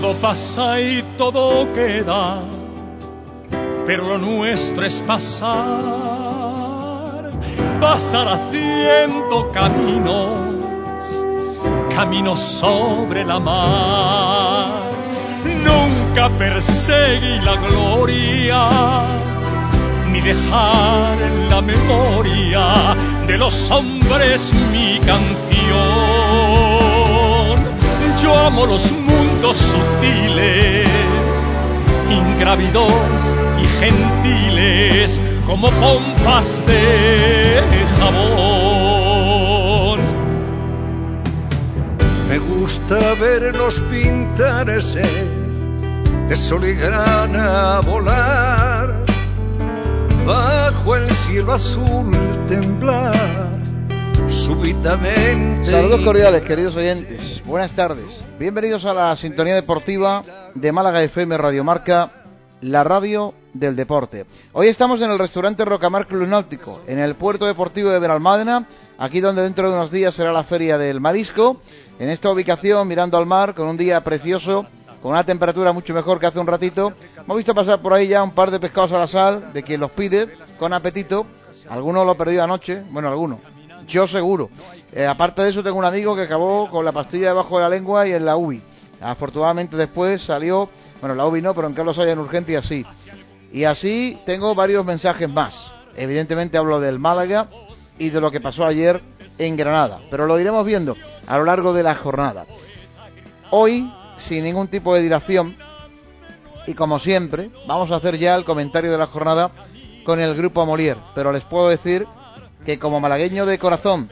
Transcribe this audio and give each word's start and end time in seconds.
Todo 0.00 0.14
pasa 0.14 0.80
y 0.80 1.02
todo 1.16 1.72
queda, 1.74 2.42
pero 3.84 4.04
lo 4.06 4.18
nuestro 4.18 4.84
es 4.84 5.02
pasar, 5.04 5.58
pasar 7.80 8.28
haciendo 8.28 9.50
caminos, 9.50 10.54
caminos 11.96 12.38
sobre 12.38 13.24
la 13.24 13.40
mar. 13.40 14.68
Nunca 15.64 16.28
perseguí 16.38 17.40
la 17.40 17.56
gloria, 17.56 18.68
ni 20.12 20.20
dejar 20.20 21.20
en 21.22 21.50
la 21.50 21.60
memoria 21.60 22.94
de 23.26 23.36
los 23.36 23.68
hombres 23.72 24.54
mi 24.70 25.00
canción. 25.00 25.38
Yo 28.22 28.38
amo 28.46 28.64
los 28.64 28.92
sutiles, 29.40 30.88
ingrávidos 32.10 33.36
y 33.62 33.64
gentiles, 33.80 35.20
como 35.46 35.70
pompas 35.70 36.66
de 36.66 37.62
jabón. 37.98 39.38
Me 42.28 42.38
gusta 42.38 43.14
verlos 43.14 43.80
pintarse 43.90 45.02
de 46.28 46.36
sol 46.36 46.64
y 46.68 46.74
grana 46.74 47.80
volar, 47.80 49.06
bajo 50.26 50.96
el 50.96 51.10
cielo 51.12 51.52
azul 51.52 52.10
temblar 52.48 53.48
súbitamente. 54.28 55.70
Saludos 55.70 56.00
cordiales, 56.00 56.42
queridos 56.42 56.76
oyentes. 56.76 57.17
Buenas 57.48 57.72
tardes. 57.72 58.22
Bienvenidos 58.38 58.84
a 58.84 58.92
la 58.92 59.16
sintonía 59.16 59.54
deportiva 59.54 60.22
de 60.54 60.70
Málaga 60.70 61.02
FM 61.02 61.34
Radio 61.38 61.64
Marca, 61.64 62.12
la 62.60 62.84
radio 62.84 63.32
del 63.54 63.74
deporte. 63.74 64.26
Hoy 64.52 64.68
estamos 64.68 65.00
en 65.00 65.10
el 65.10 65.18
restaurante 65.18 65.64
Rocamar 65.64 66.06
Club 66.06 66.28
Náutico, 66.28 66.82
en 66.86 66.98
el 66.98 67.14
puerto 67.14 67.46
deportivo 67.46 67.88
de 67.88 68.00
Benalmádena, 68.00 68.68
aquí 68.98 69.20
donde 69.20 69.40
dentro 69.40 69.70
de 69.70 69.76
unos 69.76 69.90
días 69.90 70.14
será 70.14 70.30
la 70.30 70.44
feria 70.44 70.76
del 70.76 71.00
marisco. 71.00 71.62
En 71.98 72.10
esta 72.10 72.30
ubicación, 72.30 72.86
mirando 72.86 73.16
al 73.16 73.24
mar, 73.24 73.54
con 73.54 73.66
un 73.66 73.78
día 73.78 74.04
precioso, 74.04 74.66
con 75.00 75.12
una 75.12 75.24
temperatura 75.24 75.72
mucho 75.72 75.94
mejor 75.94 76.20
que 76.20 76.26
hace 76.26 76.38
un 76.38 76.46
ratito. 76.46 76.92
Hemos 77.16 77.38
visto 77.38 77.54
pasar 77.54 77.80
por 77.80 77.94
ahí 77.94 78.08
ya 78.08 78.22
un 78.22 78.32
par 78.32 78.50
de 78.50 78.60
pescados 78.60 78.92
a 78.92 78.98
la 78.98 79.08
sal, 79.08 79.54
de 79.54 79.62
quien 79.62 79.80
los 79.80 79.92
pide, 79.92 80.36
con 80.58 80.74
apetito. 80.74 81.24
Algunos 81.70 82.04
lo 82.04 82.14
perdido 82.14 82.44
anoche, 82.44 82.82
bueno, 82.90 83.08
algunos 83.08 83.38
yo 83.88 84.06
seguro. 84.06 84.50
Eh, 84.92 85.06
aparte 85.06 85.42
de 85.42 85.50
eso, 85.50 85.62
tengo 85.62 85.78
un 85.78 85.84
amigo 85.84 86.16
que 86.16 86.22
acabó 86.22 86.70
con 86.70 86.84
la 86.84 86.92
pastilla 86.92 87.28
debajo 87.28 87.56
de 87.58 87.62
la 87.64 87.68
lengua 87.68 88.06
y 88.06 88.12
en 88.12 88.24
la 88.24 88.36
UBI. 88.36 88.62
Afortunadamente 89.00 89.76
después 89.76 90.22
salió, 90.22 90.68
bueno, 91.00 91.14
la 91.14 91.26
UBI 91.26 91.42
no, 91.42 91.54
pero 91.54 91.68
en 91.68 91.74
Carlos 91.74 91.98
Haya 91.98 92.12
en 92.12 92.18
urgencia 92.18 92.62
sí. 92.62 92.84
Y 93.52 93.64
así 93.64 94.18
tengo 94.26 94.54
varios 94.54 94.84
mensajes 94.84 95.28
más. 95.28 95.72
Evidentemente 95.96 96.58
hablo 96.58 96.80
del 96.80 96.98
Málaga 96.98 97.48
y 97.98 98.10
de 98.10 98.20
lo 98.20 98.30
que 98.30 98.40
pasó 98.40 98.64
ayer 98.64 99.02
en 99.38 99.56
Granada, 99.56 100.00
pero 100.10 100.26
lo 100.26 100.38
iremos 100.38 100.64
viendo 100.64 100.96
a 101.26 101.38
lo 101.38 101.44
largo 101.44 101.72
de 101.72 101.82
la 101.82 101.94
jornada. 101.94 102.46
Hoy, 103.50 103.92
sin 104.16 104.44
ningún 104.44 104.68
tipo 104.68 104.94
de 104.94 105.02
dilación, 105.02 105.56
y 106.66 106.74
como 106.74 106.98
siempre, 106.98 107.50
vamos 107.66 107.90
a 107.90 107.96
hacer 107.96 108.18
ya 108.18 108.34
el 108.34 108.44
comentario 108.44 108.90
de 108.90 108.98
la 108.98 109.06
jornada 109.06 109.50
con 110.04 110.20
el 110.20 110.34
grupo 110.34 110.66
Molière, 110.66 111.00
pero 111.14 111.32
les 111.32 111.44
puedo 111.44 111.68
decir 111.68 112.06
que 112.64 112.78
como 112.78 113.00
malagueño 113.00 113.46
de 113.46 113.58
corazón 113.58 114.10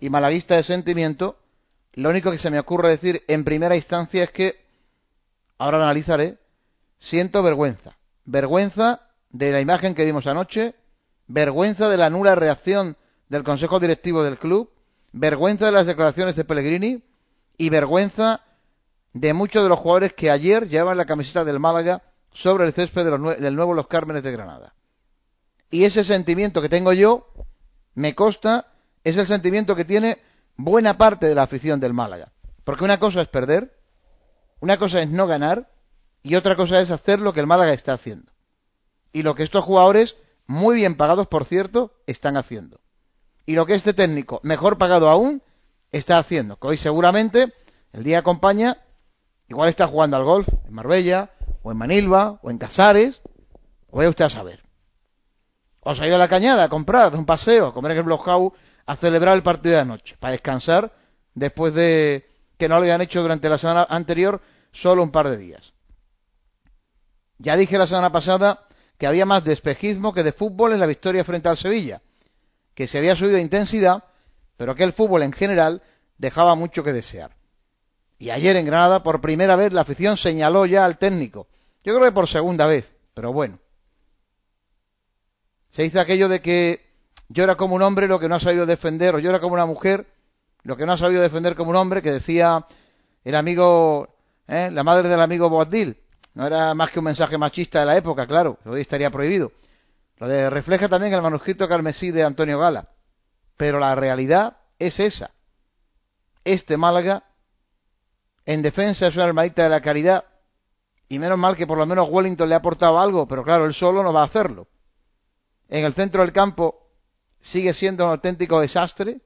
y 0.00 0.10
malaguista 0.10 0.56
de 0.56 0.62
sentimiento, 0.62 1.38
lo 1.94 2.10
único 2.10 2.30
que 2.30 2.38
se 2.38 2.50
me 2.50 2.58
ocurre 2.58 2.88
decir 2.90 3.24
en 3.28 3.44
primera 3.44 3.76
instancia 3.76 4.24
es 4.24 4.30
que, 4.30 4.64
ahora 5.58 5.78
analizaré, 5.78 6.38
siento 6.98 7.42
vergüenza. 7.42 7.96
Vergüenza 8.24 9.08
de 9.30 9.52
la 9.52 9.60
imagen 9.60 9.94
que 9.94 10.04
dimos 10.04 10.26
anoche, 10.26 10.74
vergüenza 11.26 11.88
de 11.88 11.96
la 11.96 12.10
nula 12.10 12.34
reacción 12.34 12.96
del 13.28 13.44
Consejo 13.44 13.80
Directivo 13.80 14.22
del 14.22 14.38
club, 14.38 14.70
vergüenza 15.12 15.66
de 15.66 15.72
las 15.72 15.86
declaraciones 15.86 16.36
de 16.36 16.44
Pellegrini 16.44 17.02
y 17.56 17.70
vergüenza 17.70 18.42
de 19.12 19.32
muchos 19.32 19.62
de 19.62 19.68
los 19.68 19.78
jugadores 19.78 20.12
que 20.12 20.30
ayer 20.30 20.68
llevaban 20.68 20.96
la 20.96 21.06
camiseta 21.06 21.44
del 21.44 21.58
Málaga 21.58 22.02
sobre 22.32 22.66
el 22.66 22.72
césped 22.72 23.04
del 23.04 23.56
nuevo 23.56 23.74
Los 23.74 23.88
Cármenes 23.88 24.22
de 24.22 24.32
Granada. 24.32 24.74
Y 25.70 25.84
ese 25.84 26.04
sentimiento 26.04 26.62
que 26.62 26.68
tengo 26.68 26.92
yo 26.92 27.26
me 27.94 28.14
consta, 28.14 28.67
es 29.08 29.16
el 29.16 29.26
sentimiento 29.26 29.74
que 29.76 29.84
tiene 29.84 30.18
buena 30.56 30.98
parte 30.98 31.26
de 31.26 31.34
la 31.34 31.42
afición 31.42 31.80
del 31.80 31.94
Málaga. 31.94 32.32
Porque 32.64 32.84
una 32.84 32.98
cosa 32.98 33.22
es 33.22 33.28
perder, 33.28 33.78
una 34.60 34.76
cosa 34.76 35.00
es 35.00 35.08
no 35.08 35.26
ganar 35.26 35.70
y 36.22 36.34
otra 36.34 36.56
cosa 36.56 36.80
es 36.80 36.90
hacer 36.90 37.20
lo 37.20 37.32
que 37.32 37.40
el 37.40 37.46
Málaga 37.46 37.72
está 37.72 37.92
haciendo. 37.92 38.32
Y 39.12 39.22
lo 39.22 39.34
que 39.34 39.42
estos 39.42 39.64
jugadores, 39.64 40.16
muy 40.46 40.76
bien 40.76 40.96
pagados 40.96 41.26
por 41.28 41.44
cierto, 41.44 41.94
están 42.06 42.36
haciendo. 42.36 42.80
Y 43.46 43.54
lo 43.54 43.64
que 43.64 43.74
este 43.74 43.94
técnico, 43.94 44.40
mejor 44.42 44.76
pagado 44.76 45.08
aún, 45.08 45.42
está 45.92 46.18
haciendo. 46.18 46.56
Que 46.56 46.66
hoy 46.66 46.76
seguramente 46.76 47.54
el 47.92 48.04
día 48.04 48.18
acompaña, 48.18 48.78
igual 49.48 49.70
está 49.70 49.86
jugando 49.86 50.16
al 50.16 50.24
golf 50.24 50.48
en 50.66 50.74
Marbella, 50.74 51.30
o 51.62 51.72
en 51.72 51.78
Manilva, 51.78 52.38
o 52.42 52.50
en 52.50 52.58
Casares, 52.58 53.22
o 53.90 53.96
vaya 53.96 54.10
usted 54.10 54.26
a 54.26 54.30
saber. 54.30 54.62
Os 55.80 56.00
ha 56.00 56.06
ido 56.06 56.16
a 56.16 56.18
la 56.18 56.28
cañada 56.28 56.68
a 56.70 56.74
un 56.74 57.24
paseo, 57.24 57.68
a 57.68 57.72
comer 57.72 57.92
en 57.92 57.98
el 57.98 58.04
Blockhouse, 58.04 58.52
a 58.88 58.96
celebrar 58.96 59.36
el 59.36 59.42
partido 59.42 59.74
de 59.74 59.82
anoche, 59.82 60.16
para 60.18 60.32
descansar 60.32 60.90
después 61.34 61.74
de 61.74 62.26
que 62.56 62.70
no 62.70 62.78
lo 62.78 62.84
hayan 62.84 63.02
hecho 63.02 63.20
durante 63.20 63.50
la 63.50 63.58
semana 63.58 63.86
anterior 63.90 64.40
solo 64.72 65.02
un 65.02 65.10
par 65.10 65.28
de 65.28 65.36
días. 65.36 65.74
Ya 67.36 67.58
dije 67.58 67.76
la 67.76 67.86
semana 67.86 68.10
pasada 68.10 68.66
que 68.96 69.06
había 69.06 69.26
más 69.26 69.44
de 69.44 69.52
espejismo 69.52 70.14
que 70.14 70.22
de 70.24 70.32
fútbol 70.32 70.72
en 70.72 70.80
la 70.80 70.86
victoria 70.86 71.22
frente 71.22 71.50
al 71.50 71.58
Sevilla, 71.58 72.00
que 72.74 72.86
se 72.86 72.96
había 72.96 73.14
subido 73.14 73.36
de 73.36 73.42
intensidad, 73.42 74.04
pero 74.56 74.74
que 74.74 74.84
el 74.84 74.94
fútbol 74.94 75.22
en 75.22 75.32
general 75.34 75.82
dejaba 76.16 76.54
mucho 76.54 76.82
que 76.82 76.94
desear. 76.94 77.36
Y 78.18 78.30
ayer 78.30 78.56
en 78.56 78.64
Granada, 78.64 79.02
por 79.02 79.20
primera 79.20 79.54
vez, 79.54 79.74
la 79.74 79.82
afición 79.82 80.16
señaló 80.16 80.64
ya 80.64 80.86
al 80.86 80.96
técnico. 80.96 81.46
Yo 81.84 81.94
creo 81.94 82.06
que 82.06 82.12
por 82.12 82.26
segunda 82.26 82.66
vez, 82.66 82.96
pero 83.12 83.34
bueno. 83.34 83.58
Se 85.68 85.82
dice 85.82 86.00
aquello 86.00 86.30
de 86.30 86.40
que 86.40 86.87
llora 87.28 87.56
como 87.56 87.74
un 87.74 87.82
hombre 87.82 88.08
lo 88.08 88.18
que 88.18 88.28
no 88.28 88.36
ha 88.36 88.40
sabido 88.40 88.66
defender, 88.66 89.14
o 89.14 89.18
llora 89.18 89.40
como 89.40 89.54
una 89.54 89.66
mujer 89.66 90.06
lo 90.62 90.76
que 90.76 90.86
no 90.86 90.92
ha 90.92 90.96
sabido 90.96 91.22
defender 91.22 91.54
como 91.54 91.70
un 91.70 91.76
hombre, 91.76 92.02
que 92.02 92.12
decía 92.12 92.66
el 93.24 93.34
amigo, 93.34 94.08
¿eh? 94.46 94.70
la 94.72 94.84
madre 94.84 95.08
del 95.08 95.20
amigo 95.20 95.48
Boadil. 95.48 95.96
No 96.34 96.46
era 96.46 96.74
más 96.74 96.90
que 96.90 96.98
un 96.98 97.06
mensaje 97.06 97.38
machista 97.38 97.80
de 97.80 97.86
la 97.86 97.96
época, 97.96 98.26
claro, 98.26 98.58
hoy 98.64 98.80
estaría 98.80 99.10
prohibido. 99.10 99.52
Lo 100.18 100.28
de, 100.28 100.50
refleja 100.50 100.88
también 100.88 101.14
el 101.14 101.22
manuscrito 101.22 101.68
carmesí 101.68 102.10
de 102.10 102.24
Antonio 102.24 102.58
Gala. 102.58 102.88
Pero 103.56 103.78
la 103.78 103.94
realidad 103.94 104.58
es 104.78 105.00
esa. 105.00 105.30
Este 106.44 106.76
Málaga, 106.76 107.24
en 108.46 108.62
defensa 108.62 109.06
es 109.06 109.16
una 109.16 109.26
hermanita 109.26 109.64
de 109.64 109.68
la 109.68 109.80
caridad, 109.80 110.24
y 111.08 111.18
menos 111.18 111.38
mal 111.38 111.56
que 111.56 111.66
por 111.66 111.78
lo 111.78 111.86
menos 111.86 112.08
Wellington 112.10 112.48
le 112.48 112.54
ha 112.54 112.58
aportado 112.58 112.98
algo, 112.98 113.26
pero 113.26 113.42
claro, 113.42 113.64
él 113.64 113.74
solo 113.74 114.02
no 114.02 114.12
va 114.12 114.22
a 114.22 114.26
hacerlo 114.26 114.68
en 115.68 115.84
el 115.84 115.94
centro 115.94 116.22
del 116.22 116.32
campo 116.32 116.87
sigue 117.48 117.72
siendo 117.72 118.04
un 118.04 118.10
auténtico 118.10 118.60
desastre. 118.60 119.20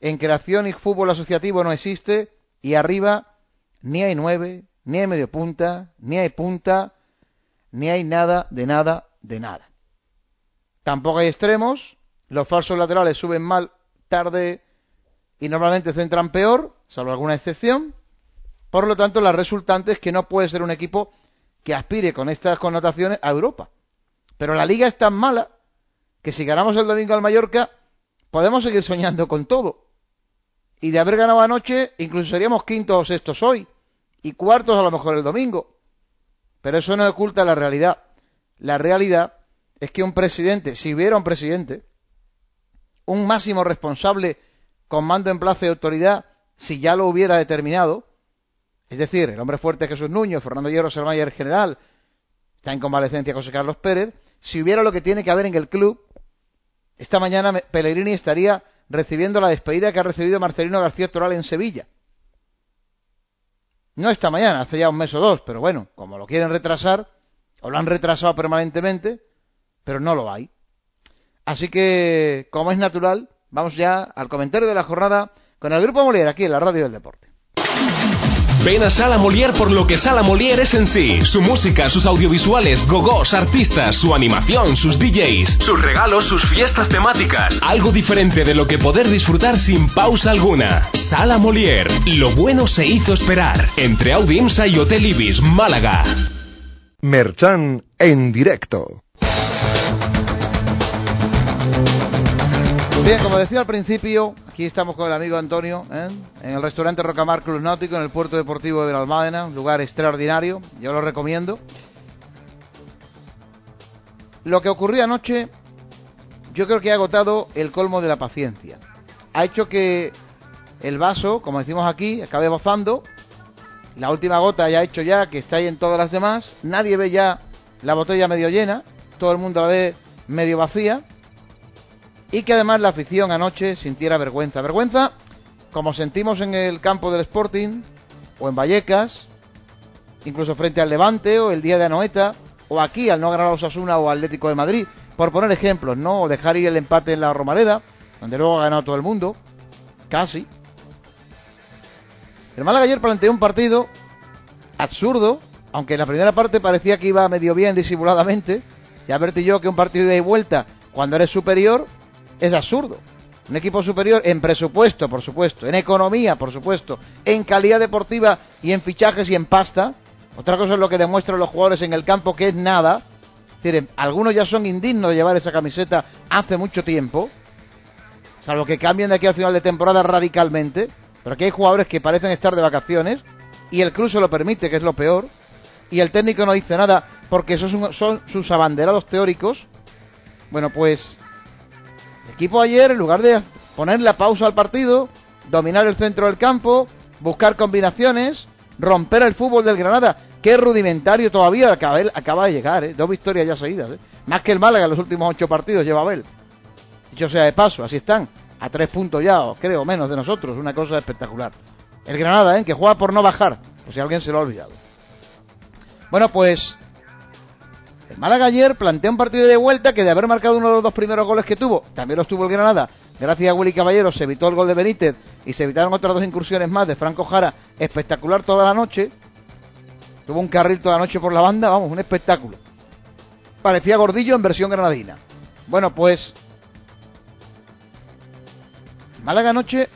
En 0.00 0.16
creación 0.16 0.66
y 0.66 0.72
fútbol 0.72 1.10
asociativo 1.10 1.62
no 1.62 1.70
existe. 1.70 2.32
Y 2.62 2.74
arriba 2.74 3.36
ni 3.82 4.02
hay 4.02 4.14
nueve, 4.14 4.64
ni 4.84 5.00
hay 5.00 5.06
medio 5.06 5.30
punta, 5.30 5.92
ni 5.98 6.18
hay 6.18 6.30
punta, 6.30 6.94
ni 7.70 7.90
hay 7.90 8.04
nada 8.04 8.46
de 8.50 8.66
nada 8.66 9.08
de 9.20 9.38
nada. 9.38 9.68
Tampoco 10.82 11.18
hay 11.18 11.28
extremos. 11.28 11.98
Los 12.28 12.48
falsos 12.48 12.78
laterales 12.78 13.18
suben 13.18 13.42
mal, 13.42 13.70
tarde 14.08 14.62
y 15.38 15.50
normalmente 15.50 15.92
centran 15.92 16.32
peor, 16.32 16.74
salvo 16.88 17.12
alguna 17.12 17.34
excepción. 17.34 17.94
Por 18.70 18.86
lo 18.86 18.96
tanto, 18.96 19.20
la 19.20 19.32
resultante 19.32 19.92
es 19.92 19.98
que 19.98 20.10
no 20.10 20.26
puede 20.26 20.48
ser 20.48 20.62
un 20.62 20.70
equipo 20.70 21.12
que 21.62 21.74
aspire 21.74 22.14
con 22.14 22.30
estas 22.30 22.58
connotaciones 22.58 23.18
a 23.20 23.30
Europa. 23.30 23.68
Pero 24.38 24.54
la 24.54 24.64
liga 24.64 24.86
es 24.86 24.96
tan 24.96 25.12
mala 25.12 25.50
que 26.24 26.32
si 26.32 26.46
ganamos 26.46 26.74
el 26.78 26.86
domingo 26.86 27.12
al 27.12 27.20
Mallorca, 27.20 27.70
podemos 28.30 28.64
seguir 28.64 28.82
soñando 28.82 29.28
con 29.28 29.44
todo. 29.44 29.84
Y 30.80 30.90
de 30.90 30.98
haber 30.98 31.18
ganado 31.18 31.42
anoche, 31.42 31.92
incluso 31.98 32.30
seríamos 32.30 32.64
quintos 32.64 32.96
o 32.96 33.04
sextos 33.04 33.42
hoy. 33.42 33.68
Y 34.22 34.32
cuartos 34.32 34.78
a 34.78 34.82
lo 34.82 34.90
mejor 34.90 35.18
el 35.18 35.22
domingo. 35.22 35.76
Pero 36.62 36.78
eso 36.78 36.96
no 36.96 37.06
oculta 37.06 37.44
la 37.44 37.54
realidad. 37.54 37.98
La 38.56 38.78
realidad 38.78 39.34
es 39.78 39.90
que 39.90 40.02
un 40.02 40.14
presidente, 40.14 40.76
si 40.76 40.94
hubiera 40.94 41.14
un 41.14 41.24
presidente, 41.24 41.84
un 43.04 43.26
máximo 43.26 43.62
responsable 43.62 44.38
con 44.88 45.04
mando 45.04 45.30
en 45.30 45.38
plaza 45.38 45.66
de 45.66 45.68
autoridad, 45.68 46.24
si 46.56 46.80
ya 46.80 46.96
lo 46.96 47.06
hubiera 47.06 47.36
determinado, 47.36 48.06
es 48.88 48.96
decir, 48.96 49.28
el 49.28 49.40
hombre 49.40 49.58
fuerte 49.58 49.88
Jesús 49.88 50.08
Nuño, 50.08 50.40
Fernando 50.40 50.70
Hierro 50.70 50.90
Sermayer 50.90 51.30
general, 51.30 51.76
está 52.56 52.72
en 52.72 52.80
convalecencia 52.80 53.34
José 53.34 53.52
Carlos 53.52 53.76
Pérez, 53.76 54.14
si 54.40 54.62
hubiera 54.62 54.82
lo 54.82 54.90
que 54.90 55.02
tiene 55.02 55.22
que 55.22 55.30
haber 55.30 55.44
en 55.44 55.54
el 55.54 55.68
club, 55.68 56.00
esta 56.96 57.20
mañana 57.20 57.52
Pellegrini 57.70 58.12
estaría 58.12 58.62
recibiendo 58.88 59.40
la 59.40 59.48
despedida 59.48 59.92
que 59.92 60.00
ha 60.00 60.04
recibido 60.04 60.40
Marcelino 60.40 60.80
García 60.80 61.08
Toral 61.08 61.32
en 61.32 61.44
Sevilla. 61.44 61.86
No 63.96 64.10
esta 64.10 64.30
mañana, 64.30 64.62
hace 64.62 64.78
ya 64.78 64.88
un 64.88 64.96
mes 64.96 65.14
o 65.14 65.20
dos, 65.20 65.40
pero 65.42 65.60
bueno, 65.60 65.88
como 65.94 66.18
lo 66.18 66.26
quieren 66.26 66.50
retrasar, 66.50 67.08
o 67.60 67.70
lo 67.70 67.78
han 67.78 67.86
retrasado 67.86 68.34
permanentemente, 68.34 69.22
pero 69.84 70.00
no 70.00 70.14
lo 70.14 70.30
hay. 70.30 70.50
Así 71.44 71.68
que, 71.68 72.48
como 72.50 72.72
es 72.72 72.78
natural, 72.78 73.28
vamos 73.50 73.76
ya 73.76 74.02
al 74.02 74.28
comentario 74.28 74.66
de 74.66 74.74
la 74.74 74.82
jornada 74.82 75.32
con 75.58 75.72
el 75.72 75.82
Grupo 75.82 76.04
Molière 76.04 76.28
aquí 76.28 76.44
en 76.44 76.52
la 76.52 76.60
Radio 76.60 76.84
del 76.84 76.92
Deporte. 76.92 77.33
Ven 78.64 78.82
a 78.82 78.88
Sala 78.88 79.18
Molière 79.18 79.52
por 79.52 79.70
lo 79.70 79.86
que 79.86 79.98
Sala 79.98 80.22
Molière 80.22 80.62
es 80.62 80.72
en 80.72 80.86
sí. 80.86 81.18
Su 81.22 81.42
música, 81.42 81.90
sus 81.90 82.06
audiovisuales, 82.06 82.86
gogos, 82.86 83.34
artistas, 83.34 83.94
su 83.94 84.14
animación, 84.14 84.74
sus 84.74 84.98
DJs, 84.98 85.58
sus 85.60 85.82
regalos, 85.82 86.24
sus 86.24 86.46
fiestas 86.46 86.88
temáticas. 86.88 87.60
Algo 87.60 87.92
diferente 87.92 88.42
de 88.46 88.54
lo 88.54 88.66
que 88.66 88.78
poder 88.78 89.10
disfrutar 89.10 89.58
sin 89.58 89.86
pausa 89.90 90.30
alguna. 90.30 90.82
Sala 90.94 91.36
Molière. 91.36 91.90
Lo 92.06 92.30
bueno 92.30 92.66
se 92.66 92.86
hizo 92.86 93.12
esperar. 93.12 93.68
Entre 93.76 94.14
Audimsa 94.14 94.66
y 94.66 94.78
Hotel 94.78 95.04
Ibis, 95.04 95.42
Málaga. 95.42 96.02
Merchan 97.02 97.84
en 97.98 98.32
directo. 98.32 99.03
Bien, 103.04 103.18
como 103.22 103.36
decía 103.36 103.60
al 103.60 103.66
principio, 103.66 104.34
aquí 104.48 104.64
estamos 104.64 104.96
con 104.96 105.06
el 105.08 105.12
amigo 105.12 105.36
Antonio, 105.36 105.84
¿eh? 105.92 106.08
en 106.40 106.50
el 106.54 106.62
restaurante 106.62 107.02
Rocamar 107.02 107.42
Club 107.42 107.60
Náutico, 107.60 107.96
en 107.96 108.02
el 108.02 108.08
puerto 108.08 108.38
deportivo 108.38 108.86
de 108.86 108.94
la 108.94 109.44
un 109.44 109.54
lugar 109.54 109.82
extraordinario, 109.82 110.62
yo 110.80 110.94
lo 110.94 111.02
recomiendo. 111.02 111.58
Lo 114.44 114.62
que 114.62 114.70
ocurrió 114.70 115.04
anoche, 115.04 115.50
yo 116.54 116.66
creo 116.66 116.80
que 116.80 116.92
ha 116.92 116.94
agotado 116.94 117.48
el 117.54 117.72
colmo 117.72 118.00
de 118.00 118.08
la 118.08 118.16
paciencia. 118.16 118.78
Ha 119.34 119.44
hecho 119.44 119.68
que 119.68 120.10
el 120.80 120.96
vaso, 120.96 121.42
como 121.42 121.58
decimos 121.58 121.86
aquí, 121.86 122.22
acabe 122.22 122.48
bozando. 122.48 123.04
La 123.96 124.10
última 124.10 124.38
gota 124.38 124.70
ya 124.70 124.78
ha 124.78 124.82
hecho 124.82 125.02
ya 125.02 125.28
que 125.28 125.40
está 125.40 125.56
ahí 125.56 125.66
en 125.66 125.76
todas 125.76 125.98
las 125.98 126.10
demás. 126.10 126.56
Nadie 126.62 126.96
ve 126.96 127.10
ya 127.10 127.42
la 127.82 127.92
botella 127.92 128.28
medio 128.28 128.48
llena, 128.48 128.82
todo 129.18 129.30
el 129.30 129.36
mundo 129.36 129.60
la 129.60 129.66
ve 129.66 129.94
medio 130.26 130.56
vacía 130.56 131.04
y 132.34 132.42
que 132.42 132.52
además 132.52 132.80
la 132.80 132.88
afición 132.88 133.30
anoche 133.30 133.76
sintiera 133.76 134.18
vergüenza. 134.18 134.60
Vergüenza 134.60 135.12
como 135.72 135.94
sentimos 135.94 136.40
en 136.40 136.52
el 136.52 136.80
campo 136.80 137.12
del 137.12 137.20
Sporting 137.20 137.82
o 138.40 138.48
en 138.48 138.56
Vallecas, 138.56 139.28
incluso 140.24 140.56
frente 140.56 140.80
al 140.80 140.88
Levante 140.88 141.38
o 141.38 141.52
el 141.52 141.62
día 141.62 141.78
de 141.78 141.84
Anoeta 141.84 142.34
o 142.66 142.80
aquí 142.80 143.08
al 143.08 143.20
no 143.20 143.30
ganar 143.30 143.46
a 143.46 143.52
Osasuna 143.52 143.98
o 143.98 144.10
Atlético 144.10 144.48
de 144.48 144.56
Madrid, 144.56 144.84
por 145.16 145.30
poner 145.30 145.52
ejemplos, 145.52 145.96
¿no? 145.96 146.22
O 146.22 146.28
dejar 146.28 146.56
ir 146.56 146.66
el 146.66 146.76
empate 146.76 147.12
en 147.12 147.20
la 147.20 147.32
Romareda, 147.32 147.82
donde 148.20 148.36
luego 148.36 148.58
ha 148.58 148.64
ganado 148.64 148.82
todo 148.82 148.96
el 148.96 149.02
mundo, 149.02 149.36
casi. 150.08 150.44
El 152.56 152.64
Málaga 152.64 152.86
ayer 152.86 153.00
planteó 153.00 153.30
un 153.30 153.38
partido 153.38 153.86
absurdo, 154.76 155.38
aunque 155.70 155.94
en 155.94 156.00
la 156.00 156.06
primera 156.06 156.32
parte 156.32 156.58
parecía 156.58 156.98
que 156.98 157.06
iba 157.06 157.28
medio 157.28 157.54
bien 157.54 157.76
disimuladamente. 157.76 158.60
Ya 159.06 159.14
advertí 159.14 159.44
yo 159.44 159.60
que 159.60 159.68
un 159.68 159.76
partido 159.76 160.08
de 160.08 160.20
vuelta, 160.20 160.66
cuando 160.90 161.14
eres 161.14 161.30
superior, 161.30 161.86
es 162.40 162.52
absurdo. 162.52 162.98
Un 163.48 163.56
equipo 163.56 163.82
superior 163.82 164.22
en 164.24 164.40
presupuesto, 164.40 165.08
por 165.08 165.20
supuesto, 165.20 165.66
en 165.66 165.74
economía, 165.74 166.36
por 166.36 166.50
supuesto, 166.50 166.98
en 167.24 167.44
calidad 167.44 167.78
deportiva 167.78 168.38
y 168.62 168.72
en 168.72 168.80
fichajes 168.80 169.28
y 169.28 169.34
en 169.34 169.44
pasta. 169.44 169.94
Otra 170.36 170.56
cosa 170.56 170.74
es 170.74 170.78
lo 170.78 170.88
que 170.88 170.96
demuestran 170.98 171.38
los 171.38 171.50
jugadores 171.50 171.82
en 171.82 171.92
el 171.92 172.04
campo, 172.04 172.34
que 172.34 172.48
es 172.48 172.54
nada. 172.54 173.02
Es 173.62 173.84
algunos 173.96 174.34
ya 174.34 174.44
son 174.44 174.66
indignos 174.66 175.10
de 175.10 175.16
llevar 175.16 175.36
esa 175.36 175.52
camiseta 175.52 176.04
hace 176.28 176.58
mucho 176.58 176.84
tiempo, 176.84 177.30
salvo 178.44 178.66
que 178.66 178.76
cambien 178.76 179.08
de 179.08 179.14
aquí 179.16 179.26
al 179.26 179.32
final 179.32 179.54
de 179.54 179.62
temporada 179.62 180.02
radicalmente. 180.02 180.88
Pero 181.22 181.34
aquí 181.34 181.44
hay 181.44 181.50
jugadores 181.50 181.86
que 181.86 182.02
parecen 182.02 182.30
estar 182.30 182.54
de 182.54 182.60
vacaciones 182.60 183.20
y 183.70 183.80
el 183.80 183.92
club 183.92 184.10
se 184.10 184.20
lo 184.20 184.28
permite, 184.28 184.68
que 184.68 184.76
es 184.76 184.82
lo 184.82 184.92
peor. 184.92 185.28
Y 185.90 186.00
el 186.00 186.10
técnico 186.10 186.44
no 186.44 186.52
dice 186.52 186.76
nada 186.76 187.08
porque 187.30 187.54
esos 187.54 187.70
son 187.96 188.20
sus 188.26 188.50
abanderados 188.50 189.06
teóricos. 189.06 189.66
Bueno, 190.50 190.68
pues 190.68 191.18
el 192.26 192.34
equipo 192.34 192.60
ayer, 192.60 192.90
en 192.90 192.98
lugar 192.98 193.22
de 193.22 193.40
poner 193.76 194.00
la 194.00 194.14
pausa 194.14 194.46
al 194.46 194.54
partido, 194.54 195.08
dominar 195.50 195.86
el 195.86 195.96
centro 195.96 196.26
del 196.26 196.38
campo, 196.38 196.86
buscar 197.20 197.56
combinaciones, 197.56 198.46
romper 198.78 199.22
el 199.22 199.34
fútbol 199.34 199.64
del 199.64 199.76
Granada, 199.76 200.16
que 200.42 200.56
rudimentario 200.56 201.30
todavía, 201.30 201.72
acaba, 201.72 202.46
de 202.46 202.52
llegar, 202.52 202.84
¿eh? 202.84 202.94
dos 202.94 203.08
victorias 203.08 203.46
ya 203.46 203.56
seguidas, 203.56 203.90
¿eh? 203.92 203.98
más 204.26 204.42
que 204.42 204.52
el 204.52 204.58
Málaga 204.58 204.84
en 204.84 204.90
los 204.90 204.98
últimos 204.98 205.30
ocho 205.30 205.48
partidos 205.48 205.84
lleva 205.84 206.02
Abel. 206.02 206.24
Dicho 207.10 207.28
sea 207.28 207.44
de 207.44 207.52
paso, 207.52 207.84
así 207.84 207.96
están, 207.96 208.28
a 208.60 208.68
tres 208.68 208.88
puntos 208.88 209.22
ya, 209.22 209.40
o 209.40 209.54
creo, 209.54 209.84
menos 209.84 210.10
de 210.10 210.16
nosotros, 210.16 210.56
una 210.56 210.74
cosa 210.74 210.98
espectacular. 210.98 211.52
El 212.06 212.18
Granada, 212.18 212.58
¿eh? 212.58 212.64
que 212.64 212.74
juega 212.74 212.96
por 212.96 213.12
no 213.12 213.22
bajar, 213.22 213.58
por 213.84 213.94
si 213.94 214.00
alguien 214.00 214.20
se 214.20 214.32
lo 214.32 214.38
ha 214.38 214.42
olvidado. 214.42 214.72
Bueno, 216.10 216.28
pues 216.28 216.76
Málaga 218.16 218.46
ayer 218.46 218.76
plantea 218.76 219.10
un 219.10 219.16
partido 219.16 219.46
de 219.46 219.56
vuelta 219.56 219.92
que 219.92 220.04
de 220.04 220.10
haber 220.10 220.28
marcado 220.28 220.56
uno 220.56 220.68
de 220.68 220.74
los 220.74 220.82
dos 220.82 220.92
primeros 220.92 221.26
goles 221.26 221.44
que 221.44 221.56
tuvo, 221.56 221.84
también 221.94 222.16
los 222.16 222.28
tuvo 222.28 222.44
el 222.44 222.50
Granada. 222.50 222.88
Gracias 223.18 223.50
a 223.50 223.54
Willy 223.54 223.72
Caballero 223.72 224.12
se 224.12 224.24
evitó 224.24 224.48
el 224.48 224.54
gol 224.54 224.68
de 224.68 224.74
Benítez 224.74 225.16
y 225.44 225.52
se 225.52 225.64
evitaron 225.64 225.92
otras 225.92 226.14
dos 226.14 226.24
incursiones 226.24 226.68
más 226.68 226.86
de 226.86 226.96
Franco 226.96 227.24
Jara, 227.24 227.54
espectacular 227.78 228.42
toda 228.42 228.64
la 228.66 228.74
noche. 228.74 229.10
Tuvo 230.26 230.40
un 230.40 230.48
carril 230.48 230.80
toda 230.80 230.96
la 230.96 231.04
noche 231.04 231.18
por 231.18 231.32
la 231.32 231.40
banda, 231.40 231.68
vamos, 231.70 231.90
un 231.90 231.98
espectáculo. 231.98 232.56
Parecía 233.62 233.96
gordillo 233.96 234.36
en 234.36 234.42
versión 234.42 234.70
granadina. 234.70 235.16
Bueno, 235.66 235.92
pues 235.94 236.34
Málaga 239.24 239.50
anoche, 239.50 239.88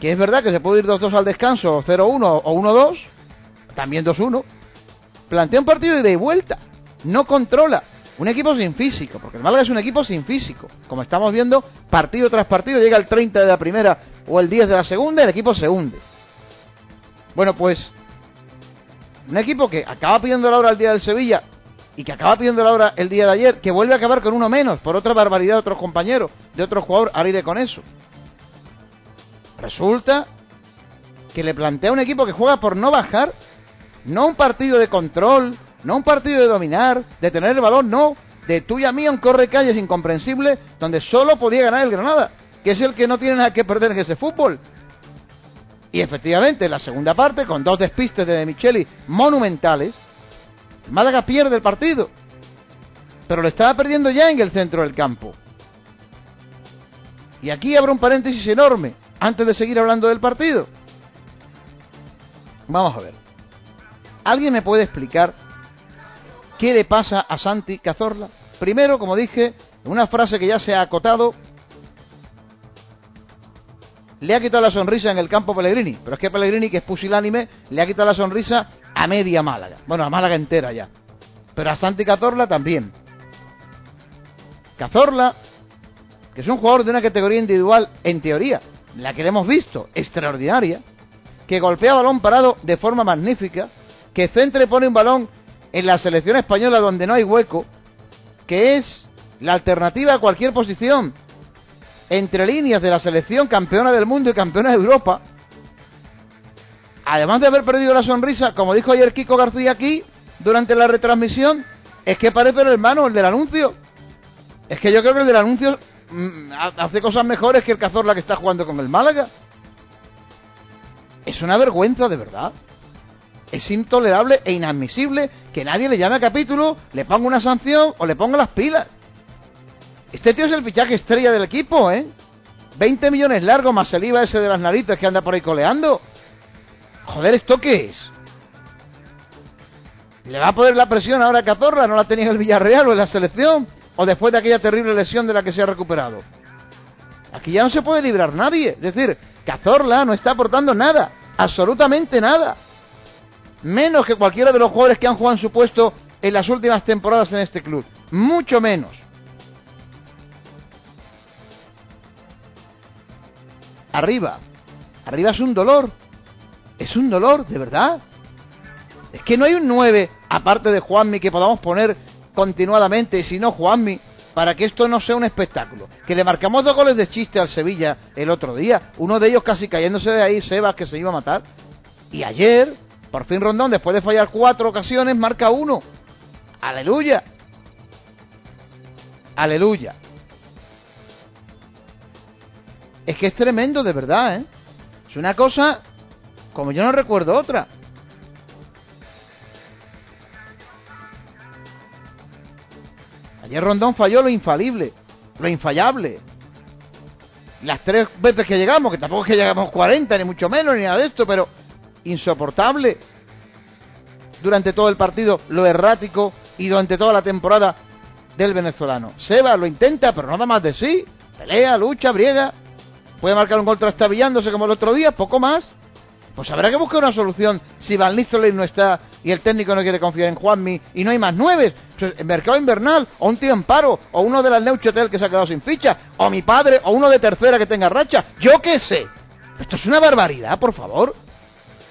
que 0.00 0.12
es 0.12 0.18
verdad 0.18 0.42
que 0.42 0.50
se 0.50 0.60
puede 0.60 0.80
ir 0.80 0.86
2-2 0.86 1.14
al 1.14 1.24
descanso, 1.24 1.82
0-1 1.82 2.42
o 2.44 2.54
1-2, 2.54 2.98
también 3.74 4.04
2-1, 4.04 4.42
plantea 5.28 5.60
un 5.60 5.66
partido 5.66 6.02
de 6.02 6.16
vuelta 6.16 6.58
no 7.06 7.24
controla. 7.24 7.82
Un 8.18 8.28
equipo 8.28 8.56
sin 8.56 8.74
físico, 8.74 9.18
porque 9.18 9.36
el 9.36 9.42
Málaga 9.42 9.62
es 9.62 9.68
un 9.68 9.78
equipo 9.78 10.02
sin 10.02 10.24
físico. 10.24 10.68
Como 10.88 11.02
estamos 11.02 11.32
viendo, 11.32 11.62
partido 11.90 12.30
tras 12.30 12.46
partido, 12.46 12.80
llega 12.80 12.96
el 12.96 13.04
30 13.04 13.40
de 13.40 13.46
la 13.46 13.58
primera 13.58 13.98
o 14.26 14.40
el 14.40 14.48
10 14.48 14.68
de 14.68 14.74
la 14.74 14.84
segunda 14.84 15.22
el 15.22 15.28
equipo 15.28 15.54
se 15.54 15.68
hunde. 15.68 15.98
Bueno, 17.34 17.54
pues 17.54 17.92
un 19.28 19.36
equipo 19.36 19.68
que 19.68 19.84
acaba 19.86 20.20
pidiendo 20.20 20.50
la 20.50 20.58
hora 20.58 20.70
el 20.70 20.78
día 20.78 20.90
del 20.92 21.00
Sevilla 21.00 21.42
y 21.94 22.04
que 22.04 22.12
acaba 22.12 22.36
pidiendo 22.36 22.64
la 22.64 22.72
hora 22.72 22.92
el 22.96 23.08
día 23.08 23.26
de 23.26 23.32
ayer, 23.32 23.60
que 23.60 23.70
vuelve 23.70 23.92
a 23.92 23.96
acabar 23.96 24.22
con 24.22 24.32
uno 24.32 24.48
menos 24.48 24.80
por 24.80 24.96
otra 24.96 25.12
barbaridad 25.12 25.56
de 25.56 25.60
otros 25.60 25.78
compañeros, 25.78 26.30
de 26.54 26.62
otro 26.62 26.80
jugador, 26.82 27.10
ahora 27.12 27.28
iré 27.28 27.42
con 27.42 27.58
eso. 27.58 27.82
Resulta 29.60 30.26
que 31.34 31.44
le 31.44 31.54
plantea 31.54 31.92
un 31.92 31.98
equipo 31.98 32.24
que 32.24 32.32
juega 32.32 32.58
por 32.60 32.76
no 32.76 32.90
bajar, 32.90 33.32
no 34.06 34.26
un 34.26 34.34
partido 34.34 34.78
de 34.78 34.88
control, 34.88 35.56
no 35.86 35.96
un 35.96 36.02
partido 36.02 36.40
de 36.40 36.48
dominar, 36.48 37.00
de 37.20 37.30
tener 37.30 37.50
el 37.54 37.60
balón, 37.60 37.88
no. 37.88 38.16
De 38.48 38.60
tuya 38.60 38.90
mía 38.90 39.10
un 39.10 39.18
corre 39.18 39.46
calles 39.46 39.76
incomprensible 39.76 40.58
donde 40.80 41.00
solo 41.00 41.36
podía 41.36 41.62
ganar 41.62 41.84
el 41.84 41.92
Granada, 41.92 42.32
que 42.64 42.72
es 42.72 42.80
el 42.80 42.92
que 42.92 43.06
no 43.06 43.18
tiene 43.18 43.36
nada 43.36 43.52
que 43.52 43.64
perder 43.64 43.92
en 43.92 43.98
ese 43.98 44.16
fútbol. 44.16 44.58
Y 45.92 46.00
efectivamente, 46.00 46.64
en 46.64 46.72
la 46.72 46.80
segunda 46.80 47.14
parte, 47.14 47.46
con 47.46 47.62
dos 47.62 47.78
despistes 47.78 48.26
de, 48.26 48.32
de 48.32 48.46
Micheli 48.46 48.86
monumentales, 49.06 49.94
Málaga 50.90 51.22
pierde 51.22 51.54
el 51.54 51.62
partido. 51.62 52.10
Pero 53.28 53.42
lo 53.42 53.48
estaba 53.48 53.74
perdiendo 53.74 54.10
ya 54.10 54.30
en 54.30 54.40
el 54.40 54.50
centro 54.50 54.82
del 54.82 54.92
campo. 54.92 55.34
Y 57.42 57.50
aquí 57.50 57.76
abro 57.76 57.92
un 57.92 57.98
paréntesis 57.98 58.44
enorme, 58.48 58.94
antes 59.20 59.46
de 59.46 59.54
seguir 59.54 59.78
hablando 59.78 60.08
del 60.08 60.18
partido. 60.18 60.66
Vamos 62.66 62.96
a 62.96 63.00
ver. 63.00 63.14
¿Alguien 64.24 64.52
me 64.52 64.62
puede 64.62 64.82
explicar 64.82 65.45
¿Qué 66.58 66.72
le 66.72 66.84
pasa 66.84 67.20
a 67.20 67.36
Santi 67.36 67.78
Cazorla? 67.78 68.28
Primero, 68.58 68.98
como 68.98 69.14
dije, 69.14 69.54
una 69.84 70.06
frase 70.06 70.38
que 70.38 70.46
ya 70.46 70.58
se 70.58 70.74
ha 70.74 70.80
acotado, 70.80 71.34
le 74.20 74.34
ha 74.34 74.40
quitado 74.40 74.62
la 74.62 74.70
sonrisa 74.70 75.10
en 75.10 75.18
el 75.18 75.28
campo 75.28 75.54
Pellegrini, 75.54 75.98
pero 76.02 76.14
es 76.14 76.20
que 76.20 76.30
Pellegrini, 76.30 76.70
que 76.70 76.78
es 76.78 76.82
pusilánime, 76.82 77.48
le 77.70 77.82
ha 77.82 77.86
quitado 77.86 78.08
la 78.08 78.14
sonrisa 78.14 78.70
a 78.94 79.06
media 79.06 79.42
Málaga, 79.42 79.76
bueno, 79.86 80.04
a 80.04 80.10
Málaga 80.10 80.34
entera 80.34 80.72
ya, 80.72 80.88
pero 81.54 81.70
a 81.70 81.76
Santi 81.76 82.04
Cazorla 82.04 82.46
también. 82.46 82.92
Cazorla, 84.78 85.34
que 86.34 86.40
es 86.40 86.48
un 86.48 86.56
jugador 86.56 86.84
de 86.84 86.90
una 86.90 87.02
categoría 87.02 87.38
individual, 87.38 87.90
en 88.02 88.20
teoría, 88.22 88.60
la 88.96 89.12
que 89.12 89.22
le 89.22 89.28
hemos 89.28 89.46
visto, 89.46 89.90
extraordinaria, 89.94 90.80
que 91.46 91.60
golpea 91.60 91.94
balón 91.94 92.20
parado 92.20 92.56
de 92.62 92.78
forma 92.78 93.04
magnífica, 93.04 93.68
que 94.14 94.28
centre 94.28 94.66
pone 94.66 94.88
un 94.88 94.94
balón 94.94 95.28
en 95.76 95.84
la 95.84 95.98
selección 95.98 96.38
española 96.38 96.80
donde 96.80 97.06
no 97.06 97.12
hay 97.12 97.22
hueco, 97.22 97.66
que 98.46 98.78
es 98.78 99.04
la 99.40 99.52
alternativa 99.52 100.14
a 100.14 100.18
cualquier 100.18 100.54
posición 100.54 101.12
entre 102.08 102.46
líneas 102.46 102.80
de 102.80 102.88
la 102.88 102.98
selección 102.98 103.46
campeona 103.46 103.92
del 103.92 104.06
mundo 104.06 104.30
y 104.30 104.32
campeona 104.32 104.70
de 104.70 104.76
Europa. 104.76 105.20
Además 107.04 107.42
de 107.42 107.48
haber 107.48 107.62
perdido 107.62 107.92
la 107.92 108.02
sonrisa, 108.02 108.54
como 108.54 108.72
dijo 108.72 108.90
ayer 108.90 109.12
Kiko 109.12 109.36
García 109.36 109.72
aquí, 109.72 110.02
durante 110.38 110.74
la 110.74 110.86
retransmisión, 110.86 111.66
es 112.06 112.16
que 112.16 112.32
parece 112.32 112.62
el 112.62 112.68
hermano, 112.68 113.06
el 113.08 113.12
del 113.12 113.26
anuncio. 113.26 113.74
Es 114.70 114.80
que 114.80 114.90
yo 114.90 115.02
creo 115.02 115.12
que 115.12 115.20
el 115.20 115.26
del 115.26 115.36
anuncio 115.36 115.78
mm, 116.10 116.52
hace 116.78 117.02
cosas 117.02 117.26
mejores 117.26 117.62
que 117.62 117.72
el 117.72 117.78
Cazorla 117.78 118.14
que 118.14 118.20
está 118.20 118.34
jugando 118.34 118.64
con 118.64 118.80
el 118.80 118.88
Málaga. 118.88 119.28
Es 121.26 121.42
una 121.42 121.58
vergüenza, 121.58 122.08
de 122.08 122.16
verdad. 122.16 122.52
Es 123.52 123.70
intolerable 123.70 124.40
e 124.44 124.52
inadmisible 124.52 125.30
que 125.52 125.64
nadie 125.64 125.88
le 125.88 125.98
llame 125.98 126.16
a 126.16 126.20
capítulo, 126.20 126.76
le 126.92 127.04
ponga 127.04 127.26
una 127.26 127.40
sanción 127.40 127.94
o 127.98 128.06
le 128.06 128.16
ponga 128.16 128.36
las 128.36 128.48
pilas. 128.48 128.86
Este 130.12 130.34
tío 130.34 130.46
es 130.46 130.52
el 130.52 130.64
fichaje 130.64 130.94
estrella 130.94 131.30
del 131.32 131.44
equipo, 131.44 131.90
¿eh? 131.90 132.06
20 132.78 133.10
millones 133.10 133.42
largos 133.42 133.72
más 133.72 133.92
el 133.94 134.04
IVA 134.04 134.22
ese 134.24 134.40
de 134.40 134.48
las 134.48 134.60
narices 134.60 134.98
que 134.98 135.06
anda 135.06 135.22
por 135.22 135.34
ahí 135.34 135.40
coleando. 135.40 136.00
Joder, 137.06 137.34
¿esto 137.34 137.58
qué 137.58 137.86
es? 137.86 138.10
¿Le 140.24 140.38
va 140.38 140.48
a 140.48 140.54
poner 140.54 140.76
la 140.76 140.88
presión 140.88 141.22
ahora 141.22 141.38
a 141.38 141.42
Cazorla? 141.42 141.86
¿No 141.86 141.94
la 141.94 142.04
tenía 142.04 142.24
en 142.24 142.32
el 142.32 142.38
Villarreal 142.38 142.88
o 142.88 142.92
en 142.92 142.98
la 142.98 143.06
selección? 143.06 143.66
¿O 143.94 144.04
después 144.04 144.32
de 144.32 144.38
aquella 144.38 144.58
terrible 144.58 144.92
lesión 144.92 145.26
de 145.26 145.32
la 145.32 145.42
que 145.42 145.52
se 145.52 145.62
ha 145.62 145.66
recuperado? 145.66 146.18
Aquí 147.32 147.52
ya 147.52 147.62
no 147.62 147.70
se 147.70 147.82
puede 147.82 148.02
librar 148.02 148.34
nadie. 148.34 148.70
Es 148.70 148.80
decir, 148.80 149.16
Cazorla 149.44 150.04
no 150.04 150.12
está 150.12 150.32
aportando 150.32 150.74
nada. 150.74 151.12
Absolutamente 151.36 152.20
nada. 152.20 152.56
Menos 153.66 154.06
que 154.06 154.14
cualquiera 154.14 154.52
de 154.52 154.60
los 154.60 154.70
jugadores 154.70 154.96
que 154.96 155.08
han 155.08 155.16
jugado 155.16 155.34
en 155.34 155.40
su 155.40 155.50
puesto 155.50 155.92
en 156.22 156.32
las 156.32 156.48
últimas 156.48 156.84
temporadas 156.84 157.32
en 157.32 157.40
este 157.40 157.64
club. 157.64 157.84
Mucho 158.12 158.60
menos. 158.60 158.92
Arriba. 163.90 164.38
Arriba 165.04 165.30
es 165.32 165.40
un 165.40 165.52
dolor. 165.52 165.90
Es 166.78 166.94
un 166.94 167.10
dolor, 167.10 167.44
de 167.44 167.58
verdad. 167.58 167.98
Es 169.12 169.22
que 169.22 169.36
no 169.36 169.46
hay 169.46 169.54
un 169.54 169.66
9, 169.66 170.10
aparte 170.28 170.70
de 170.70 170.78
Juanmi, 170.78 171.18
que 171.18 171.32
podamos 171.32 171.58
poner 171.58 171.96
continuadamente, 172.36 173.24
si 173.24 173.40
no 173.40 173.50
Juanmi, 173.50 174.00
para 174.32 174.54
que 174.54 174.64
esto 174.64 174.86
no 174.86 175.00
sea 175.00 175.16
un 175.16 175.24
espectáculo. 175.24 175.88
Que 176.06 176.14
le 176.14 176.22
marcamos 176.22 176.64
dos 176.64 176.76
goles 176.76 176.96
de 176.96 177.08
chiste 177.08 177.40
al 177.40 177.48
Sevilla 177.48 177.98
el 178.14 178.30
otro 178.30 178.54
día, 178.54 178.92
uno 178.98 179.18
de 179.18 179.26
ellos 179.26 179.42
casi 179.42 179.66
cayéndose 179.66 180.10
de 180.12 180.22
ahí, 180.22 180.40
Sebas, 180.40 180.76
que 180.76 180.86
se 180.86 180.98
iba 180.98 181.08
a 181.08 181.14
matar. 181.14 181.42
Y 182.12 182.22
ayer, 182.22 182.85
por 183.16 183.24
fin 183.24 183.40
Rondón, 183.40 183.70
después 183.70 183.94
de 183.94 184.02
fallar 184.02 184.28
cuatro 184.28 184.68
ocasiones, 184.68 185.16
marca 185.16 185.48
uno. 185.48 185.80
Aleluya. 186.60 187.24
Aleluya. 189.34 189.94
Es 193.06 193.16
que 193.16 193.28
es 193.28 193.32
tremendo, 193.32 193.82
de 193.82 193.94
verdad, 193.94 194.36
¿eh? 194.36 194.44
Es 195.08 195.16
una 195.16 195.32
cosa 195.32 195.80
como 196.52 196.72
yo 196.72 196.84
no 196.84 196.92
recuerdo 196.92 197.34
otra. 197.34 197.66
Ayer 203.44 203.64
Rondón 203.64 203.94
falló 203.94 204.20
lo 204.20 204.28
infalible, 204.28 204.92
lo 205.38 205.48
infallable. 205.48 206.20
Las 207.62 207.82
tres 207.82 208.08
veces 208.20 208.46
que 208.46 208.58
llegamos, 208.58 208.92
que 208.92 208.98
tampoco 208.98 209.22
es 209.22 209.28
que 209.28 209.36
llegamos 209.38 209.70
40, 209.70 210.18
ni 210.18 210.24
mucho 210.24 210.50
menos, 210.50 210.74
ni 210.74 210.82
nada 210.82 210.98
de 210.98 211.06
esto, 211.06 211.26
pero 211.26 211.48
insoportable. 212.06 212.98
Durante 214.42 214.72
todo 214.72 214.88
el 214.88 214.96
partido, 214.96 215.40
lo 215.48 215.66
errático 215.66 216.32
y 216.58 216.68
durante 216.68 216.98
toda 216.98 217.12
la 217.12 217.22
temporada 217.22 217.74
del 218.36 218.54
venezolano. 218.54 219.12
Seba 219.16 219.56
lo 219.56 219.66
intenta, 219.66 220.12
pero 220.12 220.28
nada 220.28 220.46
más 220.46 220.62
de 220.62 220.74
sí. 220.74 221.04
Pelea, 221.38 221.76
lucha, 221.78 222.12
briega. 222.12 222.52
Puede 223.20 223.34
marcar 223.34 223.58
un 223.58 223.66
gol 223.66 223.78
trastabillándose 223.78 224.52
como 224.52 224.66
el 224.66 224.70
otro 224.70 224.92
día, 224.92 225.12
poco 225.12 225.40
más. 225.40 225.72
Pues 226.34 226.50
habrá 226.50 226.68
que 226.68 226.76
buscar 226.76 226.98
una 226.98 227.12
solución 227.12 227.62
si 227.78 227.96
Van 227.96 228.14
Nistelrooy 228.14 228.52
no 228.52 228.62
está 228.62 229.00
y 229.24 229.30
el 229.30 229.40
técnico 229.40 229.74
no 229.74 229.80
quiere 229.80 229.98
confiar 229.98 230.28
en 230.28 230.34
Juanmi 230.34 230.78
y 230.92 231.02
no 231.02 231.10
hay 231.10 231.18
más 231.18 231.32
nueve. 231.32 231.74
En 231.98 232.26
mercado 232.26 232.58
invernal, 232.58 233.08
o 233.18 233.28
un 233.30 233.38
tío 233.38 233.54
en 233.54 233.62
paro, 233.62 233.98
o 234.12 234.20
uno 234.20 234.42
de 234.42 234.50
las 234.50 234.62
Neuchotel 234.62 235.08
que 235.08 235.18
se 235.18 235.24
ha 235.24 235.30
quedado 235.30 235.46
sin 235.46 235.62
ficha, 235.62 235.96
o 236.18 236.28
mi 236.28 236.42
padre, 236.42 236.82
o 236.84 236.90
uno 236.90 237.08
de 237.08 237.18
tercera 237.18 237.58
que 237.58 237.64
tenga 237.64 237.88
racha. 237.88 238.22
Yo 238.38 238.60
qué 238.60 238.78
sé. 238.78 239.06
Esto 239.58 239.76
es 239.76 239.86
una 239.86 239.98
barbaridad, 239.98 240.58
por 240.58 240.74
favor. 240.74 241.14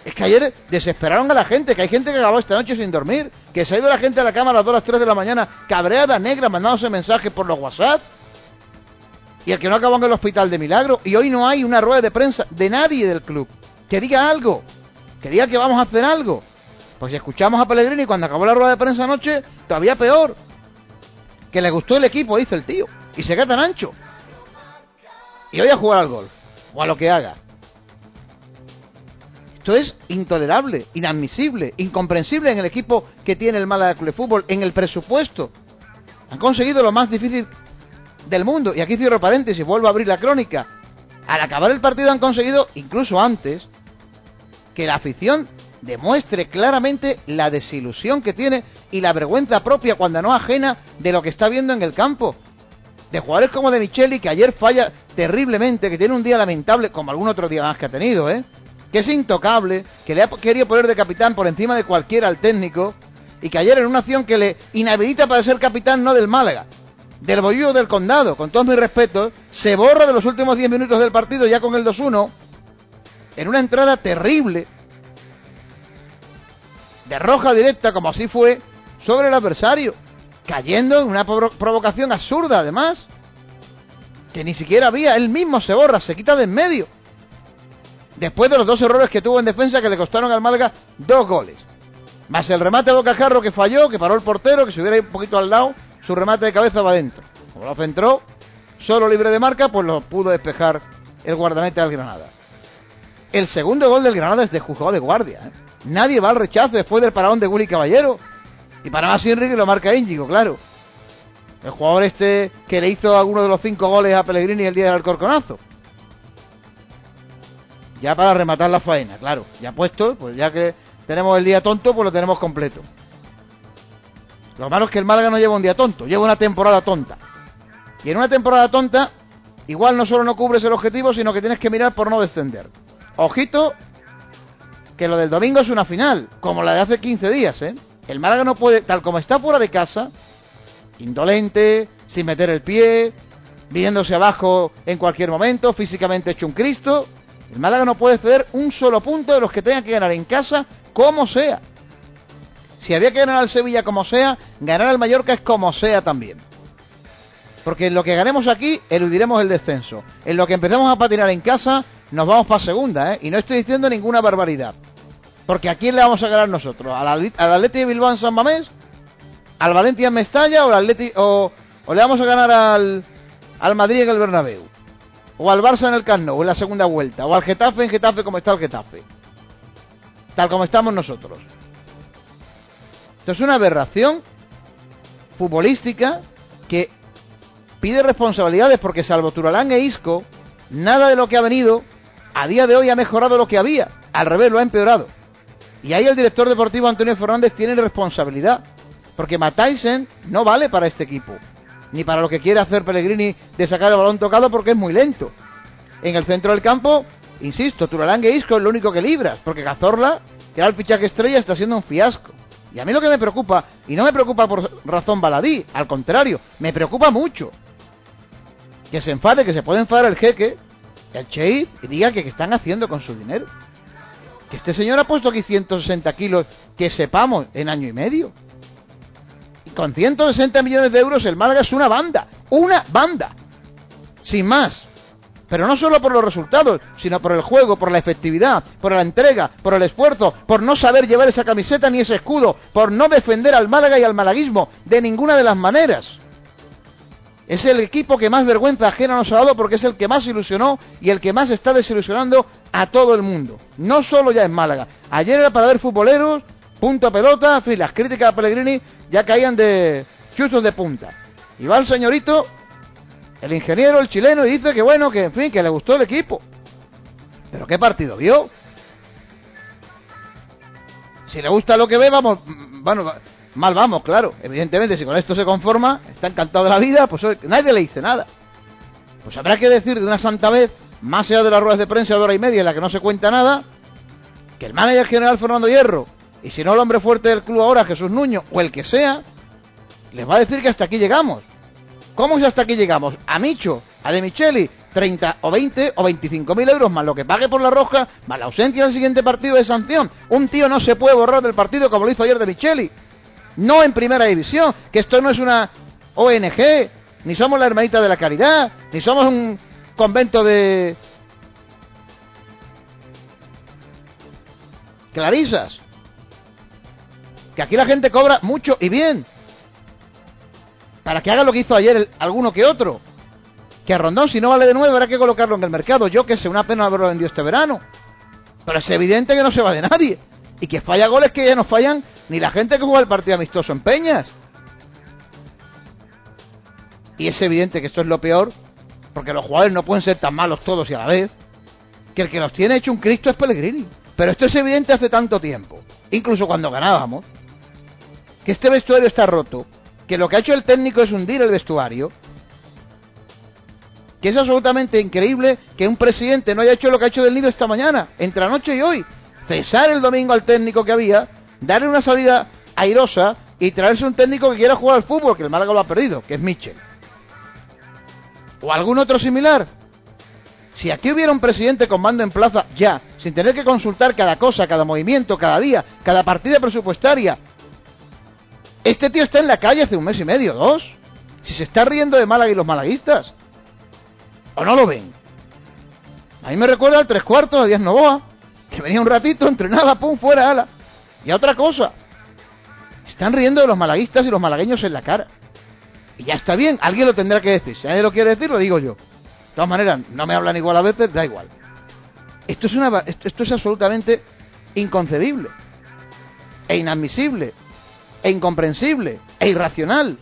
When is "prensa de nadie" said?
12.12-13.08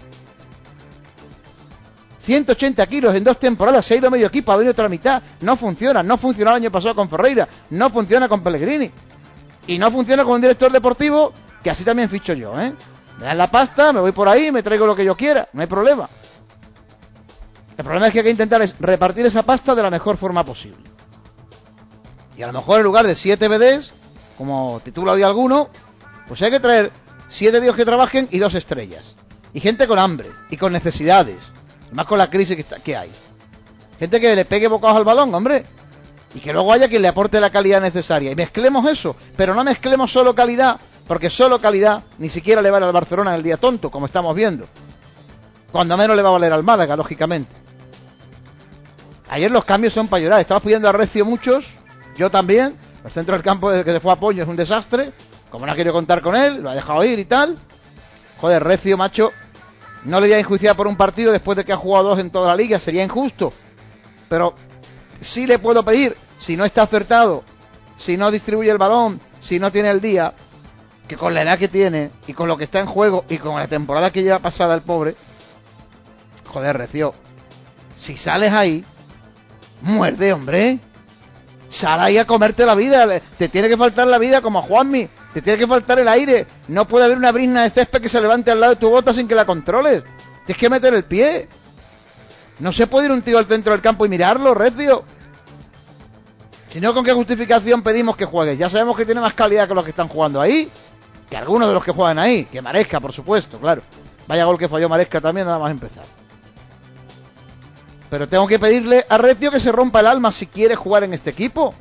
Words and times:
180 2.25 2.85
kilos 2.87 3.15
en 3.15 3.23
dos 3.23 3.39
temporadas, 3.39 3.85
se 3.85 3.93
ha 3.93 3.97
ido 3.97 4.11
medio 4.11 4.27
equipo, 4.27 4.51
ha 4.51 4.57
venido 4.57 4.73
otra 4.73 4.89
mitad. 4.89 5.23
No 5.39 5.55
funciona, 5.55 6.03
no 6.03 6.17
funcionó 6.17 6.51
el 6.51 6.57
año 6.57 6.71
pasado 6.71 6.95
con 6.95 7.09
Ferreira, 7.09 7.47
no 7.69 7.89
funciona 7.89 8.27
con 8.27 8.43
Pellegrini. 8.43 8.91
Y 9.67 9.77
no 9.77 9.89
funciona 9.89 10.25
con 10.25 10.33
un 10.33 10.41
director 10.41 10.69
deportivo, 10.69 11.31
que 11.63 11.69
así 11.69 11.85
también 11.85 12.09
ficho 12.09 12.33
yo, 12.33 12.59
¿eh? 12.59 12.73
Me 13.19 13.25
dan 13.25 13.37
la 13.37 13.49
pasta, 13.49 13.93
me 13.93 14.01
voy 14.01 14.11
por 14.11 14.27
ahí, 14.27 14.51
me 14.51 14.63
traigo 14.63 14.85
lo 14.85 14.97
que 14.97 15.05
yo 15.05 15.15
quiera, 15.15 15.47
no 15.53 15.61
hay 15.61 15.67
problema. 15.67 16.09
El 17.77 17.85
problema 17.85 18.07
es 18.07 18.13
que 18.13 18.19
hay 18.19 18.25
que 18.25 18.31
intentar 18.31 18.61
es 18.61 18.75
repartir 18.79 19.25
esa 19.25 19.43
pasta 19.43 19.75
de 19.75 19.81
la 19.81 19.89
mejor 19.89 20.17
forma 20.17 20.43
posible. 20.43 20.83
Y 22.35 22.43
a 22.43 22.47
lo 22.47 22.53
mejor 22.53 22.79
en 22.79 22.83
lugar 22.83 23.07
de 23.07 23.15
7 23.15 23.47
BDs, 23.47 23.93
como 24.37 24.81
titula 24.83 25.13
hoy 25.13 25.23
alguno, 25.23 25.69
pues 26.27 26.41
hay 26.41 26.51
que 26.51 26.59
traer 26.59 27.02
siete 27.33 27.59
días 27.59 27.75
que 27.75 27.83
trabajen 27.83 28.27
y 28.31 28.37
dos 28.37 28.53
estrellas. 28.53 29.15
Y 29.53 29.59
gente 29.59 29.87
con 29.87 29.99
hambre 29.99 30.29
y 30.49 30.57
con 30.57 30.71
necesidades. 30.71 31.49
más 31.91 32.05
con 32.05 32.17
la 32.17 32.29
crisis 32.29 32.55
que, 32.55 32.61
está, 32.61 32.79
que 32.79 32.95
hay. 32.95 33.11
Gente 33.99 34.19
que 34.19 34.35
le 34.35 34.45
pegue 34.45 34.67
bocados 34.67 34.97
al 34.97 35.03
balón, 35.03 35.33
hombre. 35.33 35.65
Y 36.35 36.39
que 36.39 36.53
luego 36.53 36.71
haya 36.71 36.87
quien 36.87 37.01
le 37.01 37.07
aporte 37.07 37.39
la 37.39 37.49
calidad 37.49 37.81
necesaria. 37.81 38.31
Y 38.31 38.35
mezclemos 38.35 38.89
eso. 38.89 39.15
Pero 39.35 39.53
no 39.53 39.63
mezclemos 39.63 40.11
solo 40.11 40.33
calidad. 40.33 40.79
Porque 41.07 41.29
solo 41.29 41.59
calidad 41.59 42.03
ni 42.17 42.29
siquiera 42.29 42.61
le 42.61 42.71
vale 42.71 42.85
al 42.85 42.91
Barcelona 42.91 43.31
en 43.31 43.37
el 43.37 43.43
día 43.43 43.57
tonto, 43.57 43.91
como 43.91 44.05
estamos 44.05 44.35
viendo. 44.35 44.67
Cuando 45.71 45.97
menos 45.97 46.15
le 46.15 46.21
va 46.21 46.29
a 46.29 46.33
valer 46.33 46.53
al 46.53 46.63
Málaga, 46.63 46.95
lógicamente. 46.95 47.51
Ayer 49.29 49.51
los 49.51 49.65
cambios 49.65 49.93
son 49.93 50.07
para 50.07 50.23
llorar. 50.23 50.39
Estamos 50.39 50.63
pidiendo 50.63 50.87
a 50.87 50.91
Recio 50.91 51.25
muchos. 51.25 51.65
Yo 52.15 52.29
también. 52.29 52.75
El 53.03 53.11
centro 53.11 53.33
del 53.33 53.43
campo 53.43 53.69
desde 53.69 53.83
que 53.83 53.91
se 53.91 53.99
fue 53.99 54.11
a 54.11 54.15
Poño 54.15 54.43
es 54.43 54.49
un 54.49 54.55
desastre. 54.55 55.11
Como 55.53 55.67
no 55.67 55.71
ha 55.71 55.75
querido 55.75 55.93
contar 55.93 56.23
con 56.23 56.35
él, 56.35 56.63
lo 56.63 56.71
ha 56.71 56.73
dejado 56.73 57.03
ir 57.03 57.19
y 57.19 57.25
tal. 57.25 57.59
Joder, 58.41 58.63
Recio, 58.63 58.97
macho, 58.97 59.31
no 60.03 60.19
le 60.19 60.25
voy 60.25 60.33
a 60.33 60.39
enjuiciar 60.39 60.75
por 60.75 60.87
un 60.87 60.95
partido 60.95 61.31
después 61.31 61.55
de 61.55 61.63
que 61.63 61.71
ha 61.71 61.77
jugado 61.77 62.09
dos 62.09 62.19
en 62.19 62.31
toda 62.31 62.47
la 62.47 62.55
liga, 62.55 62.79
sería 62.79 63.03
injusto. 63.03 63.53
Pero 64.29 64.55
sí 65.21 65.45
le 65.45 65.59
puedo 65.59 65.85
pedir, 65.85 66.17
si 66.39 66.57
no 66.57 66.65
está 66.65 66.81
acertado, 66.81 67.43
si 67.97 68.17
no 68.17 68.31
distribuye 68.31 68.71
el 68.71 68.79
balón, 68.79 69.21
si 69.41 69.59
no 69.59 69.71
tiene 69.71 69.91
el 69.91 70.01
día, 70.01 70.33
que 71.07 71.17
con 71.17 71.35
la 71.35 71.43
edad 71.43 71.59
que 71.59 71.67
tiene 71.67 72.09
y 72.25 72.33
con 72.33 72.47
lo 72.47 72.57
que 72.57 72.63
está 72.63 72.79
en 72.79 72.87
juego 72.87 73.23
y 73.29 73.37
con 73.37 73.59
la 73.59 73.67
temporada 73.67 74.09
que 74.09 74.23
lleva 74.23 74.39
pasada 74.39 74.73
el 74.73 74.81
pobre, 74.81 75.15
joder, 76.51 76.79
Recio, 76.79 77.13
si 77.95 78.17
sales 78.17 78.51
ahí, 78.53 78.83
muerde, 79.83 80.33
hombre. 80.33 80.79
Sal 81.69 81.99
ahí 82.01 82.17
a 82.17 82.25
comerte 82.25 82.65
la 82.65 82.73
vida. 82.73 83.07
Te 83.37 83.49
tiene 83.49 83.69
que 83.69 83.77
faltar 83.77 84.07
la 84.07 84.17
vida 84.17 84.41
como 84.41 84.57
a 84.57 84.63
Juanmi. 84.63 85.09
Te 85.33 85.41
tiene 85.41 85.59
que 85.59 85.67
faltar 85.67 85.99
el 85.99 86.07
aire. 86.07 86.45
No 86.67 86.87
puede 86.87 87.05
haber 87.05 87.17
una 87.17 87.31
brisna 87.31 87.63
de 87.63 87.69
césped 87.71 88.01
que 88.01 88.09
se 88.09 88.21
levante 88.21 88.51
al 88.51 88.59
lado 88.59 88.73
de 88.75 88.79
tu 88.79 88.89
bota 88.89 89.13
sin 89.13 89.27
que 89.27 89.35
la 89.35 89.45
controles. 89.45 90.03
Tienes 90.45 90.59
que 90.59 90.69
meter 90.69 90.93
el 90.93 91.03
pie. 91.03 91.47
No 92.59 92.71
se 92.71 92.87
puede 92.87 93.07
ir 93.07 93.11
un 93.11 93.21
tío 93.21 93.39
al 93.39 93.45
centro 93.45 93.73
del 93.73 93.81
campo 93.81 94.05
y 94.05 94.09
mirarlo, 94.09 94.53
Recio. 94.53 95.03
Si 96.69 96.79
no, 96.79 96.93
¿con 96.93 97.03
qué 97.03 97.13
justificación 97.13 97.81
pedimos 97.81 98.15
que 98.15 98.25
juegues? 98.25 98.57
Ya 98.57 98.69
sabemos 98.69 98.95
que 98.95 99.05
tiene 99.05 99.21
más 99.21 99.33
calidad 99.33 99.67
que 99.67 99.75
los 99.75 99.83
que 99.83 99.89
están 99.91 100.07
jugando 100.07 100.39
ahí. 100.39 100.71
Que 101.29 101.37
algunos 101.37 101.67
de 101.67 101.73
los 101.73 101.83
que 101.83 101.91
juegan 101.91 102.19
ahí. 102.19 102.45
Que 102.45 102.61
Maresca, 102.61 102.99
por 102.99 103.13
supuesto, 103.13 103.59
claro. 103.59 103.81
Vaya 104.27 104.45
gol 104.45 104.57
que 104.57 104.69
falló 104.69 104.87
Maresca 104.87 105.19
también, 105.19 105.47
nada 105.47 105.59
más 105.59 105.71
empezar. 105.71 106.05
Pero 108.09 108.27
tengo 108.27 108.47
que 108.47 108.59
pedirle 108.59 109.05
a 109.09 109.17
Recio 109.17 109.49
que 109.49 109.59
se 109.59 109.71
rompa 109.71 109.99
el 109.99 110.07
alma 110.07 110.31
si 110.31 110.45
quiere 110.45 110.75
jugar 110.75 111.03
en 111.03 111.13
este 111.13 111.31
equipo. 111.31 111.73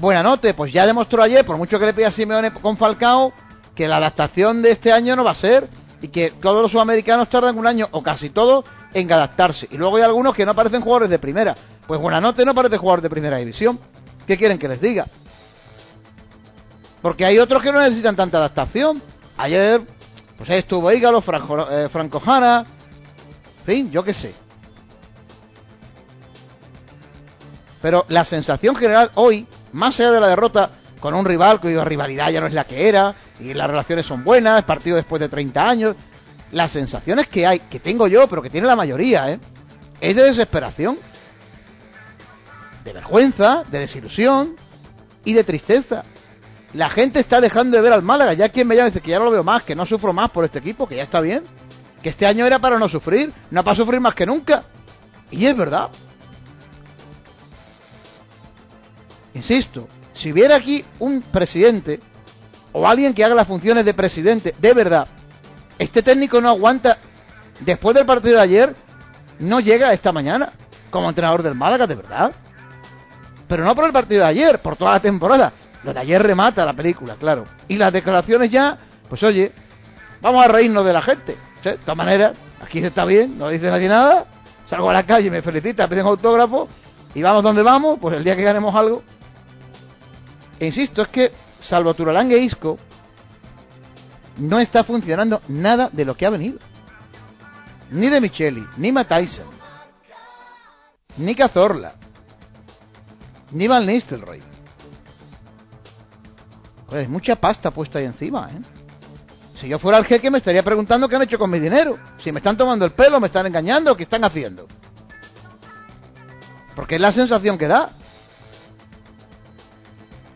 Buena 0.00 0.22
noche, 0.22 0.54
pues 0.54 0.72
ya 0.72 0.86
demostró 0.86 1.24
ayer, 1.24 1.44
por 1.44 1.56
mucho 1.56 1.78
que 1.80 1.86
le 1.86 1.92
pida 1.92 2.12
Simeone 2.12 2.52
con 2.52 2.76
Falcao, 2.76 3.32
que 3.74 3.88
la 3.88 3.96
adaptación 3.96 4.62
de 4.62 4.70
este 4.70 4.92
año 4.92 5.16
no 5.16 5.24
va 5.24 5.32
a 5.32 5.34
ser 5.34 5.68
y 6.00 6.06
que 6.06 6.30
todos 6.30 6.62
los 6.62 6.70
sudamericanos 6.70 7.28
tardan 7.28 7.58
un 7.58 7.66
año, 7.66 7.88
o 7.90 8.00
casi 8.00 8.30
todos, 8.30 8.64
en 8.94 9.12
adaptarse. 9.12 9.66
Y 9.72 9.76
luego 9.76 9.96
hay 9.96 10.04
algunos 10.04 10.36
que 10.36 10.46
no 10.46 10.54
parecen 10.54 10.82
jugadores 10.82 11.10
de 11.10 11.18
primera. 11.18 11.56
Pues 11.88 12.00
Buenanote 12.00 12.44
no 12.44 12.54
parece 12.54 12.76
jugador 12.76 13.00
de 13.00 13.10
primera 13.10 13.38
división. 13.38 13.80
¿Qué 14.24 14.36
quieren 14.36 14.58
que 14.58 14.68
les 14.68 14.80
diga? 14.80 15.06
Porque 17.02 17.24
hay 17.24 17.40
otros 17.40 17.60
que 17.60 17.72
no 17.72 17.80
necesitan 17.80 18.14
tanta 18.14 18.38
adaptación. 18.38 19.02
Ayer, 19.36 19.80
pues 20.36 20.48
ahí 20.50 20.58
estuvo 20.58 20.92
Ígalo, 20.92 21.20
Franco, 21.20 21.68
eh, 21.70 21.88
Franco 21.88 22.20
Jara, 22.20 22.64
fin, 23.66 23.90
yo 23.90 24.04
qué 24.04 24.14
sé. 24.14 24.32
Pero 27.82 28.04
la 28.08 28.24
sensación 28.24 28.76
general 28.76 29.10
hoy, 29.14 29.46
más 29.72 29.98
allá 30.00 30.12
de 30.12 30.20
la 30.20 30.28
derrota 30.28 30.70
con 31.00 31.14
un 31.14 31.24
rival 31.24 31.60
cuya 31.60 31.84
rivalidad 31.84 32.30
ya 32.30 32.40
no 32.40 32.46
es 32.46 32.52
la 32.52 32.64
que 32.64 32.88
era, 32.88 33.14
y 33.38 33.54
las 33.54 33.68
relaciones 33.68 34.06
son 34.06 34.24
buenas, 34.24 34.64
partido 34.64 34.96
después 34.96 35.20
de 35.20 35.28
30 35.28 35.68
años, 35.68 35.96
las 36.50 36.72
sensaciones 36.72 37.28
que 37.28 37.46
hay, 37.46 37.60
que 37.60 37.78
tengo 37.78 38.08
yo, 38.08 38.26
pero 38.26 38.42
que 38.42 38.50
tiene 38.50 38.66
la 38.66 38.76
mayoría, 38.76 39.30
¿eh? 39.30 39.38
es 40.00 40.16
de 40.16 40.24
desesperación, 40.24 40.98
de 42.84 42.92
vergüenza, 42.92 43.64
de 43.70 43.80
desilusión 43.80 44.56
y 45.24 45.34
de 45.34 45.44
tristeza. 45.44 46.02
La 46.72 46.90
gente 46.90 47.20
está 47.20 47.40
dejando 47.40 47.76
de 47.76 47.82
ver 47.82 47.92
al 47.92 48.02
Málaga, 48.02 48.32
ya 48.32 48.48
quien 48.48 48.66
me 48.66 48.74
llama 48.74 48.86
dice 48.86 49.00
que 49.00 49.10
ya 49.10 49.18
no 49.18 49.26
lo 49.26 49.30
veo 49.30 49.44
más, 49.44 49.62
que 49.62 49.76
no 49.76 49.86
sufro 49.86 50.12
más 50.12 50.30
por 50.30 50.44
este 50.44 50.58
equipo, 50.58 50.88
que 50.88 50.96
ya 50.96 51.02
está 51.02 51.20
bien 51.20 51.44
que 52.02 52.10
este 52.10 52.26
año 52.26 52.46
era 52.46 52.58
para 52.58 52.78
no 52.78 52.88
sufrir, 52.88 53.32
no 53.50 53.64
para 53.64 53.76
sufrir 53.76 54.00
más 54.00 54.14
que 54.14 54.26
nunca. 54.26 54.64
Y 55.30 55.46
es 55.46 55.56
verdad. 55.56 55.88
Insisto, 59.38 59.86
si 60.14 60.32
hubiera 60.32 60.56
aquí 60.56 60.84
un 60.98 61.22
presidente 61.22 62.00
o 62.72 62.88
alguien 62.88 63.14
que 63.14 63.24
haga 63.24 63.36
las 63.36 63.46
funciones 63.46 63.84
de 63.84 63.94
presidente, 63.94 64.52
de 64.58 64.74
verdad, 64.74 65.06
este 65.78 66.02
técnico 66.02 66.40
no 66.40 66.48
aguanta, 66.48 66.98
después 67.60 67.94
del 67.94 68.04
partido 68.04 68.38
de 68.38 68.42
ayer, 68.42 68.74
no 69.38 69.60
llega 69.60 69.92
esta 69.92 70.10
mañana 70.10 70.52
como 70.90 71.08
entrenador 71.08 71.44
del 71.44 71.54
Málaga, 71.54 71.86
de 71.86 71.94
verdad. 71.94 72.32
Pero 73.46 73.64
no 73.64 73.76
por 73.76 73.84
el 73.84 73.92
partido 73.92 74.22
de 74.22 74.28
ayer, 74.28 74.60
por 74.60 74.74
toda 74.74 74.90
la 74.90 75.00
temporada. 75.00 75.52
Lo 75.84 75.94
de 75.94 76.00
ayer 76.00 76.20
remata 76.20 76.66
la 76.66 76.74
película, 76.74 77.14
claro. 77.14 77.44
Y 77.68 77.76
las 77.76 77.92
declaraciones 77.92 78.50
ya, 78.50 78.76
pues 79.08 79.22
oye, 79.22 79.52
vamos 80.20 80.44
a 80.44 80.48
reírnos 80.48 80.84
de 80.84 80.92
la 80.92 81.00
gente. 81.00 81.36
De 81.62 81.76
todas 81.76 81.96
maneras, 81.96 82.36
aquí 82.60 82.80
se 82.80 82.88
está 82.88 83.04
bien, 83.04 83.38
no 83.38 83.50
dice 83.50 83.70
nadie 83.70 83.86
nada. 83.86 84.26
Salgo 84.68 84.90
a 84.90 84.94
la 84.94 85.04
calle, 85.04 85.30
me 85.30 85.42
felicita, 85.42 85.88
piden 85.88 86.06
autógrafo 86.06 86.68
y 87.14 87.22
vamos 87.22 87.44
donde 87.44 87.62
vamos, 87.62 87.98
pues 88.00 88.16
el 88.16 88.24
día 88.24 88.34
que 88.34 88.42
ganemos 88.42 88.74
algo. 88.74 89.04
Insisto, 90.60 91.02
es 91.02 91.08
que 91.08 91.32
salvo 91.60 91.94
e 91.96 92.38
Isco, 92.38 92.78
no 94.38 94.58
está 94.58 94.84
funcionando 94.84 95.40
nada 95.48 95.90
de 95.92 96.04
lo 96.04 96.16
que 96.16 96.26
ha 96.26 96.30
venido. 96.30 96.58
Ni 97.90 98.08
de 98.08 98.20
Micheli, 98.20 98.66
ni 98.76 98.92
Matthijssen, 98.92 99.46
ni 101.16 101.34
Cazorla, 101.34 101.94
ni 103.52 103.66
Van 103.66 103.86
Nistelrooy. 103.86 104.42
Pues 106.88 107.08
mucha 107.08 107.36
pasta 107.36 107.70
puesta 107.70 107.98
ahí 107.98 108.06
encima, 108.06 108.50
¿eh? 108.50 108.60
Si 109.60 109.68
yo 109.68 109.78
fuera 109.78 109.98
el 109.98 110.04
jeque 110.04 110.30
me 110.30 110.38
estaría 110.38 110.62
preguntando 110.62 111.08
qué 111.08 111.16
han 111.16 111.22
hecho 111.22 111.38
con 111.38 111.50
mi 111.50 111.58
dinero. 111.58 111.98
Si 112.18 112.30
me 112.30 112.38
están 112.38 112.56
tomando 112.56 112.84
el 112.84 112.92
pelo, 112.92 113.18
me 113.18 113.26
están 113.26 113.46
engañando, 113.46 113.96
¿qué 113.96 114.04
están 114.04 114.22
haciendo? 114.22 114.68
Porque 116.76 116.94
es 116.94 117.00
la 117.00 117.10
sensación 117.10 117.58
que 117.58 117.66
da. 117.66 117.90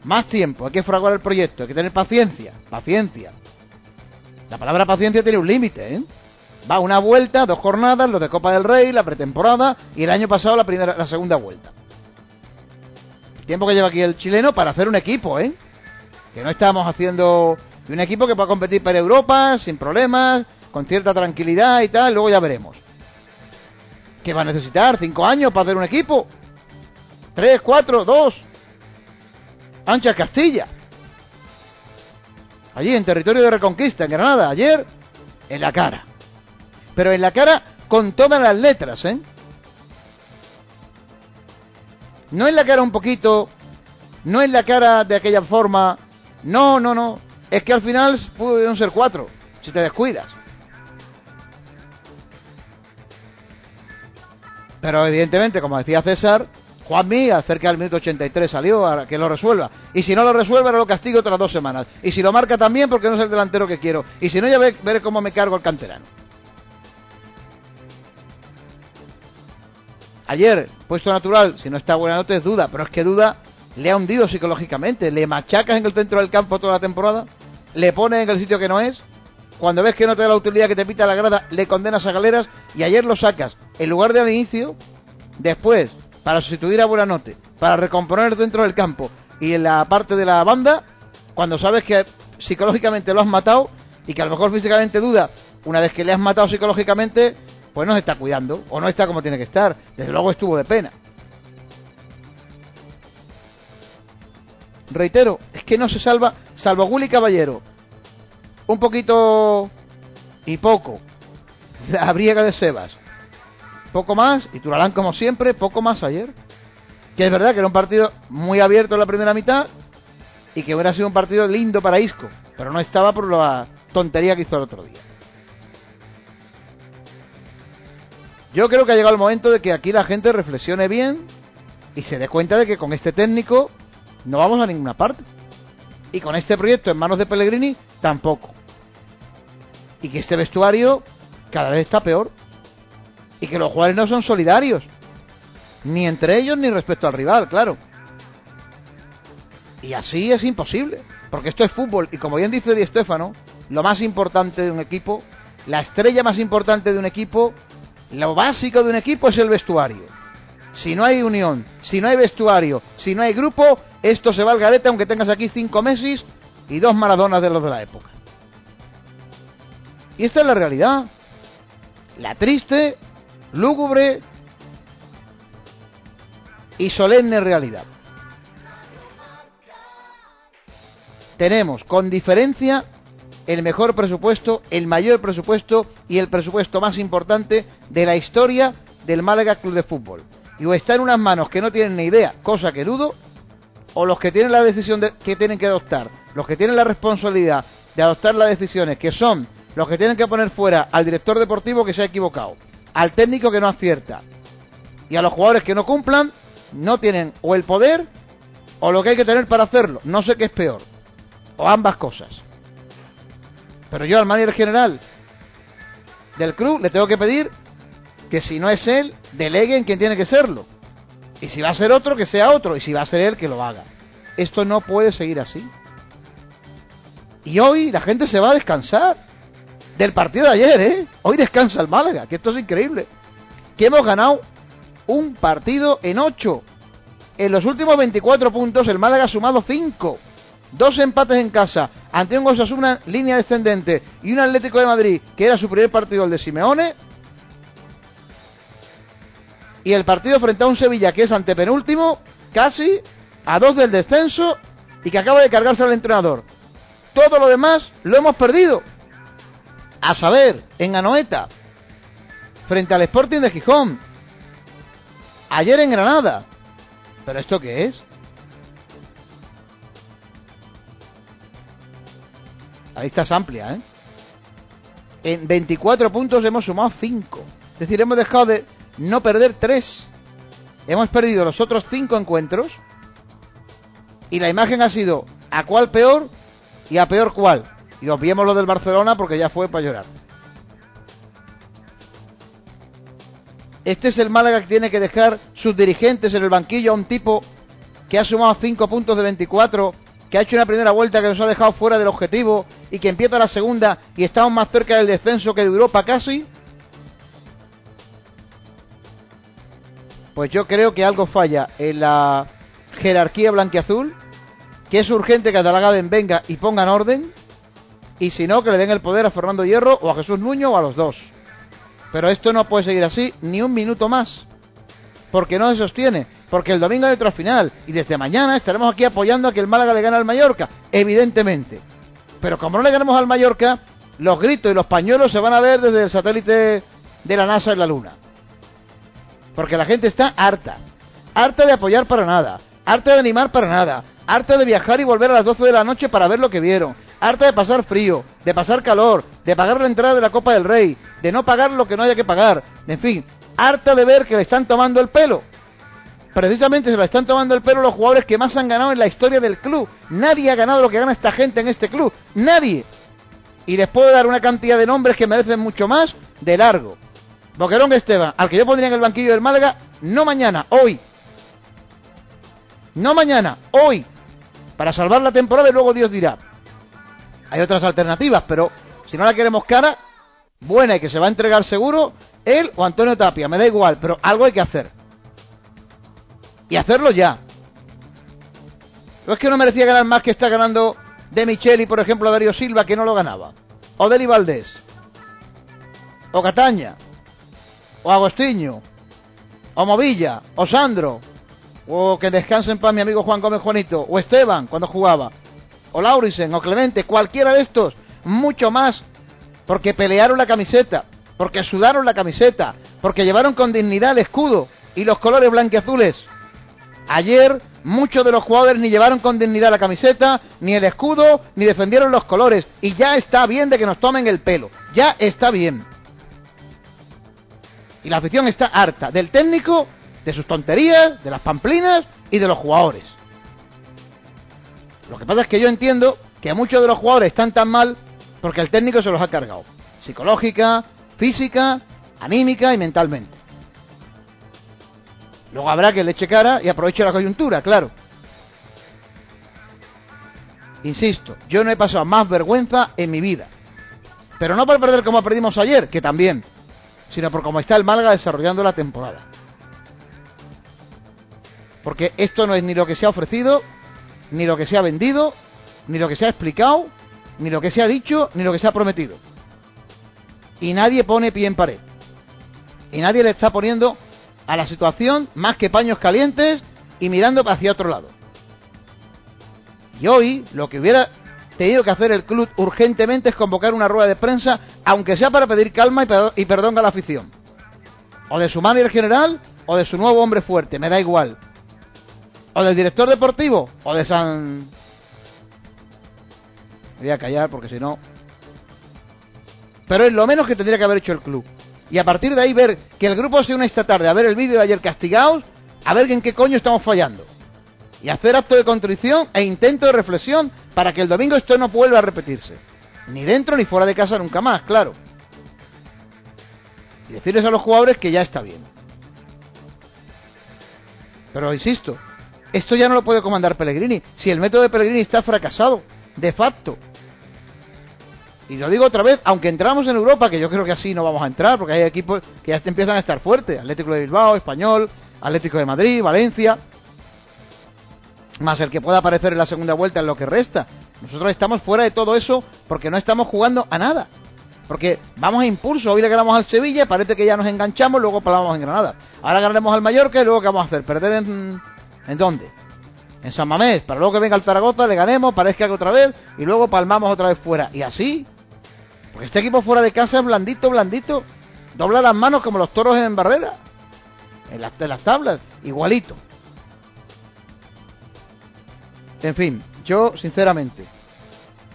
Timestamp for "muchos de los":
417.84-418.44, 436.54-436.96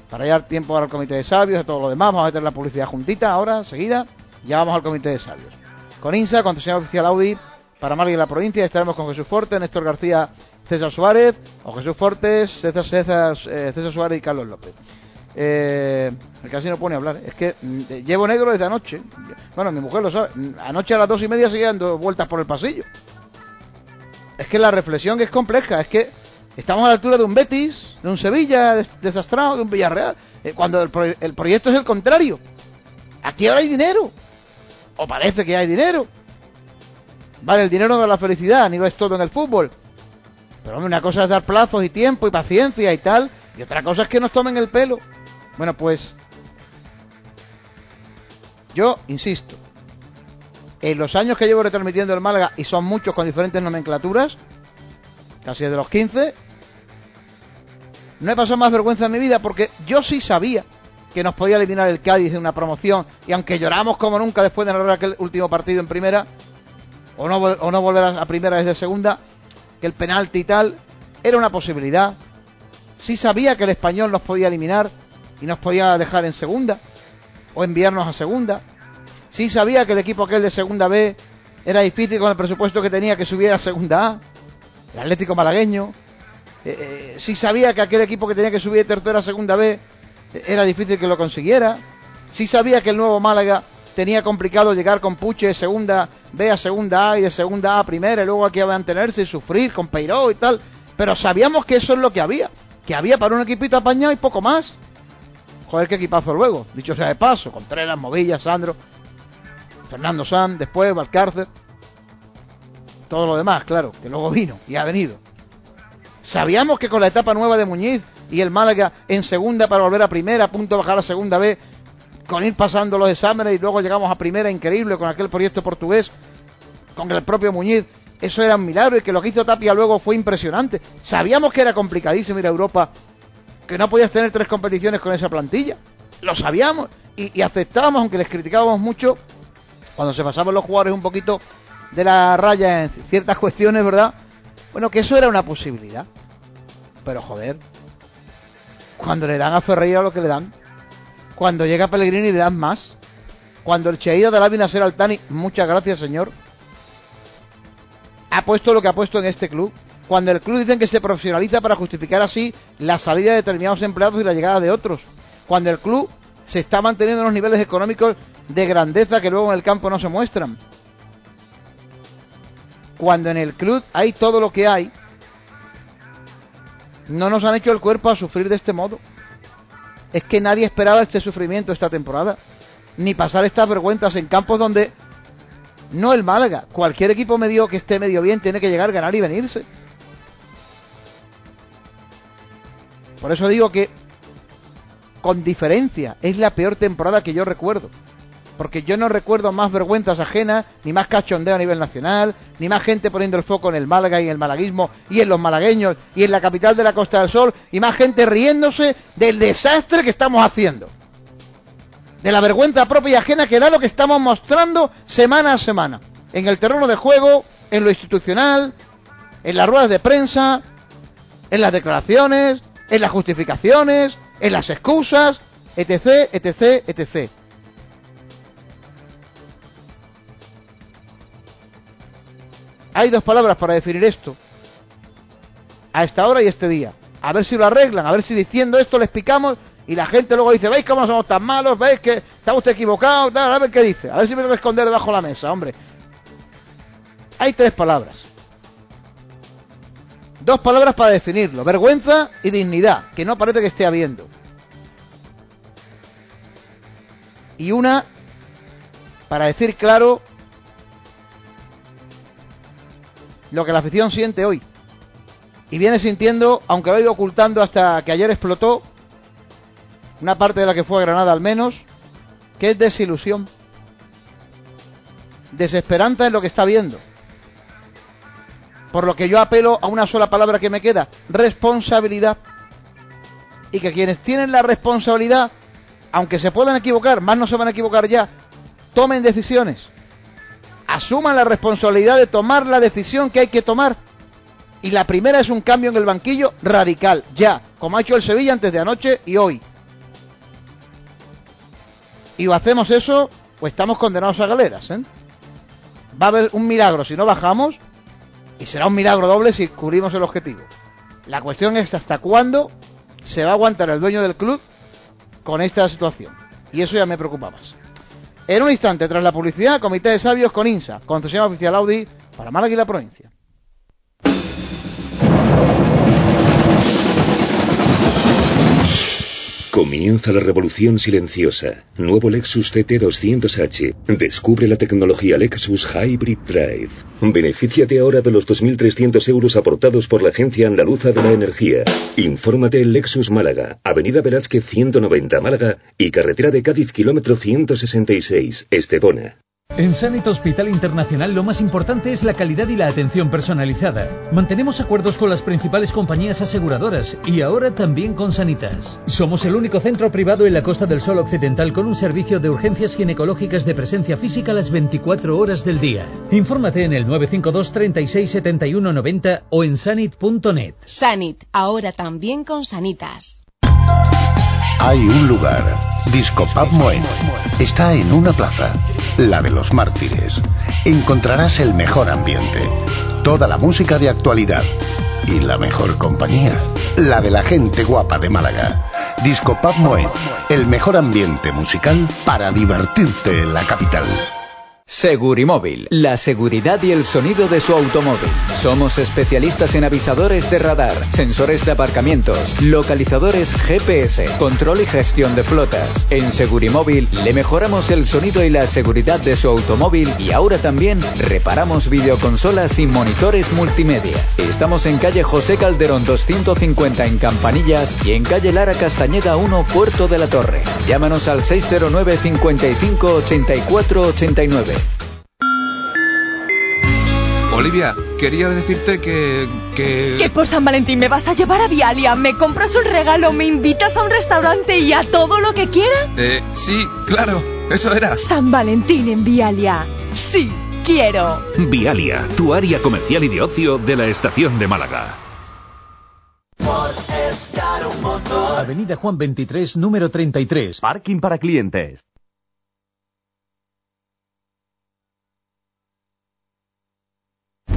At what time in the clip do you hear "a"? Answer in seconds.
1.61-1.63, 2.23-2.25, 16.95-16.97, 20.95-20.97, 26.85-26.87, 68.03-68.25, 78.07-78.13, 83.55-83.59, 84.07-84.19, 89.19-89.21, 96.51-96.55, 97.09-97.17, 97.77-97.79, 97.79-97.83, 98.59-98.67, 120.03-120.07, 120.43-120.51, 120.99-121.01, 124.11-124.15, 132.47-132.49, 149.53-149.61, 178.09-178.15, 201.55-201.59, 215.53-215.57, 235.93-236.03, 237.21-237.31, 238.07-238.11, 243.39-243.59, 244.09-244.17, 244.53-244.55, 270.99-271.05, 279.81-279.87, 287.67-287.71, 304.39-304.45, 306.27-306.29, 313.51-313.53, 431.27-431.33, 431.59-431.67, 433.97-434.03, 434.93-435.01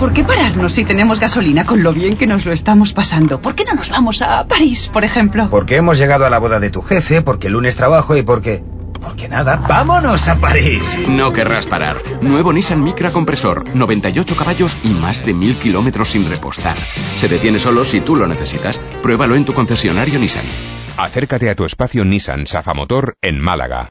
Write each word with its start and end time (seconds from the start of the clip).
¿Por 0.01 0.15
qué 0.15 0.25
pararnos 0.25 0.73
si 0.73 0.87
tenemos 0.87 1.21
gasolina 1.21 1.67
con 1.67 1.83
lo 1.83 1.93
bien 1.93 2.17
que 2.17 2.27
nos 2.27 2.47
lo 2.47 2.55
estamos 2.55 2.95
pasando? 2.95 3.43
¿Por 3.43 3.55
qué 3.55 3.67
no 3.67 3.75
nos 3.75 3.91
vamos 3.91 4.23
a 4.23 4.49
París, 4.49 4.89
por 4.91 5.05
ejemplo? 5.05 5.51
Porque 5.51 5.77
hemos 5.77 5.99
llegado 5.99 6.25
a 6.25 6.31
la 6.31 6.39
boda 6.39 6.59
de 6.59 6.71
tu 6.71 6.81
jefe, 6.81 7.21
porque 7.21 7.49
el 7.49 7.53
lunes 7.53 7.77
trabajo 7.77 8.17
y 8.17 8.23
porque... 8.23 8.65
Porque 8.99 9.29
nada, 9.29 9.57
vámonos 9.57 10.27
a 10.29 10.37
París. 10.37 10.99
No 11.07 11.35
querrás 11.35 11.67
parar. 11.67 11.99
Nuevo 12.23 12.51
Nissan 12.51 12.83
Micra 12.83 13.11
compresor, 13.11 13.67
98 13.75 14.37
caballos 14.37 14.75
y 14.83 14.89
más 14.89 15.23
de 15.27 15.35
1000 15.35 15.57
kilómetros 15.57 16.09
sin 16.09 16.27
repostar. 16.31 16.79
Se 17.19 17.29
detiene 17.29 17.59
solo 17.59 17.85
si 17.85 18.01
tú 18.01 18.17
lo 18.17 18.27
necesitas. 18.27 18.79
Pruébalo 19.03 19.37
en 19.37 19.45
tu 19.45 19.53
concesionario 19.53 20.19
Nissan. 20.19 20.47
Acércate 20.97 21.51
a 21.51 21.55
tu 21.55 21.67
espacio 21.67 22.07
Nissan 22.07 22.47
Safamotor 22.47 23.17
en 23.21 23.39
Málaga. 23.39 23.91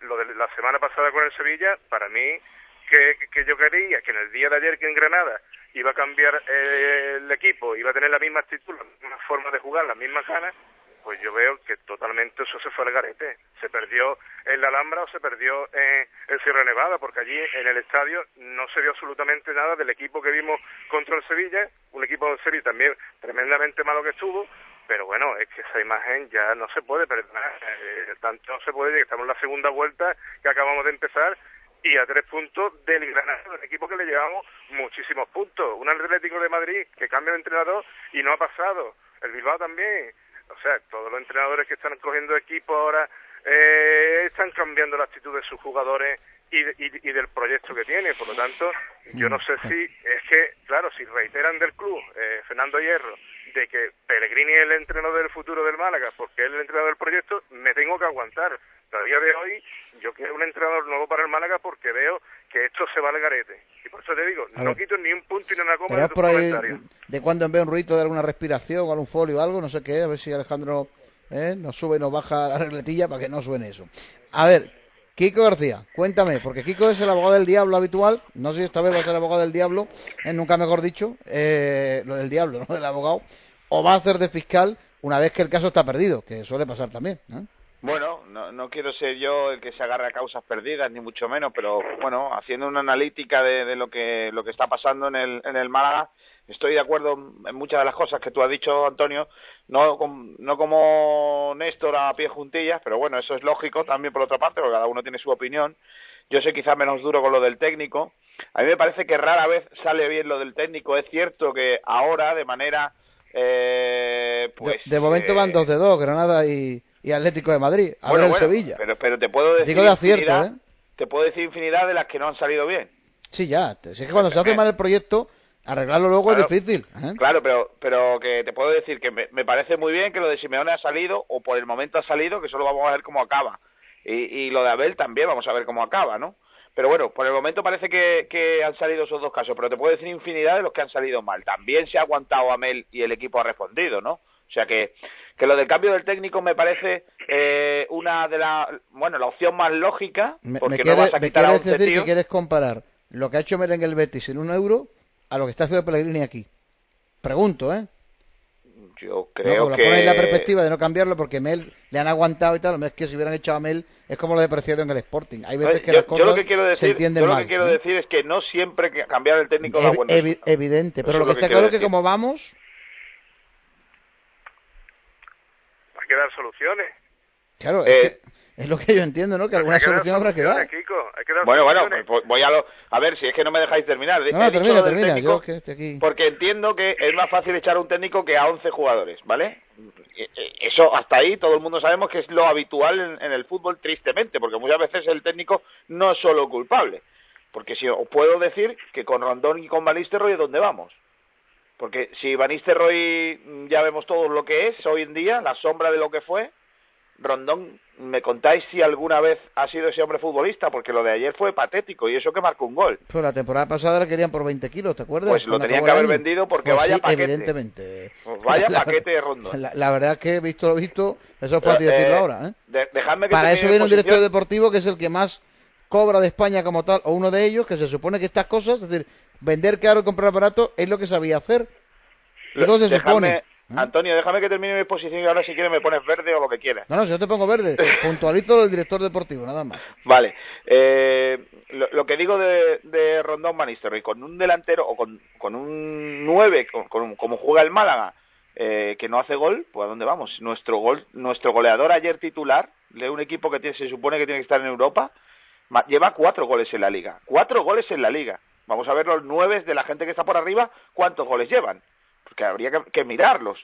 Lo 0.00 0.16
de 0.16 0.34
la 0.34 0.48
semana 0.54 0.78
pasada 0.78 1.10
con 1.10 1.22
el 1.22 1.32
Sevilla, 1.34 1.76
para 1.90 2.08
mí, 2.08 2.40
que, 2.88 3.18
que 3.30 3.44
yo 3.44 3.58
quería 3.58 4.00
que 4.00 4.12
en 4.12 4.16
el 4.16 4.32
día 4.32 4.48
de 4.48 4.56
ayer 4.56 4.78
que 4.78 4.88
en 4.88 4.94
Granada 4.94 5.38
iba 5.74 5.90
a 5.90 5.94
cambiar 5.94 6.42
eh, 6.48 7.18
el 7.18 7.30
equipo, 7.30 7.76
iba 7.76 7.90
a 7.90 7.92
tener 7.92 8.08
la 8.08 8.18
misma 8.18 8.40
actitud, 8.40 8.74
la 8.74 8.84
misma 8.84 9.18
forma 9.28 9.50
de 9.50 9.58
jugar, 9.58 9.84
las 9.84 9.98
mismas 9.98 10.26
ganas, 10.26 10.54
pues 11.02 11.20
yo 11.20 11.32
veo 11.32 11.58
que 11.64 11.76
totalmente 11.78 12.42
eso 12.42 12.58
se 12.60 12.70
fue 12.70 12.84
al 12.84 12.92
garete. 12.92 13.36
Se 13.60 13.68
perdió 13.68 14.18
en 14.44 14.60
la 14.60 14.68
Alhambra 14.68 15.02
o 15.02 15.08
se 15.08 15.20
perdió 15.20 15.68
en, 15.72 16.08
en 16.28 16.38
Sierra 16.40 16.64
Nevada, 16.64 16.98
porque 16.98 17.20
allí 17.20 17.38
en 17.54 17.66
el 17.66 17.76
estadio 17.78 18.24
no 18.36 18.68
se 18.68 18.80
vio 18.80 18.90
absolutamente 18.90 19.52
nada 19.52 19.76
del 19.76 19.90
equipo 19.90 20.22
que 20.22 20.30
vimos 20.30 20.60
contra 20.88 21.16
el 21.16 21.26
Sevilla, 21.26 21.68
un 21.92 22.04
equipo 22.04 22.28
del 22.28 22.40
Sevilla 22.40 22.64
también 22.64 22.94
tremendamente 23.20 23.84
malo 23.84 24.02
que 24.02 24.10
estuvo, 24.10 24.46
pero 24.86 25.06
bueno, 25.06 25.36
es 25.36 25.48
que 25.50 25.60
esa 25.60 25.80
imagen 25.80 26.28
ya 26.30 26.54
no 26.54 26.68
se 26.70 26.82
puede 26.82 27.06
perdonar, 27.06 27.52
eh, 27.62 28.14
tanto 28.20 28.52
no 28.52 28.60
se 28.60 28.72
puede, 28.72 28.94
que 28.94 29.02
estamos 29.02 29.24
en 29.24 29.28
la 29.28 29.40
segunda 29.40 29.70
vuelta 29.70 30.16
que 30.42 30.48
acabamos 30.48 30.84
de 30.84 30.90
empezar 30.90 31.38
y 31.82 31.96
a 31.96 32.06
tres 32.06 32.24
puntos 32.26 32.84
del 32.84 33.10
Granada, 33.10 33.42
un 33.48 33.64
equipo 33.64 33.88
que 33.88 33.96
le 33.96 34.04
llevamos 34.04 34.44
muchísimos 34.70 35.28
puntos. 35.30 35.76
Un 35.78 35.88
Atlético 35.88 36.38
de 36.40 36.48
Madrid 36.48 36.86
que 36.96 37.08
cambia 37.08 37.32
de 37.32 37.38
entrenador 37.38 37.84
y 38.12 38.22
no 38.22 38.32
ha 38.32 38.36
pasado. 38.36 38.94
El 39.22 39.32
Bilbao 39.32 39.58
también. 39.58 40.12
O 40.50 40.60
sea, 40.60 40.78
todos 40.90 41.10
los 41.10 41.20
entrenadores 41.20 41.66
que 41.66 41.74
están 41.74 41.96
cogiendo 41.98 42.36
equipo 42.36 42.74
ahora 42.74 43.08
eh, 43.44 44.24
están 44.26 44.50
cambiando 44.50 44.96
la 44.96 45.04
actitud 45.04 45.34
de 45.34 45.42
sus 45.42 45.60
jugadores 45.60 46.20
y, 46.50 46.58
y- 46.84 47.00
y 47.08 47.12
del 47.12 47.28
proyecto 47.28 47.74
que 47.74 47.84
tiene. 47.84 48.14
Por 48.14 48.28
lo 48.28 48.34
tanto, 48.34 48.70
yo 49.14 49.28
no 49.28 49.38
sé 49.40 49.54
si 49.68 49.82
es 49.84 50.22
que, 50.28 50.54
claro, 50.66 50.90
si 50.96 51.04
reiteran 51.04 51.58
del 51.58 51.72
club, 51.74 51.98
eh, 52.16 52.40
Fernando 52.48 52.78
Hierro, 52.80 53.14
de 53.54 53.66
que 53.68 53.90
Pellegrini 54.06 54.52
es 54.52 54.60
el 54.62 54.72
entrenador 54.72 55.18
del 55.22 55.30
futuro 55.30 55.64
del 55.64 55.76
Málaga, 55.76 56.12
porque 56.16 56.42
es 56.44 56.52
el 56.52 56.60
entrenador 56.60 56.90
del 56.90 56.96
proyecto, 56.98 57.42
me 57.50 57.74
tengo 57.74 57.98
que 57.98 58.04
aguantar. 58.04 58.58
A 58.92 59.04
día 59.04 59.20
de 59.20 59.34
hoy, 59.36 59.62
yo 60.02 60.12
quiero 60.12 60.34
un 60.34 60.42
entrenador 60.42 60.84
nuevo 60.88 61.06
para 61.06 61.22
el 61.22 61.28
Málaga 61.28 61.58
porque 61.60 61.92
veo 61.92 62.20
que 62.50 62.64
esto 62.66 62.84
se 62.92 63.00
va 63.00 63.10
al 63.10 63.20
garete. 63.20 63.62
Y 63.84 63.88
por 63.88 64.02
eso 64.02 64.12
te 64.16 64.26
digo, 64.26 64.46
A 64.56 64.64
no 64.64 64.70
ver. 64.74 64.78
quito 64.78 64.96
ni 64.96 65.12
un 65.12 65.22
punto 65.22 65.46
ni 65.54 65.60
una 65.60 65.76
coma 65.76 65.88
de 65.90 65.94
Tenemos 65.94 66.08
tus 66.08 66.14
por 66.16 66.24
ahí 66.24 66.34
comentarios. 66.50 66.80
de 67.06 67.20
cuando 67.20 67.44
en 67.44 67.52
vez 67.52 67.62
un 67.62 67.68
ruido 67.68 67.94
de 67.94 68.02
alguna 68.02 68.22
respiración 68.22 68.80
o 68.88 68.90
algún 68.90 69.06
folio 69.06 69.38
o 69.38 69.40
algo, 69.40 69.60
no 69.60 69.68
sé 69.68 69.80
qué, 69.84 70.00
a 70.02 70.08
ver 70.08 70.18
si 70.18 70.32
Alejandro 70.32 70.88
eh, 71.30 71.54
nos 71.56 71.76
sube 71.76 71.98
y 71.98 72.00
nos 72.00 72.10
baja 72.10 72.48
la 72.48 72.58
regletilla 72.58 73.06
para 73.06 73.20
que 73.20 73.28
no 73.28 73.40
suene 73.42 73.68
eso. 73.68 73.88
A 74.32 74.46
ver, 74.48 74.72
Kiko 75.20 75.42
García, 75.42 75.82
cuéntame, 75.94 76.40
porque 76.40 76.64
Kiko 76.64 76.88
es 76.88 76.98
el 77.02 77.10
abogado 77.10 77.34
del 77.34 77.44
diablo 77.44 77.76
habitual, 77.76 78.22
no 78.32 78.52
sé 78.52 78.60
si 78.60 78.64
esta 78.64 78.80
vez 78.80 78.94
va 78.94 79.00
a 79.00 79.02
ser 79.02 79.14
abogado 79.14 79.42
del 79.42 79.52
diablo, 79.52 79.86
eh, 80.24 80.32
nunca 80.32 80.56
mejor 80.56 80.80
dicho, 80.80 81.18
eh, 81.26 82.02
lo 82.06 82.16
del 82.16 82.30
diablo, 82.30 82.60
no 82.66 82.74
del 82.74 82.82
abogado, 82.86 83.20
o 83.68 83.84
va 83.84 83.92
a 83.92 83.96
hacer 83.96 84.16
de 84.16 84.30
fiscal 84.30 84.78
una 85.02 85.18
vez 85.18 85.32
que 85.32 85.42
el 85.42 85.50
caso 85.50 85.66
está 85.66 85.84
perdido, 85.84 86.22
que 86.22 86.42
suele 86.44 86.64
pasar 86.64 86.88
también. 86.88 87.20
Bueno, 87.82 88.20
no, 88.30 88.50
no 88.50 88.70
quiero 88.70 88.94
ser 88.94 89.18
yo 89.18 89.50
el 89.50 89.60
que 89.60 89.72
se 89.72 89.82
agarre 89.82 90.06
a 90.06 90.12
causas 90.12 90.42
perdidas, 90.44 90.90
ni 90.90 91.00
mucho 91.00 91.28
menos, 91.28 91.52
pero 91.54 91.82
bueno, 92.00 92.34
haciendo 92.34 92.66
una 92.66 92.80
analítica 92.80 93.42
de, 93.42 93.66
de 93.66 93.76
lo 93.76 93.90
que 93.90 94.30
lo 94.32 94.42
que 94.42 94.52
está 94.52 94.68
pasando 94.68 95.08
en 95.08 95.16
el, 95.16 95.42
en 95.44 95.56
el 95.56 95.68
Málaga, 95.68 96.08
estoy 96.50 96.74
de 96.74 96.80
acuerdo 96.80 97.12
en 97.46 97.54
muchas 97.54 97.80
de 97.80 97.84
las 97.84 97.94
cosas 97.94 98.20
que 98.20 98.30
tú 98.30 98.42
has 98.42 98.50
dicho, 98.50 98.86
Antonio, 98.86 99.28
no, 99.68 99.96
com- 99.96 100.34
no 100.38 100.56
como 100.56 101.52
Néstor 101.56 101.96
a 101.96 102.12
pie 102.14 102.28
juntillas, 102.28 102.80
pero 102.84 102.98
bueno, 102.98 103.18
eso 103.18 103.34
es 103.34 103.42
lógico 103.42 103.84
también 103.84 104.12
por 104.12 104.22
otra 104.22 104.38
parte, 104.38 104.60
porque 104.60 104.74
cada 104.74 104.86
uno 104.86 105.02
tiene 105.02 105.18
su 105.18 105.30
opinión. 105.30 105.76
Yo 106.28 106.40
soy 106.40 106.52
quizás 106.52 106.76
menos 106.76 107.02
duro 107.02 107.20
con 107.22 107.32
lo 107.32 107.40
del 107.40 107.58
técnico. 107.58 108.12
A 108.54 108.62
mí 108.62 108.68
me 108.68 108.76
parece 108.76 109.04
que 109.06 109.16
rara 109.16 109.46
vez 109.48 109.64
sale 109.82 110.08
bien 110.08 110.28
lo 110.28 110.38
del 110.38 110.54
técnico. 110.54 110.96
Es 110.96 111.04
cierto 111.10 111.52
que 111.52 111.78
ahora, 111.84 112.34
de 112.34 112.44
manera, 112.44 112.92
eh, 113.32 114.52
pues... 114.56 114.76
de, 114.84 114.90
de 114.96 115.00
momento 115.00 115.34
van 115.34 115.52
dos 115.52 115.66
de 115.66 115.74
dos, 115.74 115.98
Granada 116.00 116.46
y, 116.46 116.82
y 117.02 117.12
Atlético 117.12 117.52
de 117.52 117.58
Madrid, 117.58 117.92
a 118.00 118.10
bueno, 118.10 118.24
ver 118.24 118.24
el 118.24 118.30
bueno, 118.30 118.46
Sevilla. 118.46 118.76
Pero, 118.78 118.96
pero 118.96 119.18
te 119.18 119.28
puedo 119.28 119.54
decir 119.54 119.66
Digo 119.68 119.82
de 119.82 119.88
acierto, 119.90 120.22
infinidad- 120.24 120.52
¿eh? 120.54 120.60
te 120.96 121.06
puedo 121.06 121.24
decir 121.24 121.44
infinidad 121.44 121.86
de 121.86 121.94
las 121.94 122.06
que 122.06 122.18
no 122.18 122.28
han 122.28 122.36
salido 122.38 122.66
bien. 122.66 122.90
Sí, 123.30 123.46
ya, 123.48 123.76
si 123.82 123.90
es 123.90 124.06
que 124.06 124.12
cuando 124.12 124.30
se 124.30 124.38
hace 124.38 124.54
mal 124.54 124.66
el 124.66 124.76
proyecto, 124.76 125.28
arreglarlo 125.64 126.08
luego 126.08 126.24
Claro. 126.30 126.42
es 126.44 126.48
difícil. 126.48 126.86
¿eh? 126.96 127.14
Claro, 127.18 127.42
pero, 127.42 127.70
pero 127.80 128.18
que 128.20 128.42
te 128.44 128.52
puedo 128.52 128.70
decir 128.70 129.00
que 129.00 129.10
me, 129.10 129.28
me 129.32 129.44
parece 129.44 129.76
muy 129.76 129.92
bien 129.92 130.12
que 130.12 130.20
lo 130.20 130.28
de 130.28 130.38
Simeone 130.38 130.72
ha 130.72 130.78
salido, 130.78 131.24
o 131.28 131.40
por 131.42 131.58
el 131.58 131.66
momento 131.66 131.98
ha 131.98 132.02
salido, 132.06 132.40
que 132.40 132.48
solo 132.48 132.64
vamos 132.64 132.86
a 132.88 132.92
ver 132.92 133.02
cómo 133.02 133.20
acaba. 133.20 133.58
Y, 134.04 134.12
y 134.12 134.50
lo 134.50 134.62
de 134.64 134.70
Abel 134.70 134.96
también 134.96 135.28
vamos 135.28 135.46
a 135.46 135.52
ver 135.52 135.64
cómo 135.64 135.82
acaba, 135.82 136.18
¿no? 136.18 136.34
Pero 136.74 136.88
bueno, 136.88 137.10
por 137.10 137.26
el 137.26 137.32
momento 137.32 137.62
parece 137.62 137.88
que, 137.88 138.28
que 138.30 138.62
han 138.64 138.76
salido 138.78 139.04
esos 139.04 139.20
dos 139.20 139.32
casos, 139.32 139.54
pero 139.56 139.68
te 139.68 139.76
puedo 139.76 139.90
decir 139.92 140.08
infinidad 140.08 140.56
de 140.56 140.62
los 140.62 140.72
que 140.72 140.80
han 140.80 140.88
salido 140.88 141.20
mal. 141.20 141.44
También 141.44 141.86
se 141.88 141.98
ha 141.98 142.02
aguantado 142.02 142.50
Amel 142.52 142.86
y 142.92 143.02
el 143.02 143.12
equipo 143.12 143.40
ha 143.40 143.42
respondido, 143.42 144.00
¿no? 144.00 144.12
O 144.12 144.52
sea 144.52 144.66
que, 144.66 144.94
que 145.36 145.46
lo 145.46 145.56
del 145.56 145.66
cambio 145.68 145.92
del 145.92 146.04
técnico 146.04 146.40
me 146.40 146.54
parece 146.54 147.04
eh, 147.28 147.86
una 147.90 148.26
de 148.28 148.38
las, 148.38 148.68
bueno, 148.90 149.18
la 149.18 149.26
opción 149.26 149.54
más 149.56 149.72
lógica, 149.72 150.38
Me, 150.42 150.52
me 150.54 150.60
porque 150.60 150.78
no 150.78 150.82
quieres, 150.82 150.98
vas 151.00 151.14
a 151.14 151.18
me 151.18 151.26
quitar 151.26 151.44
quieres 151.44 151.60
11 151.66 151.78
decir 151.78 151.98
que 151.98 152.04
quieres 152.04 152.26
comparar 152.26 152.82
lo 153.10 153.30
que 153.30 153.36
ha 153.36 153.40
hecho 153.40 153.58
Mel 153.58 153.72
en 153.72 153.82
el 153.82 153.94
Betis 153.96 154.28
en 154.28 154.38
un 154.38 154.50
euro 154.52 154.86
a 155.30 155.38
lo 155.38 155.46
que 155.46 155.50
está 155.52 155.64
haciendo 155.64 155.84
Pellegrini 155.84 156.20
aquí. 156.22 156.46
Pregunto, 157.22 157.72
¿eh? 157.74 157.86
Yo 159.00 159.14
No, 159.14 159.28
creo 159.32 159.68
lo 159.70 159.76
que... 159.76 159.82
pones 159.84 160.00
en 160.00 160.06
la 160.06 160.14
perspectiva 160.14 160.62
de 160.62 160.68
no 160.70 160.76
cambiarlo 160.76 161.16
porque 161.16 161.40
Mel 161.40 161.72
le 161.90 161.98
han 161.98 162.06
aguantado 162.08 162.56
y 162.56 162.60
tal. 162.60 162.82
Es 162.82 162.92
que 162.92 163.06
si 163.06 163.14
hubieran 163.16 163.32
echado 163.34 163.56
a 163.56 163.60
Mel 163.60 163.84
es 164.08 164.18
como 164.18 164.34
lo 164.34 164.40
de 164.42 164.48
Preciado 164.48 164.82
en 164.82 164.90
el 164.90 164.96
Sporting. 164.98 165.42
Hay 165.46 165.56
veces 165.56 165.76
Oye, 165.76 165.82
que 165.82 165.86
yo, 165.92 165.96
las 165.96 166.04
yo 166.04 166.08
cosas 166.08 166.26
lo 166.26 166.34
que 166.34 166.44
quiero 166.44 166.62
se 166.64 166.68
decir, 166.70 166.90
entienden 166.90 167.22
yo 167.22 167.26
lo 167.28 167.32
mal. 167.34 167.42
que 167.44 167.48
quiero 167.48 167.68
¿eh? 167.68 167.72
decir 167.72 167.96
es 167.96 168.06
que 168.06 168.22
no 168.24 168.42
siempre 168.42 168.90
que 168.90 169.06
cambiar 169.06 169.38
el 169.38 169.48
técnico 169.48 169.80
buen 169.80 170.08
evi- 170.08 170.22
resultado. 170.22 170.52
evidente, 170.52 171.02
pero 171.04 171.18
lo 171.18 171.24
es 171.24 171.28
que 171.28 171.28
lo 171.28 171.34
que 171.34 171.40
está 171.40 171.48
claro 171.48 171.66
es 171.68 171.72
que 171.72 171.80
como 171.80 172.02
vamos, 172.02 172.54
Hay 176.00 176.06
que 176.08 176.14
dar 176.16 176.30
soluciones. 176.34 176.86
claro, 177.58 177.86
Eh, 177.86 178.02
es, 178.06 178.12
que 178.14 178.20
es 178.60 178.68
lo 178.68 178.78
que 178.78 178.94
yo 178.94 179.02
entiendo, 179.02 179.36
¿no? 179.38 179.48
Que 179.48 179.56
alguna 179.56 179.76
Hay 179.76 179.80
que 179.80 179.86
dar 179.86 179.94
solución 179.96 180.16
habrá 180.16 180.34
que 180.34 180.42
dar. 180.42 180.54
soluciones, 180.56 180.82
Kiko. 180.86 181.10
Hay 181.16 181.24
que 181.24 181.32
dar 181.34 181.44
Bueno, 181.44 181.64
bueno, 181.64 181.80
soluciones. 181.80 182.06
pues 182.06 182.26
voy 182.26 182.42
a 182.42 182.50
lo... 182.50 182.66
A 182.90 183.00
ver, 183.00 183.18
si 183.18 183.26
es 183.26 183.34
que 183.34 183.44
no 183.44 183.50
me 183.50 183.60
dejáis 183.60 183.86
terminar. 183.86 184.20
No, 184.20 184.26
He 184.28 184.32
no, 184.32 184.38
dicho 184.38 184.52
termina, 184.52 184.84
termina. 184.84 185.06
técnico 185.14 185.32
Yo 185.36 185.40
que 185.40 185.52
estoy 185.56 185.74
aquí. 185.74 185.98
Porque 186.00 186.26
entiendo 186.28 186.74
que 186.76 186.96
es 186.98 187.14
más 187.14 187.30
fácil 187.30 187.54
echar 187.56 187.76
a 187.76 187.80
un 187.80 187.88
técnico 187.88 188.24
que 188.24 188.36
a 188.36 188.46
11 188.48 188.70
jugadores, 188.70 189.18
¿vale? 189.24 189.58
Eh, 190.16 190.28
eh, 190.36 190.52
Eso 190.62 190.94
hasta 190.94 191.16
ahí 191.16 191.36
todo 191.38 191.54
el 191.54 191.60
mundo 191.60 191.80
sabemos 191.80 192.10
que 192.10 192.20
es 192.20 192.30
lo 192.30 192.46
habitual 192.46 192.98
en, 193.00 193.22
en 193.22 193.32
el 193.32 193.44
fútbol, 193.46 193.78
tristemente, 193.80 194.38
porque 194.40 194.58
muchas 194.58 194.78
veces 194.78 195.06
el 195.08 195.22
técnico 195.22 195.62
no 195.88 196.12
es 196.12 196.18
solo 196.18 196.48
culpable. 196.48 197.02
Porque 197.52 197.74
si 197.76 197.88
os 197.88 198.06
puedo 198.08 198.38
decir 198.38 198.76
que 198.92 199.04
con 199.04 199.22
Rondón 199.22 199.58
y 199.62 199.66
con 199.68 199.84
Van 199.84 199.96
Nistelrooy, 199.96 200.36
¿dónde 200.36 200.60
vamos? 200.60 200.92
Porque 201.76 202.10
si 202.20 202.36
Van 202.36 202.50
Nistelrooy 202.50 203.40
mm, 203.44 203.66
ya 203.68 203.82
vemos 203.82 204.04
todo 204.06 204.28
lo 204.28 204.44
que 204.44 204.68
es 204.68 204.86
hoy 204.86 205.02
en 205.02 205.14
día, 205.14 205.40
la 205.40 205.54
sombra 205.56 205.90
de 205.90 205.98
lo 205.98 206.10
que 206.10 206.20
fue, 206.20 206.50
Rondón, 207.22 207.78
¿me 207.98 208.22
contáis 208.22 208.64
si 208.70 208.80
alguna 208.80 209.20
vez 209.20 209.38
ha 209.54 209.68
sido 209.68 209.88
ese 209.88 210.00
hombre 210.02 210.18
futbolista? 210.18 210.70
Porque 210.70 210.90
lo 210.92 211.02
de 211.02 211.12
ayer 211.12 211.34
fue 211.36 211.52
patético 211.52 212.08
y 212.08 212.16
eso 212.16 212.32
que 212.32 212.40
marcó 212.40 212.64
un 212.64 212.74
gol. 212.74 212.98
Pues 213.08 213.22
la 213.22 213.32
temporada 213.32 213.66
pasada 213.66 213.98
la 214.00 214.06
querían 214.06 214.30
por 214.30 214.42
20 214.42 214.70
kilos, 214.70 214.96
¿te 214.96 215.02
acuerdas? 215.02 215.30
Pues 215.30 215.42
lo 215.44 215.50
Cuando 215.58 215.66
tenían 215.66 215.84
que 215.84 215.90
haber 215.90 216.06
vendido 216.06 216.48
porque 216.48 216.70
Pues 216.70 216.80
vaya 216.80 216.94
sí, 216.96 217.00
paquete. 217.02 217.22
evidentemente. 217.24 218.12
Pues 218.24 218.42
vaya 218.42 218.66
La- 218.70 218.84
paquete 218.84 219.10
de 219.10 219.20
Rondón. 219.20 219.60
La, 219.60 219.70
la 219.74 219.90
verdad 219.90 220.12
es 220.12 220.18
que, 220.18 220.40
visto 220.40 220.68
lo 220.68 220.74
visto, 220.76 221.18
eso 221.40 221.56
es 221.58 221.62
fácil 221.64 221.88
Eh, 221.88 221.92
decirlo 221.92 222.14
eh, 222.14 222.18
ahora, 222.18 222.48
¿eh? 222.48 222.52
de- 222.68 222.88
dejadme 222.94 223.28
que 223.28 223.32
Para 223.32 223.52
eso 223.52 223.68
viene 223.68 223.84
un 223.84 223.90
director 223.90 224.18
deportivo 224.20 224.70
que 224.70 224.78
es 224.78 224.86
el 224.86 224.96
que 224.96 225.10
más 225.10 225.42
cobra 225.90 226.20
de 226.20 226.28
España 226.28 226.62
como 226.62 226.84
tal, 226.84 227.02
o 227.04 227.12
uno 227.12 227.30
de 227.30 227.44
ellos, 227.44 227.66
que 227.66 227.76
se 227.76 227.86
supone 227.88 228.18
que 228.18 228.24
estas 228.26 228.46
cosas, 228.46 228.80
es 228.80 228.88
decir, 228.88 229.06
vender 229.40 229.78
caro 229.78 230.00
y 230.00 230.04
comprar 230.04 230.32
barato, 230.32 230.72
es 230.76 230.88
lo 230.88 230.96
que 230.96 231.06
sabía 231.06 231.36
hacer. 231.36 231.66
¿Y 232.54 232.64
cómo 232.64 232.78
se 232.78 232.88
supone? 232.88 233.42
Antonio, 233.76 234.16
déjame 234.16 234.40
que 234.40 234.48
termine 234.48 234.74
mi 234.74 234.80
exposición 234.80 235.20
y 235.22 235.26
ahora 235.26 235.42
si 235.44 235.54
quieres 235.54 235.70
me 235.70 235.80
pones 235.80 236.04
verde 236.04 236.34
o 236.34 236.40
lo 236.40 236.48
que 236.48 236.58
quieras. 236.58 236.88
No, 236.90 236.96
no, 236.96 237.04
si 237.04 237.10
yo 237.10 237.18
te 237.18 237.26
pongo 237.26 237.46
verde, 237.46 237.76
puntualizo 238.02 238.60
del 238.60 238.70
director 238.70 239.00
deportivo, 239.00 239.46
nada 239.46 239.62
más. 239.64 239.80
Vale, 240.04 240.34
eh, 240.66 241.38
lo, 241.70 241.88
lo 241.92 242.06
que 242.06 242.16
digo 242.16 242.36
de, 242.38 242.80
de 242.82 243.22
Rondón 243.22 243.56
Nistelrooy, 243.66 244.02
con 244.02 244.22
un 244.22 244.38
delantero 244.38 244.86
o 244.86 244.96
con, 244.96 245.20
con 245.38 245.54
un 245.54 246.24
9, 246.26 246.66
con, 246.72 246.88
con- 246.88 247.16
como 247.16 247.36
juega 247.36 247.62
el 247.62 247.70
Málaga, 247.70 248.14
eh, 248.56 248.96
que 248.98 249.08
no 249.08 249.20
hace 249.20 249.34
gol, 249.36 249.64
pues 249.72 249.86
¿a 249.86 249.88
dónde 249.88 250.04
vamos? 250.04 250.30
Nuestro 250.40 250.78
gol, 250.78 251.06
nuestro 251.12 251.52
goleador 251.52 251.92
ayer 251.92 252.18
titular 252.18 252.68
de 252.90 253.08
un 253.08 253.20
equipo 253.20 253.50
que 253.50 253.60
tiene- 253.60 253.76
se 253.76 253.88
supone 253.88 254.18
que 254.18 254.26
tiene 254.26 254.40
que 254.40 254.44
estar 254.44 254.60
en 254.60 254.66
Europa, 254.66 255.12
lleva 255.86 256.12
cuatro 256.14 256.46
goles 256.46 256.72
en 256.74 256.80
la 256.80 256.90
liga. 256.90 257.20
Cuatro 257.24 257.62
goles 257.62 257.88
en 257.90 258.02
la 258.02 258.10
liga. 258.10 258.40
Vamos 258.66 258.88
a 258.88 258.94
ver 258.94 259.06
los 259.06 259.24
nueve 259.24 259.62
de 259.62 259.74
la 259.74 259.84
gente 259.84 260.04
que 260.04 260.10
está 260.10 260.24
por 260.24 260.36
arriba, 260.36 260.70
cuántos 260.94 261.26
goles 261.26 261.48
llevan. 261.48 261.80
Porque 262.40 262.44
habría 262.44 262.70
que, 262.70 262.90
que 262.90 263.04
mirarlos. 263.04 263.58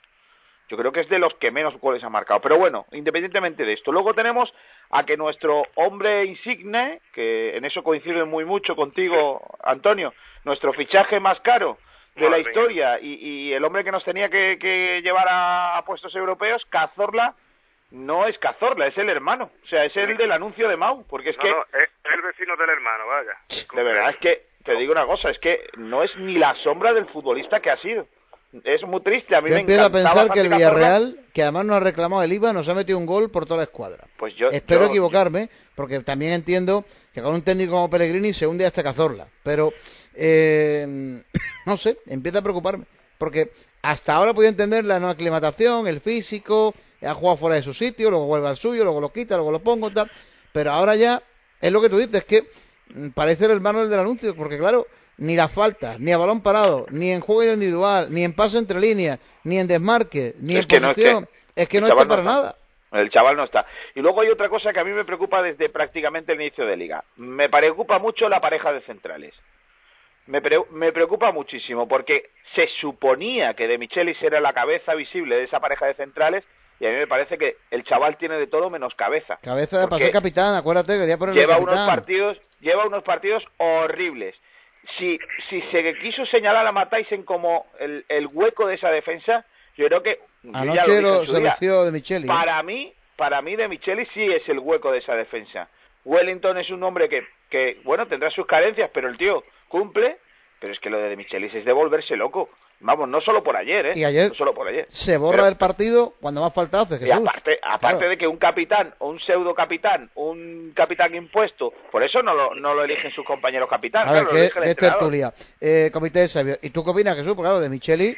Yo 0.69 0.77
creo 0.77 0.93
que 0.93 1.01
es 1.01 1.09
de 1.09 1.19
los 1.19 1.33
que 1.35 1.51
menos 1.51 1.79
goles 1.81 2.03
ha 2.05 2.11
marcado. 2.11 2.41
Pero 2.41 2.59
bueno, 2.59 2.87
independientemente 2.93 3.65
de 3.65 3.73
esto. 3.73 3.93
Luego 3.93 4.15
tenemos 4.15 4.53
a 4.91 5.05
que 5.05 5.17
nuestro 5.17 5.63
hombre 5.77 6.25
insigne, 6.25 7.01
que 7.13 7.57
en 7.57 7.65
eso 7.65 7.83
coincide 7.83 8.25
muy 8.25 8.45
mucho 8.45 8.75
contigo, 8.75 9.41
Antonio, 9.63 10.13
nuestro 10.45 10.73
fichaje 10.73 11.21
más 11.21 11.41
caro 11.41 11.79
de 12.17 12.31
la 12.31 12.39
historia 12.39 12.99
y, 13.01 13.15
y 13.15 13.53
el 13.53 13.63
hombre 13.65 13.85
que 13.85 13.93
nos 13.93 14.03
tenía 14.05 14.29
que, 14.29 14.59
que 14.59 15.01
llevar 15.03 15.29
a, 15.29 15.79
a 15.79 15.85
puestos 15.85 16.15
europeos, 16.15 16.65
Cazorla, 16.71 17.35
no 17.91 18.27
es 18.27 18.39
Cazorla, 18.39 18.87
es 18.89 18.99
el 18.99 19.09
hermano. 19.09 19.51
O 19.65 19.67
sea, 19.69 19.85
es 19.85 19.97
el 19.97 20.17
del 20.17 20.33
anuncio 20.33 20.69
de 20.69 20.77
Mau. 20.77 21.05
Porque 21.09 21.31
es 21.31 21.37
no, 21.37 21.43
que, 21.43 21.51
no, 21.51 21.63
es 21.63 21.91
el 22.13 22.23
vecino 22.23 22.57
del 22.57 22.71
hermano, 22.71 23.07
vaya. 23.07 23.37
de 23.75 23.83
verdad, 23.83 24.11
es 24.11 24.17
que, 24.17 24.43
te 24.65 24.75
digo 24.77 24.93
una 24.93 25.07
cosa, 25.07 25.31
es 25.31 25.39
que 25.39 25.69
no 25.77 26.03
es 26.03 26.15
ni 26.17 26.39
la 26.39 26.55
sombra 26.57 26.93
del 26.93 27.07
futbolista 27.07 27.61
que 27.61 27.71
ha 27.71 27.77
sido. 27.79 28.07
Es 28.65 28.83
muy 28.83 29.01
triste, 29.03 29.35
a 29.37 29.41
mí 29.41 29.49
Yo 29.51 29.55
me 29.55 29.61
empiezo 29.61 29.85
a 29.85 29.91
pensar 29.91 30.31
que 30.31 30.41
el. 30.41 30.49
Villarreal, 30.49 31.21
que 31.33 31.43
además 31.43 31.67
no 31.67 31.75
ha 31.75 31.81
reclamado 31.81 32.23
el 32.23 32.33
IVA, 32.33 32.53
nos 32.53 32.69
ha 32.69 32.75
metido 32.75 32.99
un 32.99 33.07
gol 33.07 33.31
por 33.31 33.45
toda 33.45 33.59
la 33.59 33.65
escuadra. 33.65 34.07
Pues 34.17 34.35
yo, 34.37 34.49
Espero 34.49 34.85
yo- 34.85 34.91
equivocarme, 34.91 35.49
porque 35.75 36.01
también 36.01 36.33
entiendo 36.33 36.85
que 37.13 37.23
con 37.23 37.35
un 37.35 37.43
técnico 37.43 37.73
como 37.73 37.91
Pellegrini 37.91 38.33
se 38.33 38.47
hunde 38.47 38.67
hasta 38.67 38.83
Cazorla. 38.83 39.27
Pero, 39.43 39.73
eh, 40.15 41.23
no 41.67 41.77
sé, 41.77 41.99
empieza 42.07 42.39
a 42.39 42.43
preocuparme. 42.43 42.85
Porque 43.19 43.51
hasta 43.83 44.15
ahora 44.15 44.35
podía 44.35 44.49
entender 44.51 44.85
la 44.85 45.01
no 45.01 45.09
aclimatación, 45.09 45.87
el 45.87 46.01
físico, 46.01 46.75
ha 47.03 47.15
jugado 47.15 47.37
fuera 47.37 47.57
de 47.57 47.63
su 47.63 47.73
sitio, 47.75 48.11
luego 48.11 48.27
vuelve 48.27 48.49
al 48.49 48.57
suyo, 48.57 48.85
luego 48.85 49.01
lo 49.01 49.13
quita, 49.13 49.37
luego 49.37 49.53
lo 49.53 49.61
pongo, 49.61 49.91
tal. 49.91 50.11
Pero 50.53 50.73
ahora 50.73 50.97
ya, 50.97 51.23
es 51.61 51.73
lo 51.73 51.81
que 51.81 51.89
tú 51.89 51.99
dices, 51.99 52.25
que 52.25 52.45
mm, 52.95 53.09
parece 53.11 53.47
el 53.47 53.53
hermano 53.53 53.87
del 53.87 53.99
anuncio, 54.01 54.35
porque 54.35 54.59
claro, 54.59 54.87
ni 55.19 55.35
las 55.37 55.53
faltas, 55.53 55.99
ni 56.01 56.13
a 56.13 56.19
balón 56.19 56.43
parado, 56.43 56.87
ni 56.91 57.11
en 57.11 57.21
juego 57.21 57.53
individual, 57.53 58.09
ni 58.11 58.25
en 58.25 58.35
paso 58.35 58.59
entre 58.59 58.79
líneas, 58.81 59.19
ni 59.45 59.59
en 59.59 59.67
desmarque, 59.67 60.35
ni 60.41 60.55
Es 60.57 60.63
en 60.63 60.69
que 60.69 60.81
no, 60.81 60.91
es 60.91 60.95
que 60.97 61.03
posición, 61.03 61.29
es 61.55 61.69
que 61.69 61.77
el 61.79 61.83
no 61.85 61.89
está 61.89 62.07
para 62.07 62.21
está. 62.23 62.33
nada. 62.35 62.55
El 62.93 63.11
chaval 63.11 63.37
no 63.37 63.45
está. 63.45 63.67
Y 63.95 64.01
luego 64.01 64.21
hay 64.21 64.31
otra 64.31 64.49
cosa 64.49 64.73
que 64.73 64.81
a 64.81 64.85
mí 64.85 64.93
me 64.93 65.05
preocupa 65.05 65.43
desde 65.43 65.69
prácticamente 65.69 66.33
el 66.33 66.41
inicio 66.41 66.65
de 66.65 66.77
liga. 66.77 67.03
Me 67.17 67.49
preocupa 67.49 67.99
mucho 67.99 68.29
la 68.29 68.41
pareja 68.41 68.73
de 68.73 68.81
centrales. 68.83 69.35
Me, 70.27 70.41
pre- 70.41 70.65
me 70.71 70.93
preocupa 70.93 71.31
muchísimo 71.31 71.87
porque 71.87 72.31
se 72.55 72.67
suponía 72.81 73.55
que 73.55 73.69
De 73.69 73.79
Michelis 73.79 74.21
era 74.23 74.41
la 74.41 74.53
cabeza 74.53 74.95
visible 74.95 75.37
de 75.37 75.45
esa 75.45 75.61
pareja 75.61 75.87
de 75.87 75.95
centrales 75.95 76.45
y 76.81 76.87
a 76.87 76.91
mí 76.91 76.97
me 76.97 77.07
parece 77.07 77.39
que 77.39 77.57
el 77.71 77.85
chaval 77.85 78.17
tiene 78.19 78.37
de 78.37 78.47
todo 78.47 78.69
menos 78.71 78.95
cabeza. 78.95 79.39
Cabeza 79.43 79.81
de 79.81 79.89
pasar 79.89 80.11
capitán, 80.11 80.55
acuérdate 80.57 80.95
que 80.95 81.01
quería 81.01 81.19
ponerle 81.19 81.41
lleva 81.41 81.55
capitán. 81.55 81.75
unos 81.75 81.87
partidos 81.87 82.39
lleva 82.61 82.87
unos 82.87 83.03
partidos 83.05 83.45
horribles 83.59 84.35
si 84.99 85.19
si 85.49 85.61
se 85.71 85.95
quiso 85.99 86.25
señalar 86.27 86.67
a 86.67 86.73
Mataisen 86.73 87.23
como 87.25 87.67
el, 87.79 88.05
el 88.09 88.29
hueco 88.33 88.67
de 88.67 88.75
esa 88.75 88.91
defensa 88.91 89.45
yo 89.77 89.87
creo 89.87 90.03
que 90.03 90.21
Anoche 90.53 91.03
lo, 91.03 91.27
se 91.27 91.41
lució 91.41 91.85
de 91.85 91.93
Micheli. 91.93 92.25
¿eh? 92.25 92.29
para 92.29 92.63
mí 92.63 92.93
para 93.17 93.43
mí 93.43 93.57
de 93.57 93.69
Micheli 93.69 94.07
sí 94.15 94.25
es 94.25 94.49
el 94.49 94.59
hueco 94.59 94.93
de 94.93 94.99
esa 94.99 95.15
defensa 95.15 95.69
Wellington 96.05 96.59
es 96.59 96.71
un 96.71 96.83
hombre 96.83 97.09
que 97.09 97.27
que 97.51 97.81
bueno 97.85 98.07
tendrá 98.07 98.31
sus 98.31 98.47
carencias 98.47 98.91
pero 98.93 99.09
el 99.09 99.17
tío 99.17 99.45
cumple 99.69 100.19
pero 100.61 100.73
es 100.73 100.81
que 100.81 100.91
lo 100.91 100.99
de 100.99 101.17
Michelis 101.17 101.55
es 101.55 101.65
de 101.65 101.73
volverse 101.73 102.17
loco 102.17 102.49
Vamos, 102.79 103.09
no 103.09 103.23
solo 103.23 103.43
por 103.43 103.57
ayer, 103.57 103.87
¿eh? 103.87 103.93
Y 103.97 104.05
ayer 104.05 104.29
No 104.29 104.35
solo 104.35 104.53
por 104.53 104.69
ayer. 104.69 104.85
Se 104.91 105.17
borra 105.17 105.37
Pero- 105.39 105.49
el 105.49 105.57
partido 105.57 106.13
cuando 106.21 106.43
más 106.43 106.53
falta 106.53 106.83
hace, 106.83 106.97
Y 106.97 106.99
Jesús. 107.09 107.27
aparte, 107.27 107.59
aparte 107.63 107.97
Claro. 107.97 108.11
de 108.11 108.19
que 108.19 108.27
un 108.27 108.37
capitán, 108.37 108.95
un 108.99 109.19
pseudo 109.19 109.55
capitán, 109.55 110.11
un 110.15 110.73
capitán 110.77 111.15
impuesto, 111.15 111.73
por 111.91 112.03
eso 112.03 112.21
no 112.23 112.35
lo, 112.35 112.55
no 112.55 112.75
lo 112.75 112.85
eligen 112.85 113.11
sus 113.13 113.25
compañeros 113.25 113.71
capitanes. 113.71 114.09
A 114.11 114.13
ver, 114.13 114.23
claro, 114.25 114.35
lo 114.35 114.37
¿qué, 114.37 114.41
elige 114.45 114.59
el 114.59 114.65
entrenador. 114.69 114.99
tertulia? 115.01 115.33
Eh, 115.59 115.91
comité 115.91 116.21
de 116.21 116.29
sabios. 116.29 116.59
¿Y 116.61 116.69
tú 116.69 116.85
qué 116.85 116.91
opinas, 116.91 117.17
Jesús? 117.17 117.31
Porque 117.35 117.47
claro, 117.49 117.61
de 117.61 117.71
Micheli, 117.71 118.09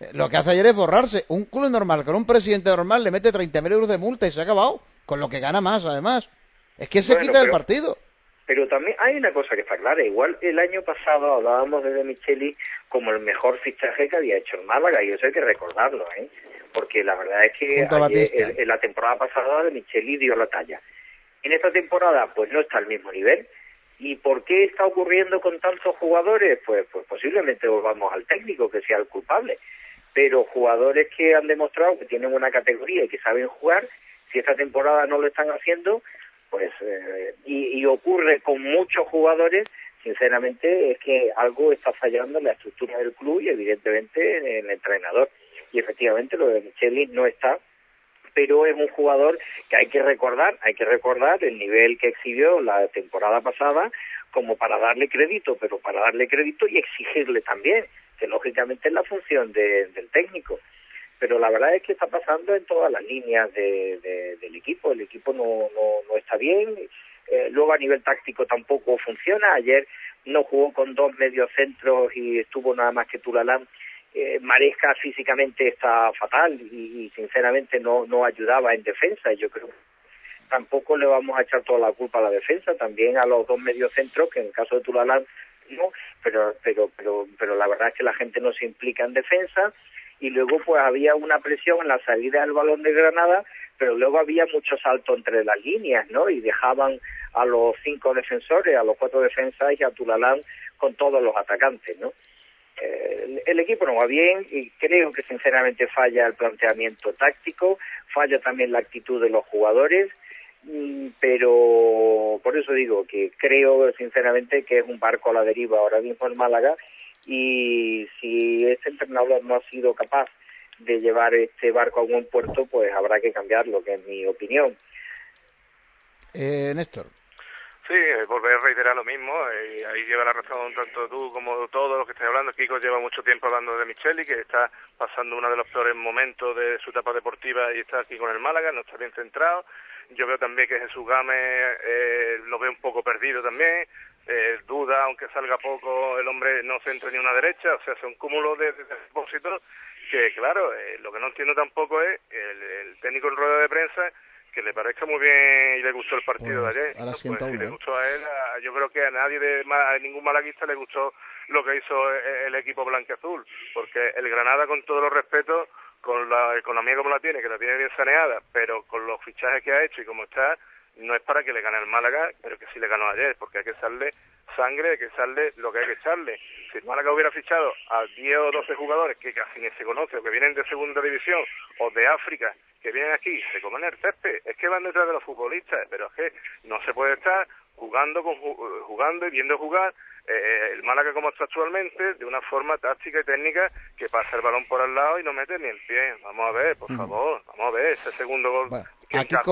eh, 0.00 0.08
lo 0.14 0.28
que 0.28 0.36
hace 0.36 0.50
ayer 0.50 0.66
es 0.66 0.74
borrarse. 0.74 1.24
Un 1.28 1.44
club 1.44 1.70
normal, 1.70 2.04
con 2.04 2.16
un 2.16 2.26
presidente 2.26 2.70
normal, 2.70 3.04
le 3.04 3.12
mete 3.12 3.30
30.000 3.32 3.70
euros 3.70 3.88
de 3.88 3.98
multa 3.98 4.26
y 4.26 4.32
se 4.32 4.40
ha 4.40 4.42
acabado. 4.42 4.80
Con 5.06 5.20
lo 5.20 5.28
que 5.28 5.38
gana 5.38 5.60
más, 5.60 5.84
además. 5.84 6.28
Es 6.76 6.88
que 6.88 7.02
se 7.02 7.14
Bueno, 7.14 7.28
quita 7.28 7.38
del 7.38 7.46
pero- 7.50 7.56
partido. 7.56 7.98
Pero 8.48 8.66
también 8.66 8.96
hay 8.98 9.14
una 9.16 9.30
cosa 9.30 9.54
que 9.54 9.60
está 9.60 9.76
clara. 9.76 10.02
Igual 10.02 10.38
el 10.40 10.58
año 10.58 10.80
pasado 10.82 11.34
hablábamos 11.34 11.84
de 11.84 11.92
De 11.92 12.02
Micheli 12.02 12.56
como 12.88 13.10
el 13.10 13.20
mejor 13.20 13.58
fichaje 13.58 14.08
que 14.08 14.16
había 14.16 14.38
hecho 14.38 14.58
el 14.58 14.64
Málaga, 14.66 15.02
y 15.02 15.10
eso 15.10 15.26
hay 15.26 15.32
que 15.32 15.42
recordarlo, 15.42 16.06
¿eh? 16.16 16.28
Porque 16.72 17.04
la 17.04 17.14
verdad 17.14 17.44
es 17.44 17.52
que 17.58 17.86
ayer- 18.06 18.54
en 18.62 18.68
la 18.68 18.78
temporada 18.80 19.18
pasada 19.18 19.64
De 19.64 19.70
Micheli 19.70 20.16
dio 20.16 20.34
la 20.34 20.46
talla. 20.46 20.80
En 21.42 21.52
esta 21.52 21.70
temporada, 21.70 22.32
pues 22.34 22.50
no 22.50 22.60
está 22.60 22.78
al 22.78 22.86
mismo 22.86 23.12
nivel. 23.12 23.46
¿Y 23.98 24.16
por 24.16 24.42
qué 24.44 24.64
está 24.64 24.86
ocurriendo 24.86 25.40
con 25.42 25.60
tantos 25.60 25.94
jugadores? 25.96 26.58
Pues, 26.64 26.86
pues 26.90 27.04
posiblemente 27.06 27.68
volvamos 27.68 28.10
al 28.14 28.24
técnico, 28.24 28.70
que 28.70 28.80
sea 28.80 28.96
el 28.96 29.08
culpable. 29.08 29.58
Pero 30.14 30.44
jugadores 30.44 31.08
que 31.14 31.34
han 31.34 31.46
demostrado 31.48 31.98
que 31.98 32.06
tienen 32.06 32.32
una 32.32 32.50
categoría 32.50 33.04
y 33.04 33.08
que 33.08 33.18
saben 33.18 33.46
jugar, 33.48 33.86
si 34.32 34.38
esta 34.38 34.54
temporada 34.54 35.04
no 35.06 35.18
lo 35.20 35.26
están 35.26 35.48
haciendo, 35.50 36.02
pues 36.50 36.70
eh, 36.80 37.34
y, 37.44 37.84
ocurre 37.86 38.40
con 38.40 38.62
muchos 38.62 39.06
jugadores 39.08 39.64
sinceramente 40.02 40.92
es 40.92 40.98
que 40.98 41.30
algo 41.36 41.72
está 41.72 41.92
fallando 41.92 42.38
en 42.38 42.44
la 42.44 42.52
estructura 42.52 42.98
del 42.98 43.12
club 43.14 43.40
y 43.40 43.48
evidentemente 43.48 44.38
en 44.38 44.46
el 44.64 44.70
entrenador. 44.70 45.28
Y 45.72 45.78
efectivamente 45.80 46.36
lo 46.36 46.48
de 46.48 46.60
Micheli 46.60 47.06
no 47.08 47.26
está 47.26 47.58
pero 48.34 48.66
es 48.66 48.74
un 48.76 48.88
jugador 48.88 49.38
que 49.68 49.76
hay 49.76 49.86
que 49.88 50.02
recordar 50.02 50.56
hay 50.62 50.74
que 50.74 50.84
recordar 50.84 51.42
el 51.42 51.58
nivel 51.58 51.98
que 51.98 52.08
exhibió 52.08 52.60
la 52.60 52.86
temporada 52.88 53.40
pasada 53.40 53.90
como 54.30 54.56
para 54.56 54.78
darle 54.78 55.08
crédito 55.08 55.56
pero 55.60 55.78
para 55.78 56.00
darle 56.00 56.28
crédito 56.28 56.68
y 56.68 56.78
exigirle 56.78 57.40
también 57.40 57.84
que 58.18 58.26
lógicamente 58.28 58.88
es 58.88 58.94
la 58.94 59.02
función 59.02 59.52
de- 59.52 59.86
del 59.88 60.08
técnico 60.10 60.60
pero 61.18 61.38
la 61.38 61.50
verdad 61.50 61.74
es 61.74 61.82
que 61.82 61.92
está 61.92 62.06
pasando 62.06 62.54
en 62.54 62.64
todas 62.66 62.90
las 62.92 63.02
líneas 63.04 63.52
de- 63.54 63.98
de- 64.02 64.36
del 64.36 64.56
equipo. 64.56 64.92
El 64.92 65.00
equipo 65.02 65.32
no, 65.32 65.44
no, 65.74 65.92
no 66.08 66.16
está 66.16 66.36
bien. 66.36 66.74
Eh, 67.30 67.48
luego 67.50 67.72
a 67.72 67.78
nivel 67.78 68.02
táctico 68.02 68.46
tampoco 68.46 68.96
funciona. 68.98 69.54
Ayer 69.54 69.86
no 70.24 70.44
jugó 70.44 70.72
con 70.72 70.94
dos 70.94 71.12
mediocentros 71.18 72.14
y 72.16 72.38
estuvo 72.38 72.74
nada 72.74 72.92
más 72.92 73.06
que 73.08 73.18
Tulalán. 73.18 73.66
Eh, 74.14 74.38
Maresca 74.40 74.94
físicamente 74.94 75.68
está 75.68 76.12
fatal 76.14 76.58
y, 76.60 77.04
y 77.04 77.10
sinceramente 77.14 77.78
no, 77.80 78.06
no 78.06 78.24
ayudaba 78.24 78.74
en 78.74 78.82
defensa. 78.82 79.32
Yo 79.34 79.50
creo 79.50 79.66
que 79.66 79.74
tampoco 80.48 80.96
le 80.96 81.06
vamos 81.06 81.38
a 81.38 81.42
echar 81.42 81.62
toda 81.62 81.78
la 81.78 81.92
culpa 81.92 82.18
a 82.18 82.22
la 82.22 82.30
defensa, 82.30 82.74
también 82.76 83.18
a 83.18 83.26
los 83.26 83.46
dos 83.46 83.58
mediocentros, 83.60 84.30
que 84.30 84.40
en 84.40 84.46
el 84.46 84.52
caso 84.52 84.76
de 84.76 84.82
Tulalán 84.82 85.26
no, 85.70 85.92
pero, 86.24 86.54
pero, 86.64 86.90
pero, 86.96 87.26
pero 87.38 87.54
la 87.54 87.68
verdad 87.68 87.88
es 87.88 87.94
que 87.94 88.02
la 88.02 88.14
gente 88.14 88.40
no 88.40 88.54
se 88.54 88.64
implica 88.64 89.04
en 89.04 89.12
defensa 89.12 89.74
y 90.20 90.30
luego 90.30 90.58
pues 90.64 90.82
había 90.82 91.14
una 91.14 91.38
presión 91.38 91.78
en 91.82 91.88
la 91.88 91.98
salida 92.00 92.40
del 92.40 92.52
balón 92.52 92.82
de 92.82 92.92
Granada, 92.92 93.44
pero 93.76 93.94
luego 93.94 94.18
había 94.18 94.46
mucho 94.52 94.76
salto 94.76 95.14
entre 95.14 95.44
las 95.44 95.62
líneas, 95.64 96.10
¿no? 96.10 96.28
Y 96.28 96.40
dejaban 96.40 96.98
a 97.34 97.44
los 97.44 97.76
cinco 97.84 98.14
defensores, 98.14 98.76
a 98.76 98.82
los 98.82 98.96
cuatro 98.96 99.20
defensas 99.20 99.78
y 99.78 99.84
a 99.84 99.90
Tulalán 99.90 100.40
con 100.76 100.94
todos 100.94 101.22
los 101.22 101.36
atacantes, 101.36 101.98
¿no? 101.98 102.12
El, 102.80 103.42
el 103.44 103.60
equipo 103.60 103.86
no 103.86 103.96
va 103.96 104.06
bien 104.06 104.46
y 104.50 104.70
creo 104.70 105.12
que 105.12 105.22
sinceramente 105.22 105.86
falla 105.88 106.26
el 106.26 106.34
planteamiento 106.34 107.12
táctico, 107.12 107.78
falla 108.12 108.38
también 108.40 108.72
la 108.72 108.78
actitud 108.78 109.20
de 109.20 109.30
los 109.30 109.44
jugadores, 109.46 110.10
mm, 110.64 111.08
pero 111.20 112.40
por 112.42 112.56
eso 112.56 112.72
digo 112.72 113.04
que 113.06 113.32
creo 113.36 113.92
sinceramente 113.92 114.64
que 114.64 114.78
es 114.78 114.84
un 114.86 114.98
barco 114.98 115.30
a 115.30 115.34
la 115.34 115.44
deriva 115.44 115.78
ahora 115.78 116.00
mismo 116.00 116.26
en 116.26 116.36
Málaga 116.36 116.76
y 117.28 118.08
si 118.18 118.66
este 118.66 118.88
entrenador 118.88 119.44
no 119.44 119.56
ha 119.56 119.62
sido 119.68 119.94
capaz 119.94 120.28
de 120.78 121.00
llevar 121.00 121.34
este 121.34 121.70
barco 121.70 122.00
a 122.00 122.04
buen 122.04 122.24
puerto, 122.30 122.66
pues 122.66 122.90
habrá 122.92 123.20
que 123.20 123.32
cambiarlo, 123.32 123.84
que 123.84 123.94
es 123.94 124.06
mi 124.06 124.24
opinión. 124.26 124.76
Eh, 126.32 126.72
Néstor. 126.74 127.06
Sí, 127.86 127.94
eh, 127.94 128.24
volver 128.26 128.54
a 128.54 128.60
reiterar 128.60 128.94
lo 128.94 129.02
mismo, 129.02 129.32
eh, 129.50 129.84
ahí 129.86 130.04
lleva 130.04 130.22
la 130.22 130.34
razón 130.34 130.74
tanto 130.74 131.08
tú 131.08 131.32
como 131.32 131.66
todos 131.68 131.96
los 131.96 132.06
que 132.06 132.12
estáis 132.12 132.28
hablando. 132.28 132.52
Kiko 132.52 132.78
lleva 132.78 132.98
mucho 132.98 133.22
tiempo 133.22 133.46
hablando 133.46 133.78
de 133.78 133.86
Micheli, 133.86 134.26
que 134.26 134.40
está 134.40 134.70
pasando 134.98 135.38
uno 135.38 135.48
de 135.50 135.56
los 135.56 135.66
peores 135.68 135.96
momentos 135.96 136.54
de 136.54 136.78
su 136.80 136.90
etapa 136.90 137.14
deportiva 137.14 137.72
y 137.72 137.80
está 137.80 138.00
aquí 138.00 138.18
con 138.18 138.30
el 138.30 138.40
Málaga, 138.40 138.72
no 138.72 138.82
está 138.82 138.98
bien 138.98 139.12
centrado. 139.12 139.64
Yo 140.10 140.26
veo 140.26 140.36
también 140.36 140.68
que 140.68 140.80
Jesús 140.80 141.06
Gámez 141.06 141.78
eh, 141.82 142.40
lo 142.46 142.58
ve 142.58 142.68
un 142.68 142.76
poco 142.76 143.02
perdido 143.02 143.42
también, 143.42 143.86
eh, 144.28 144.58
duda, 144.66 145.04
aunque 145.04 145.26
salga 145.28 145.56
poco, 145.58 146.18
el 146.18 146.28
hombre 146.28 146.62
no 146.62 146.78
centra 146.80 147.10
ni 147.10 147.18
una 147.18 147.32
derecha, 147.32 147.74
o 147.74 147.80
sea, 147.82 147.94
son 148.00 148.14
cúmulos 148.14 148.58
de, 148.58 148.72
de, 148.72 148.84
de 148.84 148.94
propósitos 148.94 149.62
que, 150.10 150.32
claro, 150.34 150.72
eh, 150.74 150.98
lo 151.00 151.10
que 151.12 151.18
no 151.18 151.26
entiendo 151.28 151.54
tampoco 151.54 152.00
es 152.02 152.20
el, 152.30 152.62
el 152.62 153.00
técnico 153.00 153.28
en 153.28 153.36
rueda 153.36 153.58
de 153.60 153.68
prensa 153.68 154.12
que 154.52 154.62
le 154.62 154.72
parezca 154.72 155.04
muy 155.06 155.18
bien 155.20 155.78
y 155.78 155.82
le 155.82 155.92
gustó 155.92 156.16
el 156.16 156.22
partido 156.24 156.62
Pues, 156.62 156.74
de 156.74 156.80
ayer. 156.80 156.96
ahora 156.98 157.10
Pues, 157.12 157.20
siento 157.20 157.46
si 157.50 157.56
le 157.58 157.64
¿eh? 157.64 157.68
gustó 157.68 157.96
a 157.96 158.08
él, 158.08 158.22
a- 158.24 158.58
yo 158.60 158.72
creo 158.74 158.88
que 158.88 159.04
a 159.04 159.10
nadie 159.10 159.38
de 159.38 159.64
a 159.70 159.98
ningún 159.98 160.24
malaguista 160.24 160.66
le 160.66 160.74
gustó 160.74 161.12
lo 161.48 161.64
que 161.64 161.76
hizo 161.76 162.14
e- 162.14 162.46
el 162.46 162.54
equipo 162.56 162.84
blanqueazul, 162.84 163.44
porque 163.74 164.08
el 164.16 164.28
Granada 164.28 164.66
con 164.66 164.82
todos 164.84 165.02
los 165.02 165.12
respetos, 165.12 165.68
con 166.00 166.28
la 166.30 166.56
economía 166.58 166.96
como 166.96 167.10
la 167.10 167.20
tiene, 167.20 167.40
que 167.42 167.48
la 167.48 167.58
tiene 167.58 167.76
bien 167.76 167.90
saneada, 167.96 168.40
pero 168.52 168.82
con 168.84 169.06
los 169.06 169.22
fichajes 169.22 169.62
que 169.62 169.72
ha 169.72 169.84
hecho 169.84 170.00
y 170.00 170.04
como 170.06 170.24
está, 170.24 170.56
no 170.98 171.14
es 171.14 171.22
para 171.22 171.42
que 171.44 171.52
le 171.52 171.60
gane 171.60 171.78
el 171.78 171.86
Málaga, 171.86 172.30
pero 172.42 172.58
que 172.58 172.66
sí 172.72 172.78
le 172.78 172.88
ganó 172.88 173.08
ayer, 173.10 173.36
porque 173.38 173.58
hay 173.58 173.64
que 173.64 173.70
echarle 173.70 174.12
sangre, 174.56 174.90
hay 174.90 174.98
que 174.98 175.06
echarle 175.06 175.52
lo 175.56 175.72
que 175.72 175.78
hay 175.80 175.86
que 175.86 175.92
echarle. 175.92 176.38
Si 176.72 176.78
el 176.78 176.84
Málaga 176.84 177.12
hubiera 177.12 177.30
fichado 177.30 177.72
a 177.90 178.04
10 178.16 178.38
o 178.38 178.50
12 178.50 178.74
jugadores 178.74 179.16
que 179.18 179.32
casi 179.32 179.60
ni 179.60 179.70
se 179.70 179.84
conoce, 179.84 180.16
o 180.16 180.22
que 180.22 180.30
vienen 180.30 180.54
de 180.54 180.64
segunda 180.64 181.00
división, 181.00 181.42
o 181.78 181.90
de 181.90 182.06
África, 182.06 182.52
que 182.82 182.90
vienen 182.92 183.12
aquí, 183.12 183.40
se 183.52 183.60
comen 183.60 183.84
el 183.84 183.96
césped, 183.98 184.40
es 184.44 184.56
que 184.56 184.68
van 184.68 184.82
detrás 184.84 185.06
de 185.06 185.12
los 185.12 185.22
futbolistas, 185.24 185.86
pero 185.90 186.06
es 186.06 186.12
que 186.14 186.32
no 186.68 186.80
se 186.82 186.92
puede 186.94 187.14
estar 187.14 187.46
jugando 187.76 188.22
con 188.24 188.34
ju- 188.40 188.82
jugando 188.82 189.26
y 189.26 189.30
viendo 189.30 189.56
jugar 189.56 189.94
eh, 190.26 190.70
el 190.72 190.82
Málaga 190.82 191.12
como 191.12 191.28
está 191.30 191.44
actualmente 191.44 192.14
de 192.14 192.24
una 192.24 192.40
forma 192.42 192.76
táctica 192.78 193.20
y 193.20 193.24
técnica 193.24 193.70
que 193.96 194.08
pasa 194.08 194.34
el 194.36 194.42
balón 194.42 194.66
por 194.66 194.80
al 194.80 194.94
lado 194.94 195.18
y 195.20 195.22
no 195.22 195.32
mete 195.32 195.58
ni 195.58 195.68
el 195.68 195.78
pie. 195.86 196.14
Vamos 196.22 196.48
a 196.48 196.58
ver, 196.58 196.76
por 196.76 196.88
favor, 196.96 197.42
vamos 197.46 197.66
a 197.68 197.70
ver 197.70 197.86
ese 197.92 198.10
segundo 198.12 198.50
gol 198.50 198.68
que 199.08 199.16
encajó 199.22 199.42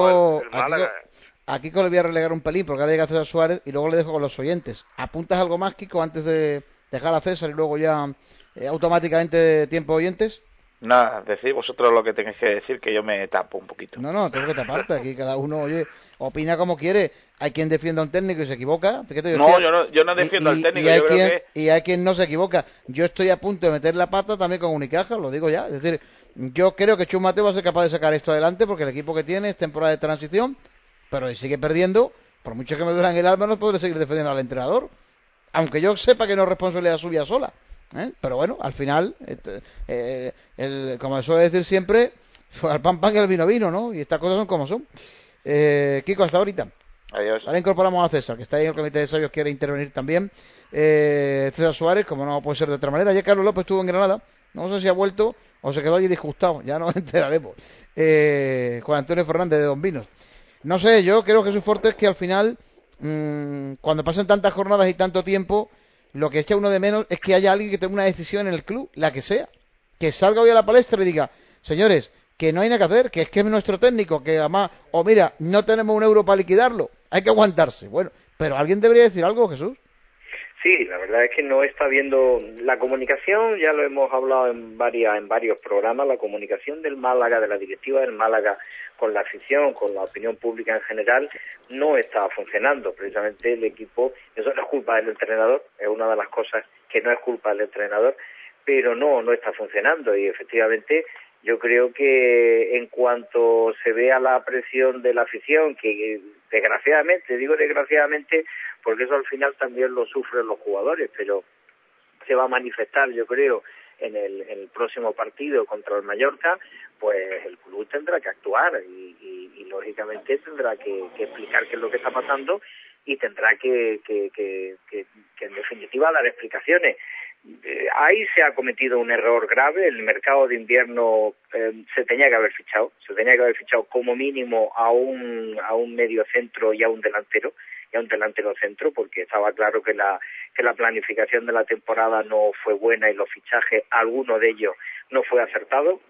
Kiko, 0.41 0.43
el, 0.43 0.49
el 0.49 0.55
a 0.55 0.67
Kiko- 0.67 1.09
Málaga. 1.47 1.59
a 1.59 1.61
Kiko 1.61 1.83
le 1.83 1.89
voy 1.89 1.99
a 1.99 2.03
relegar 2.03 2.33
un 2.33 2.41
pelín 2.41 2.67
porque 2.67 2.83
ahora 2.83 2.93
llega 2.93 3.07
César 3.07 3.27
Suárez 3.27 3.63
y 3.65 3.73
luego 3.73 3.89
le 3.89 3.97
dejo 3.97 4.13
con 4.13 4.23
los 4.23 4.39
oyentes. 4.39 4.85
¿Apuntas 4.97 5.39
algo 5.39 5.59
más, 5.59 5.75
Kiko, 5.75 6.03
antes 6.03 6.25
de 6.25 6.63
dejar 6.91 7.15
a 7.15 7.21
César 7.21 7.51
y 7.51 7.55
luego 7.55 7.79
ya 7.79 8.09
eh, 8.57 8.67
automáticamente 8.67 9.67
tiempo 9.69 9.95
oyentes? 9.95 10.41
Nada, 10.79 11.23
decid 11.27 11.55
vosotros 11.55 11.91
lo 11.91 12.05
que 12.05 12.13
tenéis 12.13 12.37
que 12.39 12.47
decir, 12.47 12.81
que 12.81 12.93
yo 12.93 13.03
me 13.03 13.27
tapo 13.29 13.57
un 13.57 13.67
poquito. 13.67 13.99
No, 13.99 14.13
no, 14.13 14.31
tengo 14.31 14.47
que 14.47 14.55
taparte. 14.55 14.93
Aquí 14.95 15.15
cada 15.17 15.37
uno, 15.39 15.61
oye, 15.61 15.87
opina 16.19 16.59
como 16.59 16.77
quiere. 16.77 17.13
Hay 17.39 17.51
quien 17.53 17.71
defienda 17.71 18.03
a 18.03 18.05
un 18.05 18.11
técnico 18.11 18.43
y 18.43 18.47
se 18.47 18.53
equivoca. 18.55 19.03
Fíjate, 19.09 19.39
No, 19.39 19.49
estoy- 19.49 19.63
yo 19.63 19.71
no- 19.71 19.89
yo 19.91 20.05
no 20.05 20.13
y- 20.13 20.17
defiendo 20.17 20.51
al 20.51 20.63
técnico, 20.63 20.87
Y 20.87 20.91
hay, 20.91 20.99
yo 20.99 21.07
creo 21.07 21.17
quien, 21.17 21.31
que- 21.55 21.61
y 21.61 21.69
hay 21.71 21.81
quien 21.81 22.05
no 22.05 22.15
se 22.15 22.25
equivoca. 22.25 22.67
Yo 22.89 23.07
estoy 23.07 23.31
a 23.31 23.39
punto 23.39 23.67
de 23.67 23.73
meter 23.73 23.95
la 23.95 24.09
pata 24.11 24.37
también 24.37 24.61
con 24.61 24.75
Unicaja, 24.75 25.17
lo 25.17 25.31
digo 25.31 25.49
ya. 25.49 25.67
Es 25.69 25.81
decir, 25.81 25.99
yo 26.35 26.77
creo 26.77 26.97
que 26.99 27.07
Chus 27.07 27.21
Mateo 27.23 27.45
va 27.45 27.51
a 27.51 27.55
ser 27.55 27.63
capaz 27.65 27.85
de 27.85 27.91
sacar 27.91 28.13
esto 28.13 28.33
adelante 28.33 28.67
porque 28.67 28.83
el 28.83 28.91
equipo 28.91 29.15
que 29.15 29.25
tiene 29.25 29.49
es 29.51 29.57
temporada 29.57 29.93
de 29.93 29.99
transición, 29.99 30.57
pero 31.11 31.29
si 31.29 31.37
sigue 31.37 31.59
perdiendo, 31.59 32.13
por 32.43 32.55
mucho 32.55 32.77
que 32.77 32.85
me 32.85 32.93
duran 32.93 33.17
el 33.17 33.27
alma, 33.27 33.47
no 33.47 33.59
podré 33.59 33.79
seguir 33.79 33.99
defendiendo 33.99 34.31
al 34.31 34.39
entrenador. 34.39 34.89
Aunque 35.53 35.81
yo 35.81 35.97
sepa 35.97 36.27
que 36.27 36.37
no 36.37 36.43
es 36.43 36.49
responsabilidad 36.49 36.99
suya 36.99 37.25
sola. 37.25 37.53
¿eh? 37.97 38.13
Pero 38.21 38.37
bueno, 38.37 38.59
al 38.61 38.73
final, 38.73 39.15
este, 39.27 39.63
eh, 39.89 40.33
el, 40.57 40.99
como 41.01 41.23
suele 41.23 41.45
decir 41.45 41.65
siempre, 41.65 42.13
al 42.63 42.81
pan 42.81 43.01
pan 43.01 43.15
y 43.15 43.19
al 43.19 43.27
vino 43.27 43.47
vino, 43.47 43.71
¿no? 43.71 43.95
Y 43.95 44.01
estas 44.01 44.19
cosas 44.19 44.37
son 44.37 44.47
como 44.47 44.67
son. 44.67 44.87
Eh, 45.45 46.03
Kiko, 46.05 46.25
hasta 46.25 46.39
ahorita. 46.39 46.69
Adiós. 47.13 47.43
Ahora 47.47 47.59
incorporamos 47.59 48.05
a 48.05 48.09
César, 48.09 48.37
que 48.37 48.43
está 48.43 48.57
ahí 48.57 48.65
en 48.65 48.71
el 48.71 48.75
comité 48.75 48.99
de 48.99 49.07
sabios, 49.07 49.31
quiere 49.31 49.49
intervenir 49.49 49.93
también. 49.93 50.31
Eh, 50.73 51.51
César 51.55 51.73
Suárez, 51.73 52.05
como 52.05 52.27
no 52.27 52.43
puede 52.43 52.57
ser 52.57 52.69
de 52.69 52.75
otra 52.75 52.91
manera. 52.91 53.13
Ya 53.13 53.23
Carlos 53.23 53.45
López 53.45 53.63
estuvo 53.63 53.81
en 53.81 53.87
Granada. 53.87 54.21
No 54.55 54.69
sé 54.69 54.81
si 54.81 54.89
ha 54.89 54.93
vuelto 54.93 55.35
o 55.63 55.73
se 55.73 55.83
quedó 55.83 55.97
allí 55.97 56.09
disgustado. 56.09 56.63
Ya 56.63 56.79
nos 56.79 56.95
enteraremos. 56.97 57.55
Eh, 57.95 58.81
Juan 58.85 59.01
Antonio 59.01 59.25
Fernández 59.25 59.61
de 59.61 59.65
Don 59.65 59.81
Vinos. 59.81 60.07
No 60.67 60.81
sé, 60.81 61.05
yo 61.05 61.23
creo 61.23 61.45
que 61.45 61.53
su 61.53 61.62
fuerte 61.62 61.91
es 61.91 61.95
que 61.95 62.09
al 62.09 62.17
final, 62.17 62.59
mm, 62.99 63.75
cuando 63.81 64.03
pasan 64.03 64.27
tantas 64.27 64.53
jornadas 64.53 64.89
y 64.89 64.95
tanto 64.95 65.23
tiempo, 65.23 65.71
lo 66.12 66.29
que 66.29 66.41
echa 66.41 66.57
uno 66.57 66.71
de 66.71 66.81
menos 66.81 67.07
es 67.09 67.21
que 67.21 67.37
haya 67.37 67.53
alguien 67.53 67.71
que 67.71 67.79
tome 67.79 67.95
una 67.95 68.03
decisión 68.03 68.49
en 68.49 68.55
el 68.55 68.64
club, 68.64 68.91
la 68.95 69.12
que 69.12 69.23
sea. 69.23 69.49
Que 70.01 70.11
salga 70.11 70.41
hoy 70.41 70.51
a 70.51 70.55
la 70.55 70.67
palestra 70.67 71.01
y 71.01 71.07
diga, 71.07 71.31
señores, 71.62 72.11
que 72.37 72.53
no 72.53 72.62
hay 72.62 72.69
nada 72.69 72.79
que 72.79 72.93
hacer, 72.93 73.11
que 73.12 73.23
es 73.23 73.31
que 73.31 73.41
es 73.41 73.47
nuestro 73.47 73.79
técnico, 73.79 74.25
que 74.25 74.41
además, 74.41 74.73
o 74.91 75.05
mira, 75.05 75.35
no 75.39 75.64
tenemos 75.64 75.97
un 75.97 76.03
euro 76.03 76.25
para 76.25 76.39
liquidarlo, 76.39 76.91
hay 77.11 77.23
que 77.23 77.31
aguantarse. 77.31 77.87
Bueno, 77.87 78.11
pero 78.37 78.57
alguien 78.57 78.81
debería 78.81 79.05
decir 79.05 79.25
algo, 79.25 79.49
Jesús. 79.49 79.79
Sí, 80.63 80.85
la 80.87 80.97
verdad 80.97 81.25
es 81.25 81.31
que 81.33 81.43
no 81.43 81.63
está 81.63 81.87
viendo 81.87 82.43
la 82.61 82.79
comunicación, 82.79 83.59
ya 83.59 83.73
lo 83.73 83.85
hemos 83.85 84.13
hablado 84.13 84.51
en 84.51 84.79
varias 84.79 85.17
en 85.19 85.29
varios 85.29 85.59
programas, 85.59 86.07
la 86.09 86.17
comunicación 86.17 86.83
del 86.83 86.97
Málaga, 86.97 87.41
de 87.41 87.49
la 87.49 87.59
directiva 87.59 88.01
del 88.01 88.13
Málaga 88.13 88.59
con 88.97 89.13
la 89.13 89.21
afición, 89.21 89.75
con 89.75 89.95
la 89.95 90.05
opinión 90.05 90.37
pública 90.37 90.75
en 90.75 90.83
general, 90.83 91.29
no 91.69 91.99
está 91.99 92.29
funcionando. 92.31 92.95
Precisamente 92.95 93.53
el 93.53 93.65
equipo, 93.65 94.15
eso 94.35 94.53
no 94.55 94.63
es 94.63 94.69
culpa 94.69 94.97
del 94.97 95.11
entrenador, 95.11 95.63
es 95.79 95.89
una 95.89 96.09
de 96.09 96.17
las 96.17 96.29
cosas 96.29 96.65
que 96.89 97.03
no 97.03 97.13
es 97.13 97.19
culpa 97.21 97.51
del 97.51 97.63
entrenador, 97.63 98.17
pero 98.65 98.95
no, 98.95 99.23
no 99.23 99.33
está 99.33 99.53
funcionando 99.53 100.17
y 100.17 100.27
efectivamente 100.27 101.05
yo 101.43 101.59
creo 101.59 101.93
que 101.93 102.77
en 102.77 102.87
cuanto 102.87 103.73
se 103.85 103.93
vea 103.93 104.19
la 104.19 104.45
presión 104.45 105.03
de 105.03 105.15
la 105.15 105.23
afición, 105.23 105.77
que 105.77 106.21
desgraciadamente, 106.51 107.37
digo 107.37 107.57
desgraciadamente, 107.57 108.45
porque 108.87 109.03
eso 109.03 109.16
al 109.16 109.26
final 109.26 109.53
también 109.57 109.93
lo 109.93 110.07
sufren 110.07 110.47
los 110.47 110.61
jugadores, 110.61 111.11
pero 111.16 111.43
se 112.24 112.37
va 112.37 112.45
a 112.45 112.49
manifestar, 112.49 113.11
yo 113.11 113.26
creo, 113.26 113.64
en 113.99 114.14
el, 114.14 114.43
en 114.43 114.61
el 114.61 114.68
próximo 114.68 115.12
partido 115.12 115.64
contra 115.64 115.97
el 115.97 116.05
Mallorca, 116.05 116.57
pues 117.01 117.45
el 117.47 117.59
club 117.59 117.89
tendrá 117.89 118.20
que 118.20 118.28
actuar 118.28 118.80
y, 118.89 119.16
y, 119.57 119.64
lógicamente 119.64 120.39
tendrá 120.39 120.76
que, 120.76 121.05
explicar 121.18 121.66
qué 121.66 121.74
es 121.74 121.80
lo 121.80 121.91
que 121.91 121.97
está 121.97 122.12
pasando 122.12 122.62
y 123.05 123.16
tendrá 123.16 123.57
que, 123.57 124.01
que 124.07 124.76
en 125.41 125.55
definitiva 125.55 126.12
dar 126.12 126.24
explicaciones. 126.24 126.97
Eh, 127.64 127.89
ahí 127.93 128.24
se 128.34 128.43
ha 128.45 128.55
cometido 128.55 129.01
un 129.01 129.11
error 129.11 129.49
grave. 129.49 129.89
El 129.89 130.03
mercado 130.03 130.47
de 130.47 130.55
invierno 130.55 131.34
eh, 131.53 131.72
se 131.93 132.05
tenía 132.05 132.28
que 132.28 132.37
haber 132.37 132.53
fichado, 132.53 132.93
se 133.05 133.14
tenía 133.14 133.34
que 133.34 133.43
haber 133.43 133.57
fichado 133.57 133.82
como 133.84 134.14
mínimo 134.14 134.72
a 134.76 134.91
un 134.91 135.59
a 135.62 135.74
un 135.74 135.95
medio 135.97 136.24
centro 136.32 136.72
y 136.72 136.84
a 136.84 136.89
un 136.89 137.01
delantero 137.01 137.53
y 137.93 137.97
a 137.97 138.01
un 138.01 138.09
delantero 138.09 138.55
centro, 138.61 138.93
porque 138.93 139.22
estaba 139.22 139.53
claro 139.53 139.82
que 139.82 139.95
la 139.95 140.18
que 140.55 140.62
la 140.62 140.74
planificación 140.74 141.47
de 141.47 141.53
la 141.53 141.64
temporada 141.64 142.22
no 142.22 142.53
fue 142.62 142.74
buena 142.74 143.11
y 143.11 143.14
los 143.14 143.30
fichajes, 143.30 143.84
alguno 143.91 144.39
de 144.39 144.51
ellos 144.51 144.74
no 145.11 145.22
fue 145.22 145.43
acertado. 145.43 146.01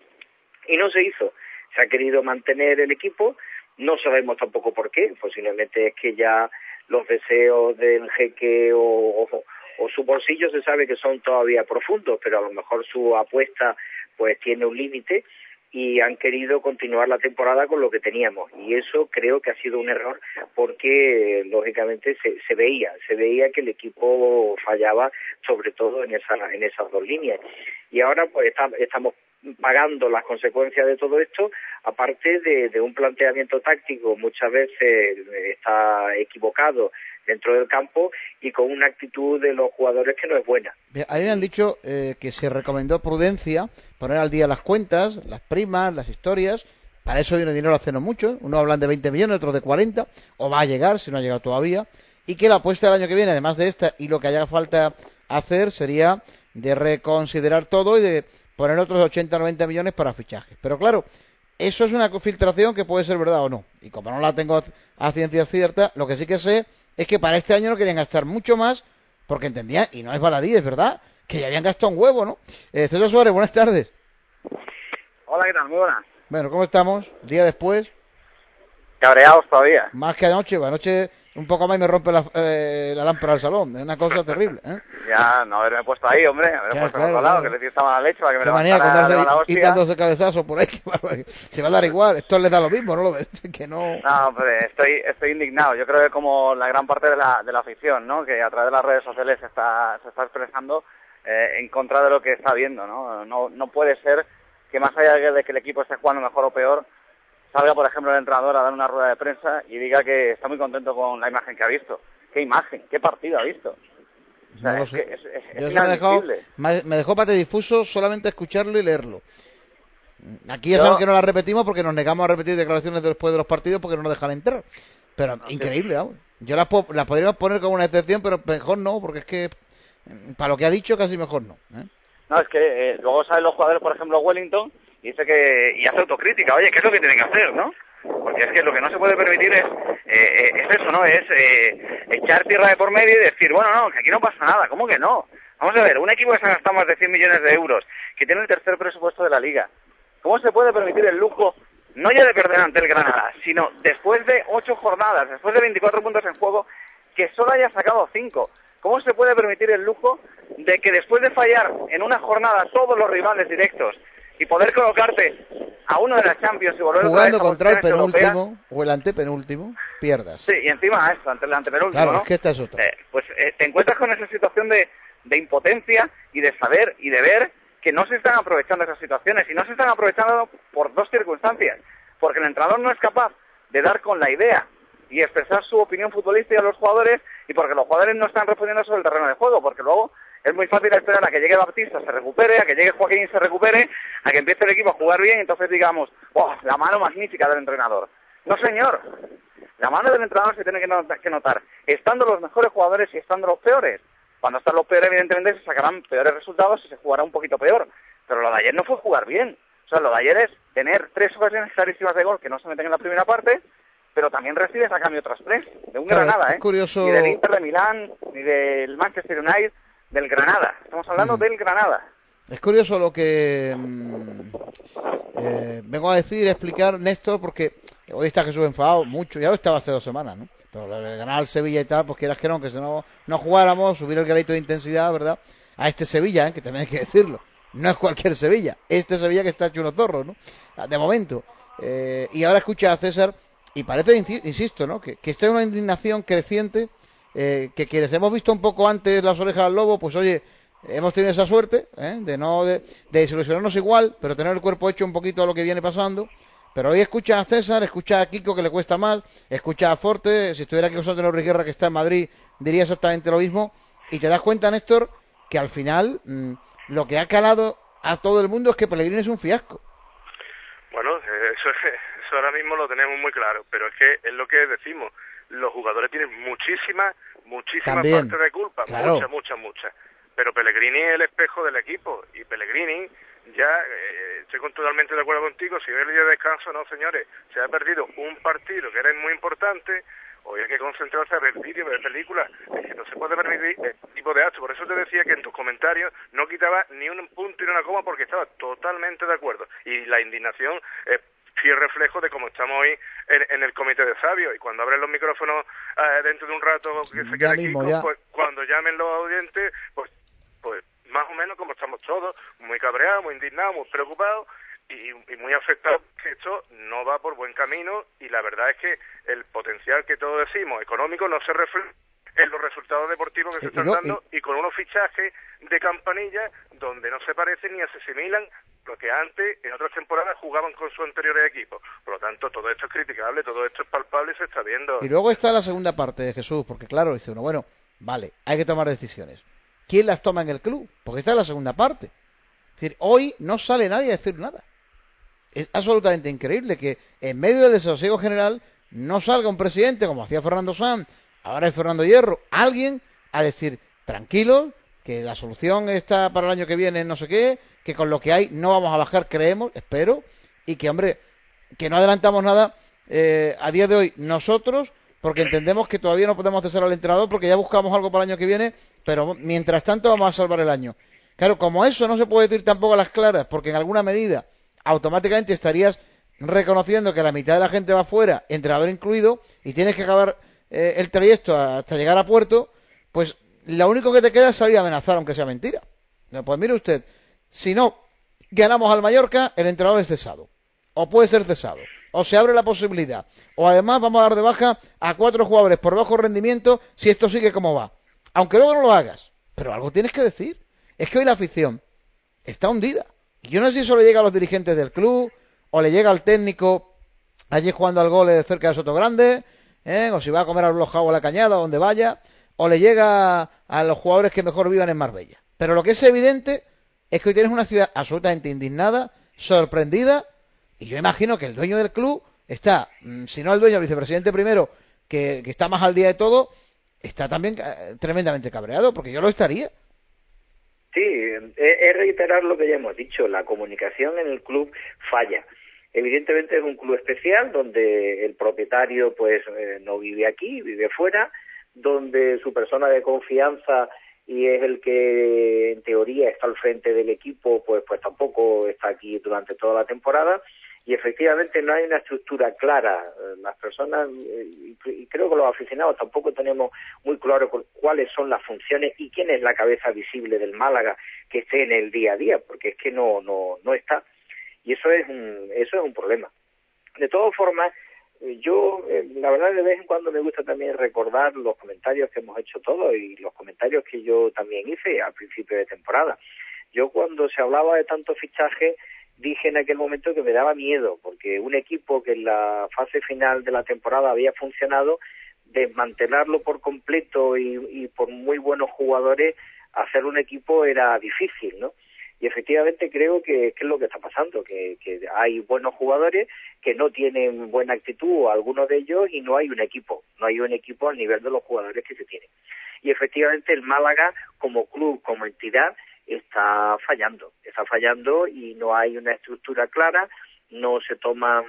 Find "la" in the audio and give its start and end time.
17.06-17.18, 52.48-52.56, 64.20-64.34, 82.10-82.24, 82.96-83.04, 88.00-88.08, 89.14-89.22, 96.54-96.68, 97.16-97.42, 97.52-97.58, 111.20-111.28, 121.12-121.20, 149.30-149.40, 184.20-184.30, 196.62-196.76, 199.78-199.90, 212.92-212.98, 300.06-300.20, 318.28-318.42, 335.52-335.62, 341.36-341.44, 355.22-355.36, 377.22-377.30, 377.60-377.68, 392.54-392.62, 401.26-401.32, 411.12-411.20, 433.28-433.44, 449.74-449.84, 459.42-459.54, 469.14-469.30, 482.24-482.68, 483.52-483.62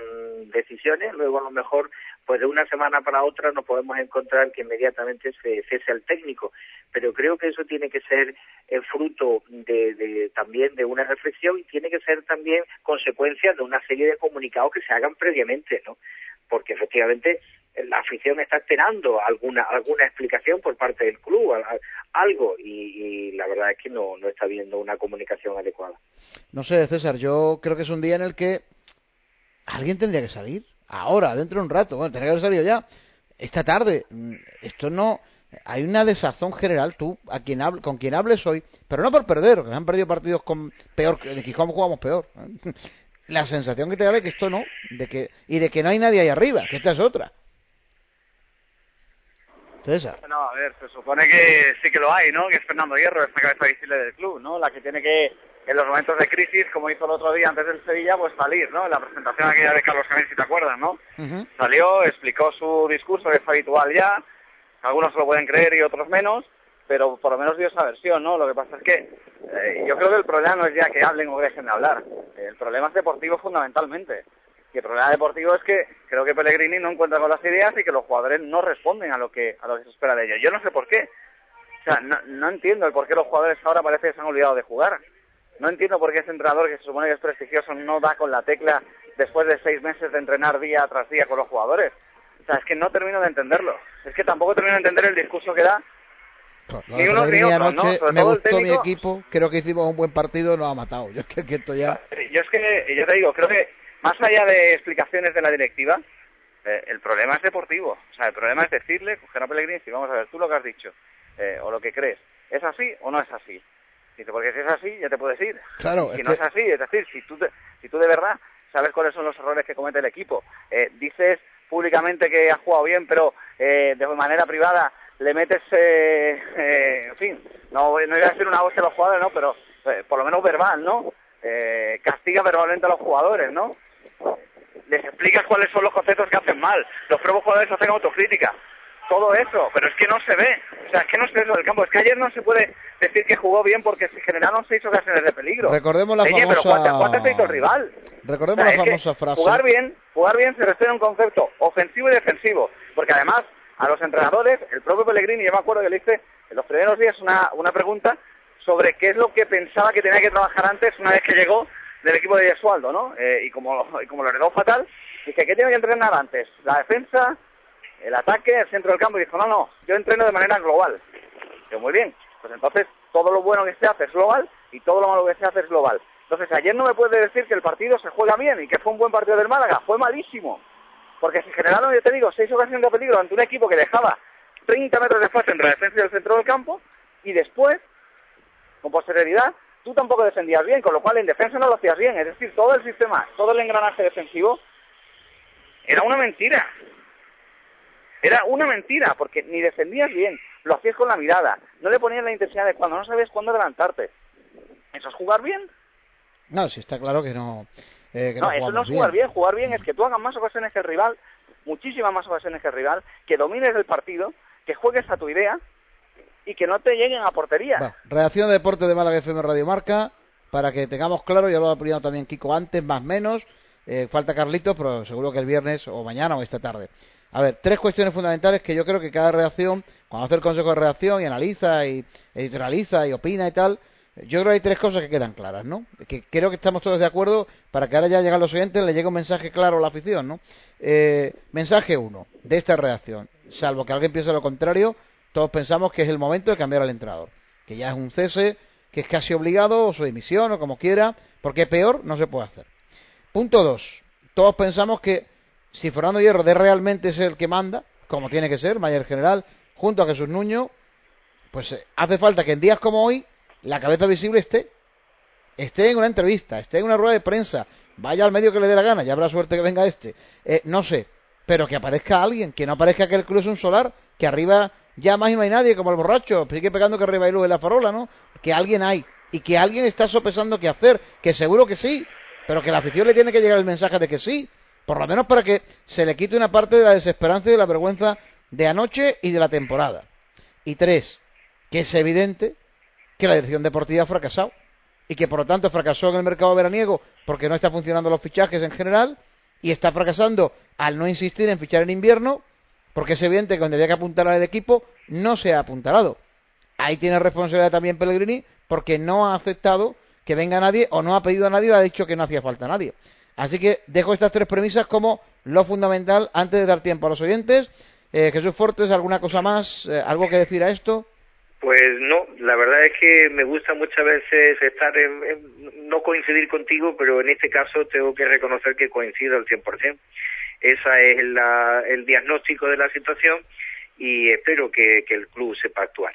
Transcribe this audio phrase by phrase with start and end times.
[0.52, 1.90] decisiones, luego a lo mejor
[2.26, 6.52] pues de una semana para otra no podemos encontrar que inmediatamente se cese al técnico,
[6.92, 8.36] pero creo que eso tiene que ser
[8.68, 13.64] el fruto de, de, también de una reflexión y tiene que ser también consecuencia de
[13.64, 15.98] una serie de comunicados que se hagan previamente, ¿no?
[16.50, 17.40] Porque efectivamente
[17.86, 21.54] la afición está esperando alguna alguna explicación por parte del club,
[22.14, 25.96] algo, y, la verdad es que no, no está habiendo una comunicación adecuada.
[26.52, 28.62] No sé, César, yo creo que es un día en el que
[29.66, 32.88] alguien tendría que salir ahora, dentro de un rato, bueno, tendría que haber salido ya,
[33.38, 34.06] esta tarde.
[34.10, 35.20] Mm, esto no,
[35.66, 39.26] hay una desazón general, tú, a quien hable, con quien hables hoy, pero no por
[39.26, 42.28] perder, que han perdido partidos con peor, en Gijón jugamos peor.
[43.28, 45.90] La sensación que te da de que esto no, de que, y de que no
[45.90, 47.32] hay nadie ahí arriba, que esta es otra.
[49.84, 50.20] César.
[50.28, 52.48] No, a ver, se supone que sí que lo hay, ¿no?
[52.50, 54.60] Que es Fernando Hierro, esta cabeza visible del club, ¿no?
[54.60, 55.32] La que tiene que
[55.68, 58.72] en los momentos de crisis, como hizo el otro día antes del Sevilla, pues salir,
[58.72, 58.86] ¿no?
[58.86, 60.98] En la presentación aquella de Carlos Canel, si te acuerdas, ¿no?
[61.58, 64.24] Salió, explicó su discurso, que es habitual ya,
[64.82, 66.46] algunos lo pueden creer y otros menos,
[66.88, 68.38] pero por lo menos dio esa versión, ¿no?
[68.38, 71.04] Lo que pasa es que eh, yo creo que el problema no es ya que
[71.04, 72.04] hablen o dejen de hablar,
[72.38, 74.26] el problema es deportivo fundamentalmente.
[74.74, 77.84] Y el problema deportivo es que creo que Pellegrini no encuentra con las ideas y
[77.84, 80.40] que los jugadores no responden a lo que a lo que se espera de ellos.
[80.42, 81.10] Yo no sé por qué.
[81.82, 84.28] O sea, no, no entiendo el por qué los jugadores ahora parece que se han
[84.28, 85.00] olvidado de jugar.
[85.60, 88.30] No entiendo por qué ese entrenador, que se supone que es prestigioso, no da con
[88.30, 88.84] la tecla
[89.18, 91.92] después de seis meses de entrenar día tras día con los jugadores.
[92.42, 93.76] O sea, es que no termino de entenderlo.
[94.06, 95.82] Es que tampoco termino de entender el discurso que da.
[96.88, 98.12] Ni uno ni otro, ¿no?
[98.12, 101.10] me gustó mi equipo, creo que hicimos un buen partido, nos ha matado.
[101.14, 102.00] Yo es que, que esto ya...
[102.32, 103.70] Yo es que, yo te digo, creo que
[104.02, 106.00] más allá de explicaciones de la directiva,
[106.66, 107.92] eh, el problema es deportivo.
[107.92, 110.50] O sea, el problema es decirle, coger a Pellegrini y vamos a ver, tú lo
[110.50, 110.92] que has dicho,
[111.38, 112.20] eh, o lo que crees,
[112.50, 113.62] ¿es así o no es así?
[114.18, 115.60] Dice, porque si es así, ya te puedes ir.
[115.78, 117.38] Claro, si no es así, es decir, si tú,
[117.82, 118.40] si tú de verdad
[118.72, 121.40] sabes cuáles son los errores que comete el equipo, eh, dices
[121.70, 127.16] públicamente que has jugado bien, pero eh, de manera privada le metes, eh, eh, en
[127.18, 129.30] fin, no, no iba a decir una voz a los jugadores, ¿no?
[129.32, 131.14] Pero eh, por lo menos verbal, ¿no?
[131.42, 133.76] Eh, castiga verbalmente a los jugadores, ¿no?
[134.90, 136.86] Les explicas cuáles son los conceptos que hacen mal.
[137.10, 138.54] Los propios jugadores hacen autocrítica
[139.10, 141.42] todo eso, pero es que no se ve, o sea, es que no se ve
[141.42, 144.22] eso del campo, es que ayer no se puede decir que jugó bien porque se
[144.22, 145.72] generaron seis ocasiones de peligro.
[145.72, 146.62] Recordemos la Oye, famosa...
[146.62, 147.92] pero ¿cuántas, hizo el rival?
[148.24, 149.42] Recordemos O sea, la famosa frase.
[149.42, 153.44] Jugar bien, jugar bien se refiere a un concepto ofensivo y defensivo, porque además
[153.78, 156.98] a los entrenadores, el propio Pellegrini, yo me acuerdo que le hice en los primeros
[156.98, 158.18] días una, una pregunta
[158.66, 161.68] sobre qué es lo que pensaba que tenía que trabajar antes una vez que llegó
[162.04, 163.14] del equipo de Yesualdo, ¿no?
[163.18, 164.88] Eh, y como, y como lo heredó fatal,
[165.26, 166.48] dije, ¿qué tiene que entrenar antes?
[166.64, 167.38] ¿La defensa?
[168.04, 171.02] el ataque, el centro del campo, y dijo, no, no, yo entreno de manera global.
[171.72, 175.02] Yo, muy bien, pues entonces todo lo bueno que se hace es global y todo
[175.02, 176.02] lo malo que se hace es global.
[176.24, 178.94] Entonces ayer no me puede decir que el partido se juega bien y que fue
[178.94, 180.60] un buen partido del Málaga, fue malísimo.
[181.20, 184.18] Porque se generaron, yo te digo, seis ocasiones de peligro ante un equipo que dejaba
[184.66, 186.82] 30 metros de espacio entre la defensa y el centro del campo
[187.24, 187.78] y después,
[188.82, 189.54] con posterioridad,
[189.84, 192.18] tú tampoco defendías bien, con lo cual en defensa no lo hacías bien.
[192.18, 194.60] Es decir, todo el sistema, todo el engranaje defensivo
[195.86, 196.68] era una mentira.
[198.22, 202.24] Era una mentira, porque ni defendías bien, lo hacías con la mirada, no le ponías
[202.24, 204.10] la intensidad de cuando no sabías cuándo adelantarte.
[204.94, 205.70] ¿Eso es jugar bien?
[206.50, 207.68] No, sí está claro que no.
[208.18, 209.28] Eh, que no, no eso no es jugar bien.
[209.28, 211.18] Jugar bien es que tú hagas más ocasiones que el rival,
[211.66, 214.34] muchísimas más ocasiones que el rival, que domines el partido,
[214.66, 215.60] que juegues a tu idea
[216.46, 217.78] y que no te lleguen a portería.
[217.80, 220.12] Va, Redacción de Deporte de Málaga FM Radio Marca,
[220.50, 223.46] para que tengamos claro, ya lo ha opinado también Kiko antes, más menos,
[223.86, 226.90] eh, falta Carlitos, pero seguro que el viernes o mañana o esta tarde.
[227.34, 230.70] A ver, tres cuestiones fundamentales que yo creo que cada redacción, cuando hace el consejo
[230.70, 232.04] de redacción y analiza y
[232.34, 233.78] editorializa y opina y tal,
[234.26, 235.86] yo creo que hay tres cosas que quedan claras, ¿no?
[236.08, 238.94] Que creo que estamos todos de acuerdo para que ahora ya lleguen los oyentes, le
[238.94, 240.40] llegue un mensaje claro a la afición, ¿no?
[240.80, 244.96] Eh, mensaje uno de esta redacción, salvo que alguien piense lo contrario,
[245.34, 247.30] todos pensamos que es el momento de cambiar al entrenador,
[247.68, 248.58] que ya es un cese,
[248.92, 252.46] que es casi obligado, o su dimisión, o como quiera, porque peor no se puede
[252.46, 252.66] hacer.
[253.32, 254.02] Punto dos,
[254.34, 255.28] todos pensamos que
[255.72, 259.46] si Fernando Hierro de realmente es el que manda, como tiene que ser, mayor general,
[259.76, 260.72] junto a Jesús Nuño,
[261.52, 263.26] pues eh, hace falta que en días como hoy
[263.64, 264.70] la cabeza visible esté,
[265.58, 267.68] esté en una entrevista, esté en una rueda de prensa,
[267.98, 270.16] vaya al medio que le dé la gana, ya habrá suerte que venga este,
[270.46, 271.08] eh, no sé,
[271.46, 274.72] pero que aparezca alguien, que no aparezca que el club es un solar, que arriba
[274.96, 277.44] ya más y no hay nadie, como el borracho, sigue pegando que arriba hay luz
[277.44, 278.10] en la farola, ¿no?
[278.42, 282.06] Que alguien hay, y que alguien está sopesando qué hacer, que seguro que sí,
[282.48, 284.50] pero que la afición le tiene que llegar el mensaje de que sí,
[284.86, 287.58] por lo menos para que se le quite una parte de la desesperanza y de
[287.58, 288.18] la vergüenza
[288.52, 290.06] de anoche y de la temporada.
[290.64, 291.20] Y tres,
[291.70, 292.56] que es evidente
[293.18, 294.52] que la dirección deportiva ha fracasado.
[295.10, 298.20] y que por lo tanto fracasó en el mercado veraniego porque no está funcionando los
[298.20, 299.18] fichajes en general
[299.62, 302.42] y está fracasando al no insistir en fichar en invierno
[302.94, 306.18] porque es evidente que donde había que apuntar al equipo no se ha apuntalado.
[306.78, 309.96] Ahí tiene responsabilidad también Pellegrini porque no ha aceptado
[310.26, 312.42] que venga nadie o no ha pedido a nadie o ha dicho que no hacía
[312.42, 312.94] falta nadie.
[313.38, 317.22] Así que dejo estas tres premisas como lo fundamental antes de dar tiempo a los
[317.22, 317.70] oyentes.
[318.12, 319.86] Eh, Jesús Fortes, ¿alguna cosa más?
[319.86, 321.06] Eh, ¿Algo que decir a esto?
[321.60, 326.48] Pues no, la verdad es que me gusta muchas veces estar en, en- no coincidir
[326.48, 329.98] contigo, pero en este caso tengo que reconocer que coincido al 100%.
[330.62, 333.40] Esa es la, el diagnóstico de la situación
[333.98, 336.14] y espero que, que el club sepa actuar.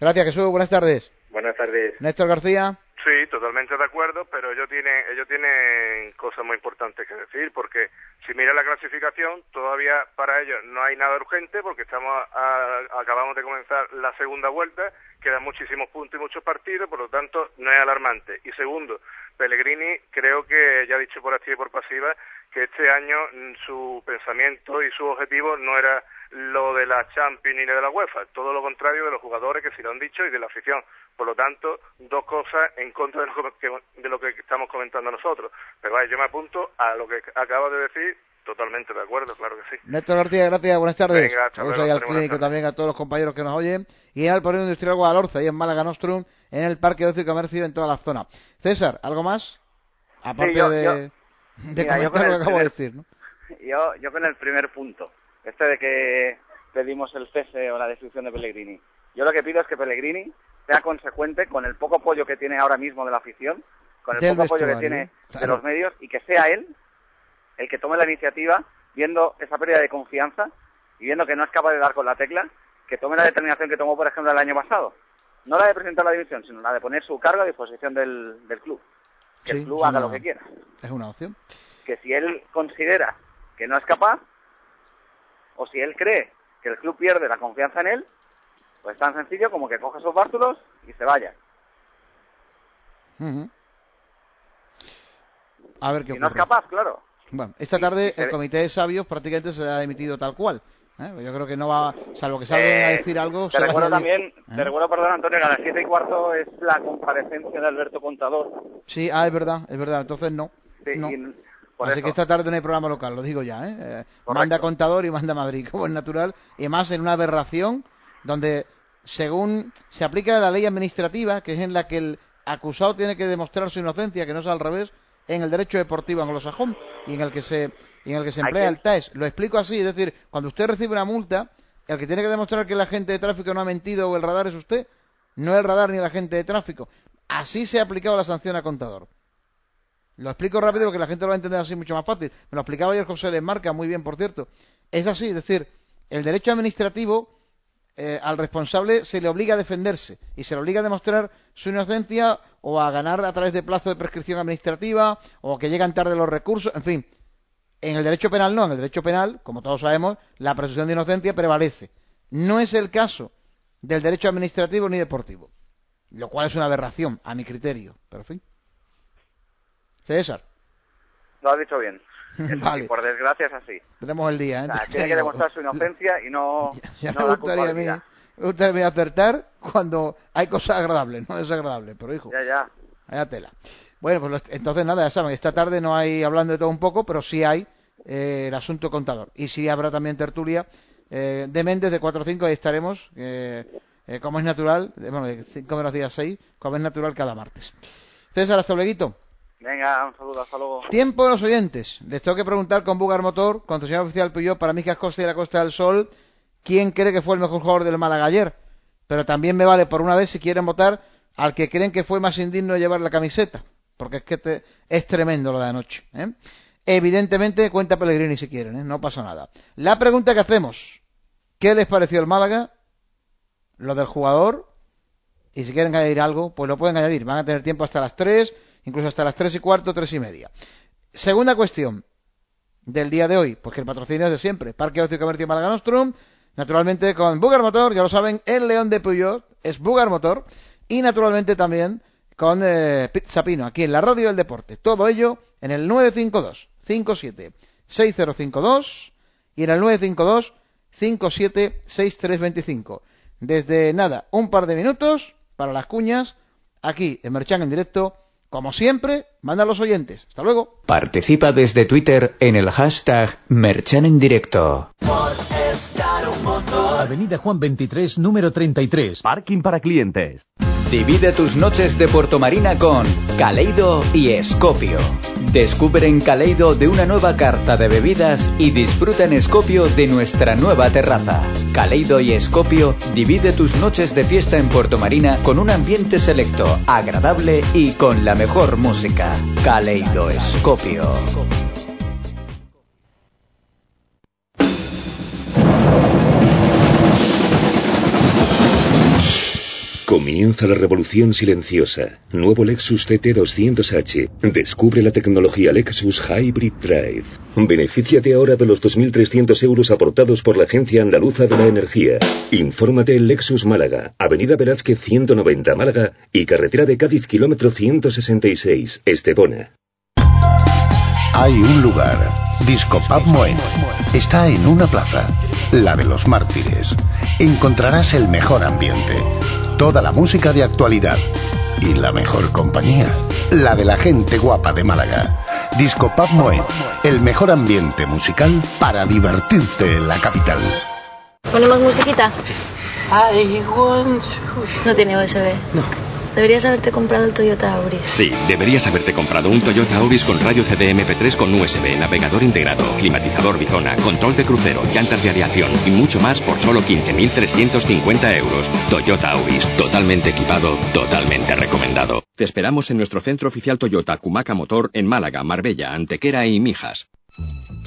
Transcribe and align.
Gracias, 0.00 0.26
Jesús. 0.26 0.50
Buenas 0.50 0.70
tardes. 0.70 1.12
Buenas 1.30 1.56
tardes. 1.56 2.00
Néstor 2.00 2.28
García. 2.28 2.78
Sí, 3.04 3.26
totalmente 3.26 3.76
de 3.76 3.84
acuerdo, 3.84 4.24
pero 4.24 4.50
ellos 4.52 4.66
tienen, 4.70 5.04
ellos 5.10 5.28
tienen 5.28 6.12
cosas 6.12 6.42
muy 6.42 6.54
importantes 6.56 7.06
que 7.06 7.14
decir, 7.14 7.52
porque 7.52 7.90
si 8.26 8.32
mira 8.32 8.54
la 8.54 8.64
clasificación, 8.64 9.42
todavía 9.52 10.06
para 10.16 10.40
ellos 10.40 10.64
no 10.64 10.82
hay 10.82 10.96
nada 10.96 11.16
urgente, 11.16 11.62
porque 11.62 11.82
estamos 11.82 12.10
a- 12.32 12.80
acabamos 12.98 13.36
de 13.36 13.42
comenzar 13.42 13.92
la 13.92 14.16
segunda 14.16 14.48
vuelta, 14.48 14.90
quedan 15.20 15.42
muchísimos 15.42 15.90
puntos 15.90 16.18
y 16.18 16.22
muchos 16.22 16.42
partidos, 16.42 16.88
por 16.88 16.98
lo 16.98 17.08
tanto 17.10 17.50
no 17.58 17.70
es 17.70 17.78
alarmante. 17.78 18.40
Y 18.42 18.52
segundo, 18.52 18.98
Pellegrini 19.36 19.98
creo 20.10 20.46
que 20.46 20.86
ya 20.88 20.96
ha 20.96 20.98
dicho 20.98 21.20
por 21.20 21.34
activa 21.34 21.54
y 21.54 21.56
por 21.56 21.70
pasiva 21.70 22.14
que 22.52 22.64
este 22.64 22.90
año 22.90 23.16
mm, 23.32 23.54
su 23.66 24.02
pensamiento 24.06 24.82
y 24.82 24.90
su 24.92 25.04
objetivo 25.06 25.56
no 25.56 25.76
era 25.76 26.02
lo 26.30 26.74
de 26.74 26.86
la 26.86 27.08
Champions 27.10 27.56
ni 27.56 27.64
de 27.64 27.80
la 27.80 27.90
UEFA, 27.90 28.26
todo 28.26 28.52
lo 28.52 28.62
contrario 28.62 29.04
de 29.04 29.10
los 29.10 29.20
jugadores 29.20 29.62
que 29.62 29.70
sí 29.72 29.82
lo 29.82 29.90
han 29.90 29.98
dicho 29.98 30.24
y 30.24 30.30
de 30.30 30.38
la 30.38 30.46
afición. 30.46 30.82
Por 31.16 31.26
lo 31.26 31.34
tanto, 31.34 31.80
dos 31.98 32.24
cosas 32.24 32.72
en 32.76 32.90
contra 32.92 33.20
de 33.22 33.26
lo 33.26 33.58
que, 33.58 33.70
de 33.96 34.08
lo 34.08 34.18
que 34.18 34.28
estamos 34.30 34.68
comentando 34.68 35.10
nosotros. 35.10 35.52
Pero 35.80 35.94
vaya, 35.94 36.10
yo 36.10 36.18
me 36.18 36.24
apunto 36.24 36.72
a 36.78 36.94
lo 36.96 37.06
que 37.06 37.22
acaba 37.34 37.70
de 37.70 37.88
decir, 37.88 38.16
totalmente 38.44 38.92
de 38.94 39.00
acuerdo, 39.00 39.34
claro 39.34 39.56
que 39.56 39.76
sí. 39.76 39.82
Néstor 39.86 40.16
García, 40.16 40.46
gracias. 40.46 40.78
Buenas 40.78 40.96
tardes. 40.96 41.30
Venga, 41.32 41.50
Saludos 41.52 41.90
al 41.90 42.02
clínico 42.02 42.38
también 42.38 42.64
a 42.64 42.72
todos 42.72 42.88
los 42.88 42.96
compañeros 42.96 43.34
que 43.34 43.42
nos 43.42 43.54
oyen. 43.54 43.86
Y 44.14 44.28
al 44.28 44.42
Polígono 44.42 44.64
Industrial 44.68 44.94
Guadalhorce, 44.94 45.38
ahí 45.38 45.46
en 45.46 45.54
Málaga 45.54 45.82
Nostrum, 45.84 46.24
en 46.50 46.64
el 46.64 46.78
Parque 46.78 47.04
de 47.04 47.10
Ocio 47.10 47.22
y 47.22 47.26
Comercio, 47.26 47.64
en 47.64 47.74
toda 47.74 47.86
la 47.86 47.96
zona. 47.96 48.26
César, 48.60 49.00
¿algo 49.02 49.22
más? 49.22 49.60
Aparte 50.22 50.54
yo- 50.54 50.68
de, 50.70 50.84
yo- 50.84 50.92
de 50.94 51.10
Mira, 51.56 51.96
comentar 51.96 52.28
lo 52.28 52.36
que 52.36 52.42
acabo 52.42 52.58
de 52.58 52.64
decir, 52.64 52.94
¿no? 52.94 53.04
Yo, 53.60 53.94
yo 54.00 54.10
con 54.12 54.24
el 54.24 54.36
primer 54.36 54.70
punto, 54.72 55.12
este 55.44 55.64
de 55.68 55.78
que 55.78 56.38
pedimos 56.72 57.14
el 57.14 57.28
cese 57.32 57.70
o 57.70 57.78
la 57.78 57.86
destrucción 57.88 58.24
de 58.24 58.32
Pellegrini. 58.32 58.80
Yo 59.14 59.24
lo 59.24 59.32
que 59.32 59.42
pido 59.42 59.60
es 59.60 59.66
que 59.66 59.76
Pellegrini 59.76 60.32
sea 60.66 60.80
consecuente 60.80 61.46
con 61.46 61.64
el 61.64 61.76
poco 61.76 61.96
apoyo 61.96 62.24
que 62.26 62.36
tiene 62.36 62.58
ahora 62.58 62.76
mismo 62.76 63.04
de 63.04 63.10
la 63.10 63.18
afición, 63.18 63.62
con 64.02 64.16
el 64.16 64.20
Del 64.22 64.30
poco 64.36 64.42
apoyo 64.44 64.66
que 64.66 64.76
tiene 64.76 65.10
de 65.40 65.46
los 65.46 65.62
medios 65.62 65.92
y 66.00 66.08
que 66.08 66.20
sea 66.20 66.44
él 66.48 66.66
el 67.58 67.68
que 67.68 67.78
tome 67.78 67.96
la 67.96 68.04
iniciativa, 68.04 68.62
viendo 68.94 69.34
esa 69.38 69.58
pérdida 69.58 69.80
de 69.80 69.88
confianza 69.88 70.48
y 70.98 71.06
viendo 71.06 71.26
que 71.26 71.36
no 71.36 71.44
es 71.44 71.50
capaz 71.50 71.72
de 71.72 71.78
dar 71.78 71.94
con 71.94 72.06
la 72.06 72.14
tecla, 72.14 72.46
que 72.88 72.98
tome 72.98 73.16
la 73.16 73.24
determinación 73.24 73.68
que 73.68 73.76
tomó, 73.76 73.96
por 73.96 74.06
ejemplo, 74.06 74.30
el 74.32 74.38
año 74.38 74.54
pasado. 74.54 74.94
No 75.46 75.58
la 75.58 75.66
de 75.66 75.74
presentar 75.74 76.04
la 76.04 76.12
división, 76.12 76.42
sino 76.44 76.60
la 76.60 76.72
de 76.72 76.80
poner 76.80 77.02
su 77.04 77.18
cargo 77.18 77.42
a 77.42 77.46
disposición 77.46 77.92
del, 77.94 78.46
del 78.48 78.60
club. 78.60 78.80
Que 79.44 79.52
Sí, 79.52 79.58
el 79.58 79.64
club 79.64 79.78
es 79.80 79.84
haga 79.88 79.98
una- 79.98 80.06
lo 80.06 80.12
que 80.12 80.20
quiera. 80.20 80.40
Es 80.82 80.90
una 80.90 81.08
opción. 81.10 81.36
Que 81.84 81.96
si 81.98 82.12
él 82.14 82.42
considera 82.52 83.14
que 83.56 83.66
no 83.66 83.76
es 83.76 83.84
capaz, 83.84 84.18
o 85.56 85.66
si 85.66 85.80
él 85.80 85.94
cree 85.96 86.32
que 86.62 86.70
el 86.70 86.78
club 86.78 86.96
pierde 86.96 87.28
la 87.28 87.36
confianza 87.36 87.80
en 87.82 87.86
él, 87.88 88.06
pues 88.82 88.96
tan 88.98 89.14
sencillo 89.14 89.50
como 89.50 89.68
que 89.68 89.78
coge 89.78 90.00
sus 90.00 90.14
bártulos 90.14 90.58
y 90.86 90.92
se 90.94 91.04
vaya. 91.04 91.34
Ujú. 93.20 93.48
A 95.80 95.92
ver 95.92 96.04
qué 96.04 96.12
Si 96.12 96.18
no 96.18 96.28
es 96.28 96.32
capaz, 96.34 96.66
claro. 96.68 97.02
Bueno, 97.36 97.54
esta 97.58 97.78
tarde 97.78 98.14
el 98.16 98.26
ve- 98.26 98.30
comité 98.30 98.58
de 98.58 98.68
sabios 98.68 99.06
prácticamente 99.06 99.52
se 99.52 99.62
ha 99.68 99.82
emitido 99.82 100.16
tal 100.18 100.34
cual. 100.34 100.60
¿eh? 100.98 101.12
Yo 101.24 101.34
creo 101.34 101.46
que 101.46 101.56
no 101.56 101.68
va, 101.68 101.94
salvo 102.14 102.38
que 102.38 102.46
salgan 102.46 102.66
a 102.68 102.92
Eh, 102.92 102.96
decir 102.98 103.18
algo. 103.18 103.48
Te 103.48 103.58
recuerdo 103.58 103.90
también, 103.90 104.22
¿eh? 104.22 104.34
te 104.54 104.64
recuerdo, 104.64 104.88
perdón, 104.88 105.12
Antonio, 105.12 105.38
que 105.38 105.44
a 105.44 105.48
las 105.48 105.58
siete 105.62 105.82
y 105.82 105.84
cuarto 105.84 106.34
es 106.34 106.46
la 106.60 106.78
comparecencia 106.80 107.60
de 107.60 107.66
Alberto 107.66 108.00
Contador. 108.00 108.52
Sí, 108.86 109.10
ah, 109.12 109.26
es 109.26 109.32
verdad, 109.32 109.62
es 109.68 109.76
verdad. 109.78 110.02
Entonces 110.02 110.30
no. 110.32 110.50
Sí, 110.84 110.92
no. 110.96 111.10
y 111.10 111.14
Así 111.80 111.92
eso. 111.98 112.02
que 112.02 112.08
esta 112.10 112.26
tarde 112.26 112.48
no 112.50 112.54
hay 112.54 112.60
programa 112.62 112.88
local, 112.88 113.16
lo 113.16 113.22
digo 113.22 113.42
ya. 113.42 113.68
¿eh? 113.68 113.76
Eh, 113.80 114.04
manda 114.28 114.60
contador 114.60 115.04
y 115.04 115.10
manda 115.10 115.34
Madrid, 115.34 115.66
como 115.72 115.86
es 115.86 115.92
natural. 115.92 116.34
Y 116.58 116.68
más 116.68 116.90
en 116.92 117.00
una 117.00 117.12
aberración 117.14 117.84
donde, 118.22 118.66
según 119.02 119.72
se 119.88 120.04
aplica 120.04 120.38
la 120.38 120.50
ley 120.52 120.64
administrativa, 120.66 121.40
que 121.40 121.54
es 121.54 121.60
en 121.60 121.72
la 121.72 121.88
que 121.88 121.96
el 121.98 122.18
acusado 122.46 122.94
tiene 122.94 123.16
que 123.16 123.26
demostrar 123.26 123.70
su 123.70 123.80
inocencia, 123.80 124.24
que 124.26 124.34
no 124.34 124.40
es 124.40 124.46
al 124.46 124.60
revés, 124.60 124.92
en 125.28 125.42
el 125.42 125.50
derecho 125.50 125.78
deportivo 125.78 126.22
anglosajón 126.22 126.76
y 127.06 127.14
en 127.14 127.20
el 127.20 127.32
que 127.32 127.42
se, 127.42 127.72
y 128.04 128.12
en 128.12 128.18
el 128.18 128.24
que 128.24 128.32
se 128.32 128.40
emplea 128.40 128.68
el 128.68 128.80
TAES. 128.80 129.10
Lo 129.14 129.26
explico 129.26 129.58
así, 129.58 129.78
es 129.78 129.84
decir, 129.84 130.14
cuando 130.30 130.48
usted 130.48 130.66
recibe 130.66 130.92
una 130.92 131.04
multa, 131.04 131.50
el 131.86 131.98
que 131.98 132.06
tiene 132.06 132.22
que 132.22 132.28
demostrar 132.28 132.66
que 132.66 132.74
el 132.74 132.80
agente 132.80 133.12
de 133.12 133.18
tráfico 133.18 133.52
no 133.54 133.60
ha 133.60 133.64
mentido 133.64 134.10
o 134.10 134.16
el 134.16 134.22
radar 134.22 134.46
es 134.46 134.54
usted, 134.54 134.86
no 135.36 135.56
el 135.56 135.64
radar 135.64 135.90
ni 135.90 135.98
el 135.98 136.04
agente 136.04 136.36
de 136.36 136.44
tráfico. 136.44 136.88
Así 137.28 137.66
se 137.66 137.78
ha 137.78 137.82
aplicado 137.82 138.16
la 138.16 138.24
sanción 138.24 138.56
a 138.56 138.62
contador. 138.62 139.08
Lo 140.16 140.30
explico 140.30 140.60
rápido 140.60 140.84
porque 140.84 140.98
la 140.98 141.06
gente 141.06 141.24
lo 141.24 141.28
va 141.28 141.34
a 141.34 141.36
entender 141.36 141.60
así 141.60 141.74
mucho 141.74 141.94
más 141.94 142.04
fácil. 142.04 142.30
Me 142.50 142.56
lo 142.56 142.60
explicaba 142.60 142.92
ayer 142.92 143.04
José 143.04 143.30
Les 143.30 143.42
Marca, 143.42 143.72
muy 143.72 143.88
bien, 143.88 144.02
por 144.02 144.16
cierto. 144.16 144.48
Es 144.92 145.06
así, 145.06 145.28
es 145.28 145.34
decir, 145.34 145.66
el 146.08 146.22
derecho 146.22 146.52
administrativo 146.52 147.33
eh, 147.96 148.18
al 148.22 148.38
responsable 148.38 149.04
se 149.04 149.20
le 149.20 149.28
obliga 149.28 149.54
a 149.54 149.56
defenderse 149.56 150.18
y 150.34 150.42
se 150.42 150.54
le 150.54 150.60
obliga 150.60 150.80
a 150.80 150.82
demostrar 150.82 151.30
su 151.54 151.68
inocencia 151.68 152.40
o 152.60 152.80
a 152.80 152.90
ganar 152.90 153.24
a 153.24 153.32
través 153.32 153.52
de 153.52 153.62
plazo 153.62 153.90
de 153.90 153.96
prescripción 153.96 154.38
administrativa 154.38 155.18
o 155.42 155.58
que 155.58 155.70
llegan 155.70 155.94
tarde 155.94 156.16
los 156.16 156.28
recursos, 156.28 156.72
en 156.74 156.82
fin. 156.82 157.06
En 157.80 157.96
el 157.96 158.02
derecho 158.02 158.30
penal 158.30 158.54
no, 158.54 158.64
en 158.64 158.72
el 158.72 158.78
derecho 158.78 159.02
penal, 159.02 159.40
como 159.42 159.62
todos 159.62 159.82
sabemos, 159.82 160.18
la 160.38 160.54
presunción 160.54 160.86
de 160.88 160.94
inocencia 160.94 161.34
prevalece. 161.34 161.90
No 162.30 162.58
es 162.58 162.74
el 162.74 162.90
caso 162.90 163.30
del 163.80 164.02
derecho 164.02 164.28
administrativo 164.28 164.88
ni 164.88 164.98
deportivo, 164.98 165.50
lo 166.10 166.28
cual 166.28 166.48
es 166.48 166.54
una 166.56 166.64
aberración, 166.64 167.20
a 167.22 167.34
mi 167.34 167.44
criterio. 167.44 167.94
Pero 168.08 168.22
en 168.22 168.26
fin. 168.26 168.42
César. 170.04 170.42
Lo 171.42 171.52
has 171.52 171.58
dicho 171.58 171.78
bien. 171.78 172.00
Eso 172.38 172.56
Vale. 172.60 172.82
sí, 172.82 172.88
por 172.88 173.02
desgracia 173.02 173.46
es 173.46 173.52
así. 173.52 173.78
Tenemos 174.00 174.30
el 174.30 174.38
día, 174.38 174.64
¿eh? 174.64 174.68
O 174.70 174.74
sea, 174.74 174.86
tiene 174.86 175.08
que 175.08 175.16
demostrar 175.16 175.52
su 175.52 175.60
inocencia 175.60 176.14
y 176.26 176.30
no, 176.30 176.72
Ya 177.00 177.12
no 177.12 177.20
me 177.20 177.26
la 177.28 177.36
gustaría 177.36 177.64
a 177.70 177.74
mí, 177.74 177.84
culpabilidad. 178.36 178.72
me 178.74 178.84
a 178.84 178.88
acertar 178.88 179.48
cuando 179.60 180.16
hay 180.32 180.46
cosas 180.48 180.78
agradables, 180.78 181.28
no 181.28 181.36
desagradables, 181.36 181.96
pero 181.98 182.14
hijo, 182.14 182.30
Ya, 182.32 182.42
ya. 182.42 182.68
vaya 183.08 183.26
tela. 183.28 183.50
Bueno, 184.00 184.20
pues 184.20 184.42
entonces 184.50 184.84
nada, 184.84 185.04
ya 185.04 185.10
saben, 185.10 185.32
esta 185.32 185.52
tarde 185.52 185.80
no 185.80 185.96
hay 185.96 186.22
hablando 186.22 186.52
de 186.52 186.58
todo 186.58 186.68
un 186.68 186.78
poco, 186.78 187.04
pero 187.04 187.22
sí 187.22 187.42
hay 187.44 187.66
eh, 188.04 188.46
el 188.48 188.54
asunto 188.54 188.90
contador. 188.90 189.30
Y 189.34 189.48
sí 189.48 189.68
habrá 189.68 189.90
también 189.90 190.16
tertulia 190.16 190.66
eh, 191.10 191.46
de 191.48 191.64
Méndez 191.64 191.90
de 191.90 192.00
4 192.00 192.22
o 192.22 192.24
5, 192.24 192.44
ahí 192.46 192.52
estaremos, 192.52 193.10
eh, 193.16 193.64
eh, 194.06 194.20
como 194.20 194.38
es 194.38 194.44
natural, 194.44 194.92
bueno, 194.96 195.24
de 195.26 195.42
5 195.44 195.76
menos 195.76 195.92
días 195.92 196.12
6, 196.12 196.38
como 196.58 196.76
es 196.76 196.82
natural 196.82 197.14
cada 197.14 197.34
martes. 197.34 197.72
César, 198.34 198.58
hasta 198.58 198.74
luego. 198.74 199.14
Venga, 199.60 200.06
un 200.06 200.14
saludo, 200.16 200.42
hasta 200.42 200.58
luego. 200.58 200.82
Tiempo 200.90 201.24
de 201.24 201.30
los 201.30 201.42
oyentes. 201.42 201.98
Les 202.06 202.20
tengo 202.22 202.36
que 202.36 202.44
preguntar 202.44 202.84
con 202.84 202.98
Bugar 202.98 203.22
Motor, 203.22 203.64
concesionario 203.64 204.04
oficial 204.06 204.30
Peugeot 204.32 204.58
para 204.58 204.72
Mijas 204.72 204.98
Costa 204.98 205.22
y 205.22 205.26
la 205.26 205.34
Costa 205.34 205.60
del 205.62 205.72
Sol, 205.72 206.10
quién 206.62 206.90
cree 206.90 207.12
que 207.12 207.22
fue 207.22 207.34
el 207.36 207.40
mejor 207.40 207.60
jugador 207.62 207.84
del 207.84 207.96
Málaga 207.98 208.26
ayer. 208.26 208.54
Pero 209.06 209.24
también 209.24 209.56
me 209.56 209.64
vale 209.64 209.86
por 209.86 210.02
una 210.02 210.16
vez 210.16 210.30
si 210.30 210.38
quieren 210.38 210.66
votar 210.66 211.02
al 211.36 211.54
que 211.54 211.68
creen 211.70 211.92
que 211.92 212.04
fue 212.04 212.20
más 212.20 212.38
indigno 212.38 212.74
de 212.74 212.80
llevar 212.80 213.00
la 213.00 213.10
camiseta. 213.10 213.64
Porque 213.96 214.18
es 214.18 214.22
que 214.24 214.38
te- 214.38 214.64
es 214.88 215.06
tremendo 215.06 215.52
lo 215.52 215.60
de 215.60 215.66
anoche. 215.68 216.04
¿eh? 216.14 216.28
Evidentemente 216.84 217.70
cuenta 217.70 217.96
Pellegrini 217.98 218.36
si 218.36 218.48
quieren, 218.48 218.76
¿eh? 218.78 218.84
no 218.84 219.00
pasa 219.00 219.22
nada. 219.22 219.48
La 219.76 219.98
pregunta 219.98 220.34
que 220.34 220.40
hacemos, 220.40 221.00
¿qué 221.58 221.74
les 221.74 221.86
pareció 221.86 222.20
el 222.20 222.26
Málaga? 222.26 222.70
Lo 223.78 223.94
del 223.94 224.06
jugador. 224.06 224.68
Y 225.54 225.64
si 225.64 225.72
quieren 225.72 225.94
añadir 225.94 226.20
algo, 226.20 226.54
pues 226.54 226.68
lo 226.68 226.76
pueden 226.76 226.96
añadir. 226.96 227.24
Van 227.24 227.38
a 227.38 227.44
tener 227.44 227.62
tiempo 227.62 227.84
hasta 227.84 228.00
las 228.00 228.16
3, 228.16 228.52
incluso 228.84 229.08
hasta 229.08 229.24
las 229.24 229.34
3 229.34 229.54
y 229.54 229.58
cuarto, 229.60 229.92
3 229.94 230.12
y 230.12 230.20
media. 230.20 230.50
Segunda 231.12 231.54
cuestión 231.54 232.04
del 232.82 233.10
día 233.10 233.28
de 233.28 233.36
hoy, 233.36 233.56
pues 233.56 233.74
que 233.74 233.80
el 233.80 233.86
patrocinio 233.86 234.26
es 234.26 234.32
de 234.32 234.38
siempre. 234.38 234.74
Parque 234.74 235.02
Ocio 235.02 235.16
y 235.16 235.20
Comercio 235.20 235.46
Málaga 235.46 235.68
Nostrum, 235.68 236.12
naturalmente 236.56 237.14
con 237.14 237.40
Bugar 237.40 237.62
Motor, 237.62 237.94
ya 237.94 238.02
lo 238.02 238.08
saben, 238.08 238.40
el 238.46 238.68
León 238.68 238.90
de 238.90 239.00
Puyol 239.00 239.44
es 239.62 239.78
Bugar 239.78 240.10
Motor, 240.10 240.44
y 240.88 241.02
naturalmente 241.02 241.56
también 241.56 242.02
con 242.36 242.60
eh, 242.62 243.08
Pizza 243.12 243.42
Pino, 243.44 243.64
aquí 243.64 243.84
en 243.84 243.92
la 243.92 244.00
radio 244.00 244.28
del 244.28 244.36
deporte. 244.36 244.76
Todo 244.76 245.08
ello 245.08 245.38
en 245.60 245.70
el 245.70 245.86
952 245.88 246.68
57 246.84 247.52
6052 247.86 249.12
y 249.56 249.64
en 249.64 249.70
el 249.70 249.80
952 249.80 250.52
57 250.90 251.82
6325. 251.86 253.02
Desde 253.40 253.92
nada, 253.92 254.26
un 254.30 254.50
par 254.50 254.66
de 254.66 254.76
minutos 254.76 255.34
para 255.56 255.72
las 255.72 255.86
cuñas 255.86 256.36
aquí 256.82 257.20
en 257.22 257.32
Merchan 257.32 257.62
en 257.62 257.70
directo. 257.70 258.16
Como 258.54 258.72
siempre, 258.72 259.26
manda 259.42 259.64
a 259.64 259.66
los 259.66 259.80
oyentes. 259.80 260.26
Hasta 260.28 260.44
luego. 260.44 260.80
Participa 260.86 261.50
desde 261.50 261.86
Twitter 261.86 262.36
en 262.38 262.54
el 262.54 262.70
hashtag 262.70 263.36
Merchan 263.48 264.04
en 264.04 264.20
directo. 264.20 264.92
Avenida 267.00 267.38
Juan 267.38 267.58
23, 267.58 268.16
número 268.20 268.52
33. 268.52 269.22
Parking 269.22 269.60
para 269.60 269.80
clientes. 269.80 270.42
Divide 270.88 271.32
tus 271.32 271.56
noches 271.56 271.98
de 271.98 272.06
Puerto 272.06 272.38
Marina 272.38 272.78
con 272.78 273.04
Caleido 273.36 274.04
y 274.14 274.28
Escopio. 274.28 274.98
Descubre 275.52 276.06
en 276.06 276.20
Caleido 276.20 276.76
de 276.76 276.86
una 276.86 277.06
nueva 277.06 277.36
carta 277.36 277.76
de 277.76 277.88
bebidas 277.88 278.54
y 278.58 278.70
disfruta 278.70 279.24
en 279.24 279.32
Escopio 279.32 279.88
de 279.88 280.06
nuestra 280.06 280.54
nueva 280.54 280.90
terraza. 280.90 281.42
Caleido 281.74 282.20
y 282.20 282.32
Escopio 282.32 282.94
divide 283.14 283.52
tus 283.52 283.74
noches 283.74 284.14
de 284.14 284.22
fiesta 284.22 284.58
en 284.58 284.68
Puerto 284.68 284.96
Marina 284.96 285.40
con 285.42 285.58
un 285.58 285.70
ambiente 285.70 286.20
selecto, 286.20 286.78
agradable 286.86 287.62
y 287.74 287.90
con 287.94 288.24
la 288.24 288.36
mejor 288.36 288.76
música. 288.76 289.32
Caleido 289.64 290.30
Escopio. 290.30 291.63
Comienza 300.14 300.68
la 300.68 300.76
revolución 300.76 301.34
silenciosa. 301.34 302.20
Nuevo 302.30 302.64
Lexus 302.64 303.10
CT200H. 303.10 304.30
Descubre 304.52 305.02
la 305.02 305.10
tecnología 305.10 305.72
Lexus 305.72 306.22
Hybrid 306.30 306.74
Drive. 306.80 307.24
Benefíciate 307.56 308.32
ahora 308.32 308.54
de 308.54 308.64
los 308.64 308.80
2.300 308.80 309.60
euros 309.64 309.90
aportados 309.90 310.42
por 310.42 310.56
la 310.56 310.64
Agencia 310.64 311.02
Andaluza 311.02 311.48
de 311.48 311.56
la 311.56 311.66
Energía. 311.66 312.20
Infórmate 312.52 313.16
en 313.16 313.26
Lexus 313.26 313.66
Málaga, 313.66 314.14
Avenida 314.16 314.54
Velázquez 314.54 315.00
190 315.00 315.74
Málaga 315.74 316.12
y 316.32 316.46
Carretera 316.46 316.86
de 316.86 316.96
Cádiz 316.96 317.26
kilómetro 317.26 317.72
166, 317.72 319.02
Estepona. 319.04 319.72
Hay 321.34 321.54
un 321.54 321.82
lugar, 321.82 322.30
Disco 322.68 323.00
Pub 323.08 323.26
Moen. 323.26 323.56
Está 324.14 324.46
en 324.46 324.64
una 324.64 324.86
plaza, 324.86 325.26
la 325.72 325.96
de 325.96 326.04
los 326.04 326.28
mártires. 326.28 326.94
Encontrarás 327.40 328.14
el 328.14 328.28
mejor 328.28 328.62
ambiente, 328.62 329.16
toda 329.76 330.02
la 330.02 330.12
música 330.12 330.52
de 330.52 330.62
actualidad 330.62 331.18
y 331.80 331.94
la 331.94 332.12
mejor 332.12 332.52
compañía, 332.52 333.14
la 333.50 333.74
de 333.74 333.84
la 333.84 333.96
gente 333.96 334.38
guapa 334.38 334.72
de 334.72 334.84
Málaga. 334.84 335.40
Disco 335.76 336.12
Pub 336.14 336.30
Moen, 336.30 336.62
el 337.02 337.20
mejor 337.20 337.50
ambiente 337.50 338.06
musical 338.06 338.62
para 338.78 339.04
divertirte 339.04 339.96
en 339.96 340.08
la 340.08 340.18
capital. 340.18 340.58
¿Ponemos 341.50 341.80
musiquita? 341.80 342.30
Sí. 342.42 342.52
No 344.84 344.94
tiene 344.94 345.16
USB. 345.16 345.54
No. 345.74 346.13
Deberías 346.34 346.64
haberte 346.64 346.90
comprado 346.90 347.24
el 347.24 347.32
Toyota 347.32 347.74
Auris. 347.76 348.00
Sí, 348.02 348.32
deberías 348.48 348.86
haberte 348.88 349.12
comprado 349.12 349.48
un 349.50 349.60
Toyota 349.60 349.98
Auris 349.98 350.24
con 350.24 350.38
radio 350.40 350.64
CDMP3 350.64 351.36
con 351.36 351.54
USB, 351.54 351.96
navegador 351.98 352.42
integrado, 352.42 352.84
climatizador 352.98 353.58
bizona, 353.58 353.94
control 353.96 354.34
de 354.34 354.44
crucero, 354.44 354.82
llantas 354.92 355.22
de 355.22 355.30
aviación 355.30 355.70
y 355.86 355.90
mucho 355.90 356.18
más 356.18 356.40
por 356.40 356.58
solo 356.58 356.80
15.350 356.80 358.36
euros. 358.38 358.68
Toyota 358.90 359.30
Auris, 359.32 359.68
totalmente 359.76 360.30
equipado, 360.30 360.76
totalmente 360.92 361.54
recomendado. 361.54 362.24
Te 362.34 362.42
esperamos 362.42 362.90
en 362.90 362.96
nuestro 362.96 363.20
centro 363.20 363.46
oficial 363.46 363.78
Toyota 363.78 364.16
Cumaca 364.16 364.54
Motor 364.54 364.90
en 364.92 365.06
Málaga, 365.06 365.44
Marbella, 365.44 365.94
Antequera 365.94 366.46
y 366.46 366.58
Mijas. 366.58 367.06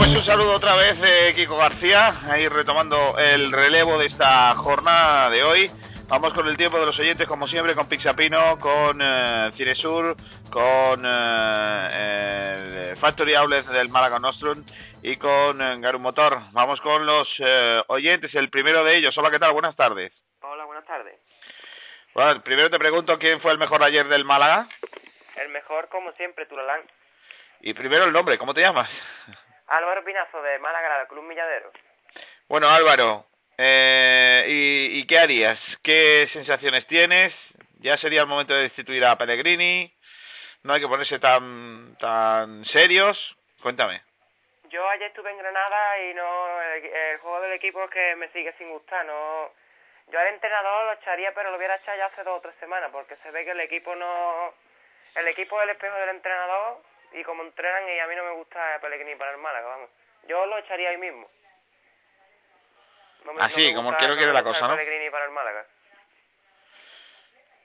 Pues 0.00 0.16
un 0.16 0.24
saludo 0.24 0.52
otra 0.52 0.76
vez 0.76 0.98
de 0.98 1.32
Kiko 1.34 1.58
García, 1.58 2.14
ahí 2.30 2.48
retomando 2.48 3.18
el 3.18 3.52
relevo 3.52 3.98
de 3.98 4.06
esta 4.06 4.54
jornada 4.54 5.28
de 5.28 5.42
hoy. 5.42 5.70
Vamos 6.08 6.32
con 6.32 6.48
el 6.48 6.56
tiempo 6.56 6.80
de 6.80 6.86
los 6.86 6.98
oyentes, 6.98 7.28
como 7.28 7.46
siempre, 7.46 7.74
con 7.74 7.86
Pixapino, 7.86 8.58
con 8.58 8.98
eh, 9.02 9.50
Cinesur, 9.52 10.16
con 10.50 11.04
eh, 11.04 12.88
el 12.88 12.96
Factory 12.96 13.34
Outlet 13.34 13.66
del 13.66 13.90
Málaga 13.90 14.18
Nostrum 14.18 14.64
y 15.02 15.16
con 15.16 15.60
eh, 15.60 15.78
Garum 15.80 16.00
Motor. 16.00 16.50
Vamos 16.52 16.80
con 16.80 17.04
los 17.04 17.28
eh, 17.38 17.82
oyentes, 17.88 18.34
el 18.34 18.48
primero 18.48 18.82
de 18.82 18.96
ellos. 18.96 19.14
Hola, 19.18 19.30
¿qué 19.30 19.38
tal? 19.38 19.52
Buenas 19.52 19.76
tardes. 19.76 20.14
Hola, 20.40 20.64
buenas 20.64 20.86
tardes. 20.86 21.20
Bueno, 22.14 22.42
primero 22.42 22.70
te 22.70 22.78
pregunto 22.78 23.18
quién 23.18 23.38
fue 23.42 23.52
el 23.52 23.58
mejor 23.58 23.82
ayer 23.82 24.08
del 24.08 24.24
Málaga. 24.24 24.66
El 25.36 25.50
mejor, 25.50 25.90
como 25.90 26.10
siempre, 26.12 26.46
Turalán. 26.46 26.80
Y 27.60 27.74
primero 27.74 28.04
el 28.04 28.12
nombre, 28.12 28.38
¿cómo 28.38 28.54
te 28.54 28.62
llamas? 28.62 28.88
Álvaro 29.70 30.04
Pinazo, 30.04 30.42
de 30.42 30.58
Málaga, 30.58 30.98
del 30.98 31.08
Club 31.08 31.24
Milladero. 31.24 31.70
Bueno, 32.48 32.68
Álvaro, 32.68 33.26
eh, 33.56 34.44
¿y, 34.48 35.00
¿y 35.00 35.06
qué 35.06 35.18
harías? 35.18 35.58
¿Qué 35.82 36.28
sensaciones 36.32 36.86
tienes? 36.88 37.32
Ya 37.78 37.96
sería 37.98 38.22
el 38.22 38.26
momento 38.26 38.52
de 38.52 38.64
destituir 38.64 39.04
a 39.04 39.16
Pellegrini. 39.16 39.94
No 40.64 40.74
hay 40.74 40.80
que 40.80 40.88
ponerse 40.88 41.18
tan, 41.18 41.96
tan 41.98 42.64
serios. 42.66 43.16
Cuéntame. 43.62 44.02
Yo 44.68 44.88
ayer 44.88 45.08
estuve 45.08 45.30
en 45.30 45.38
Granada 45.38 45.98
y 46.00 46.14
no 46.14 46.62
el, 46.62 46.84
el 46.84 47.18
juego 47.18 47.40
del 47.40 47.52
equipo 47.52 47.84
es 47.84 47.90
que 47.90 48.16
me 48.16 48.28
sigue 48.28 48.52
sin 48.58 48.70
gustar. 48.70 49.06
No, 49.06 49.50
yo 50.12 50.18
al 50.18 50.26
entrenador 50.28 50.86
lo 50.86 50.92
echaría, 50.92 51.32
pero 51.32 51.50
lo 51.50 51.56
hubiera 51.56 51.76
echado 51.76 51.96
ya 51.96 52.06
hace 52.06 52.22
dos 52.24 52.38
o 52.38 52.40
tres 52.42 52.54
semanas, 52.60 52.90
porque 52.92 53.16
se 53.22 53.30
ve 53.30 53.44
que 53.44 53.52
el 53.52 53.60
equipo 53.60 53.94
no, 53.94 54.52
el 55.14 55.28
equipo 55.28 55.58
es 55.58 55.64
el 55.64 55.70
espejo 55.70 55.96
del 55.96 56.10
entrenador 56.10 56.82
y 57.12 57.22
como 57.24 57.42
entrenan 57.42 57.88
y 57.88 57.98
a 57.98 58.06
mí 58.06 58.14
no 58.16 58.24
me 58.24 58.30
gusta 58.32 58.78
Pellegrini 58.80 59.16
para 59.16 59.32
el 59.32 59.38
Málaga, 59.38 59.66
vamos. 59.68 59.90
Yo 60.28 60.46
lo 60.46 60.58
echaría 60.58 60.90
ahí 60.90 60.98
mismo. 60.98 61.28
No 63.24 63.32
me- 63.34 63.42
Así, 63.42 63.52
no 63.56 63.68
me 63.70 63.74
como 63.74 63.88
gusta- 63.88 63.98
quiero 63.98 64.14
no 64.14 64.18
quiere 64.18 64.32
la 64.32 64.42
cosa, 64.42 64.68
¿no? 64.68 64.76
Pellegrini 64.76 65.10
para 65.10 65.24
el 65.26 65.30
Málaga. 65.32 65.66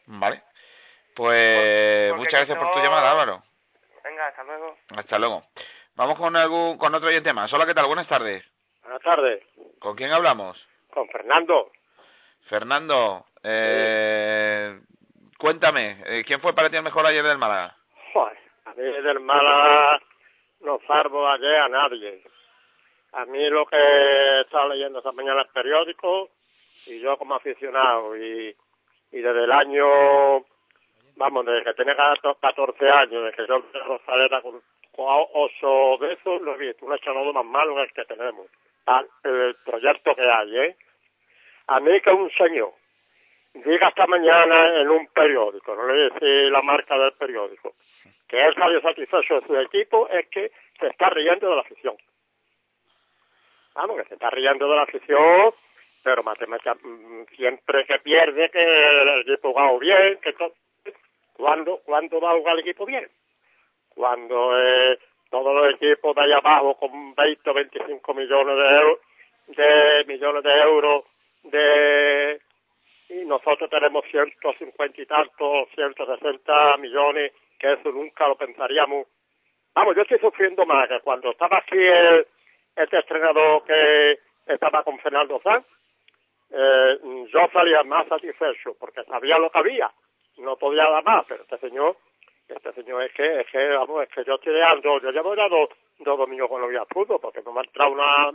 Vale. 0.07 0.41
Pues 1.15 2.09
Porque 2.09 2.13
muchas 2.17 2.33
gracias 2.41 2.57
por 2.57 2.73
tu 2.73 2.79
llamada, 2.79 3.11
Álvaro. 3.11 3.43
Venga, 4.03 4.27
hasta 4.27 4.43
luego. 4.43 4.77
Hasta 4.97 5.17
luego. 5.19 5.43
Vamos 5.95 6.17
con 6.19 6.35
algún, 6.35 6.77
con 6.77 6.93
otro 6.93 7.07
oyente 7.07 7.33
más. 7.33 7.51
Hola, 7.53 7.65
¿qué 7.65 7.73
tal? 7.73 7.87
Buenas 7.87 8.07
tardes. 8.07 8.43
Buenas 8.83 9.01
tardes. 9.01 9.43
¿Con 9.79 9.95
quién 9.95 10.11
hablamos? 10.13 10.57
Con 10.91 11.07
Fernando. 11.09 11.71
Fernando, 12.49 13.25
eh, 13.43 14.79
cuéntame, 15.39 16.03
eh, 16.05 16.23
¿quién 16.27 16.39
fue 16.41 16.53
para 16.53 16.69
ti 16.69 16.75
el 16.75 16.83
mejor 16.83 17.05
ayer 17.07 17.23
del 17.23 17.39
Málaga? 17.39 17.75
Joder, 18.13 18.37
a 18.65 18.73
mí 18.73 18.83
del 18.83 19.19
Málaga 19.19 19.99
no 20.61 20.79
salvo 20.87 21.27
ayer 21.27 21.55
a 21.55 21.69
nadie. 21.69 22.21
A 23.13 23.25
mí 23.25 23.49
lo 23.49 23.65
que 23.65 23.77
he 23.77 24.41
estado 24.41 24.69
leyendo 24.69 24.99
esta 24.99 25.11
mañana 25.11 25.41
el 25.41 25.47
periódico 25.49 26.29
y 26.85 26.99
yo 26.99 27.17
como 27.17 27.35
aficionado 27.35 28.17
y, 28.17 28.55
y 29.11 29.21
desde 29.21 29.43
el 29.43 29.51
año, 29.51 30.45
vamos, 31.15 31.45
desde 31.45 31.63
que 31.63 31.73
tenía 31.73 31.95
14 31.95 32.89
años, 32.89 33.23
desde 33.23 33.37
que 33.37 33.47
yo 33.47 33.61
vi 33.61 33.79
a 33.79 33.83
Rosalera 33.83 34.41
con, 34.41 34.61
ocho 34.97 35.97
besos, 35.97 36.41
lo 36.41 36.55
he 36.55 36.57
visto, 36.57 36.85
un 36.85 36.93
echanado 36.93 37.33
más 37.33 37.45
malo 37.45 37.73
en 37.73 37.79
el 37.79 37.93
que 37.93 38.05
tenemos. 38.05 38.47
El 39.23 39.55
proyecto 39.65 40.15
que 40.15 40.21
hay, 40.21 40.57
¿eh? 40.57 40.77
A 41.67 41.79
mí 41.79 41.99
que 42.01 42.11
un 42.11 42.29
señor 42.31 42.73
diga 43.53 43.89
esta 43.89 44.05
mañana 44.05 44.81
en 44.81 44.89
un 44.89 45.07
periódico, 45.07 45.75
no 45.75 45.87
le 45.87 46.09
decir 46.09 46.51
la 46.51 46.61
marca 46.61 46.97
del 46.97 47.13
periódico, 47.13 47.73
que 48.27 48.43
él 48.43 48.53
salió 48.55 48.81
satisfecho 48.81 49.39
de 49.41 49.47
su 49.47 49.55
equipo, 49.59 50.07
es 50.09 50.27
que 50.29 50.51
se 50.79 50.87
está 50.87 51.09
riendo 51.09 51.49
de 51.49 51.55
la 51.55 51.61
afición. 51.61 51.95
Vamos, 53.75 53.97
que 53.97 54.07
se 54.07 54.13
está 54.15 54.29
riendo 54.29 54.67
de 54.69 54.75
la 54.75 54.83
afición, 54.83 55.53
pero 56.03 56.23
matemática, 56.23 56.75
mm, 56.75 57.25
siempre 57.35 57.85
que 57.85 57.99
pierde, 57.99 58.49
que 58.49 58.63
el 58.63 59.21
equipo 59.21 59.53
va 59.53 59.77
bien, 59.79 60.19
que 60.21 60.33
to- 60.33 60.53
¿Cuándo, 61.33 61.79
¿Cuándo 61.83 62.21
va 62.21 62.31
a 62.31 62.35
jugar 62.35 62.53
el 62.53 62.61
equipo 62.61 62.85
bien? 62.85 63.09
Cuando 63.89 64.57
eh, 64.57 64.97
todos 65.29 65.53
los 65.53 65.73
equipos 65.75 66.15
de 66.15 66.21
allá 66.21 66.37
abajo 66.37 66.75
con 66.77 67.13
20 67.13 67.49
o 67.49 67.53
25 67.53 68.13
millones 68.13 68.55
de 68.55 68.75
euros, 68.77 68.99
de 69.47 70.05
millones 70.07 70.43
de 70.43 70.53
euros 70.61 71.03
de 71.43 72.39
y 73.09 73.25
nosotros 73.25 73.69
tenemos 73.69 74.03
150 74.09 75.01
y 75.01 75.05
tantos, 75.05 75.67
160 75.75 76.77
millones, 76.77 77.33
que 77.59 77.73
eso 77.73 77.91
nunca 77.91 78.27
lo 78.27 78.35
pensaríamos. 78.35 79.07
Vamos, 79.73 79.95
yo 79.95 80.03
estoy 80.03 80.19
sufriendo 80.19 80.65
más 80.65 80.87
que 80.87 80.99
cuando 81.01 81.31
estaba 81.31 81.57
aquí 81.57 81.77
el, 81.77 82.25
este 82.75 82.97
entrenador 82.97 83.63
que 83.63 84.19
estaba 84.45 84.83
con 84.83 84.99
Fernando 84.99 85.39
Sanz, 85.43 85.65
eh, 86.51 86.99
yo 87.31 87.47
salía 87.51 87.83
más 87.83 88.07
satisfecho 88.07 88.75
porque 88.79 89.03
sabía 89.03 89.37
lo 89.39 89.49
que 89.49 89.59
había, 89.59 89.91
no 90.37 90.55
podía 90.57 90.89
dar 90.89 91.03
más, 91.03 91.25
pero 91.27 91.43
este 91.43 91.57
señor, 91.57 91.97
este 92.47 92.71
señor 92.73 93.03
es 93.03 93.13
que, 93.13 93.41
es 93.41 93.47
que, 93.47 93.67
vamos, 93.69 94.03
es 94.03 94.09
que 94.09 94.23
yo 94.23 94.35
estoy 94.35 94.57
dando, 94.57 94.99
yo 95.01 95.11
llevo 95.11 95.35
ya 95.35 95.49
dos, 95.49 95.69
dos 95.99 96.17
domingos 96.17 96.49
con 96.49 96.61
los 96.61 96.69
días 96.69 96.85
fútbol 96.89 97.19
porque 97.21 97.41
no 97.43 97.51
me 97.51 97.61
ha 97.61 97.63
entrado 97.63 97.91
una, 97.91 98.31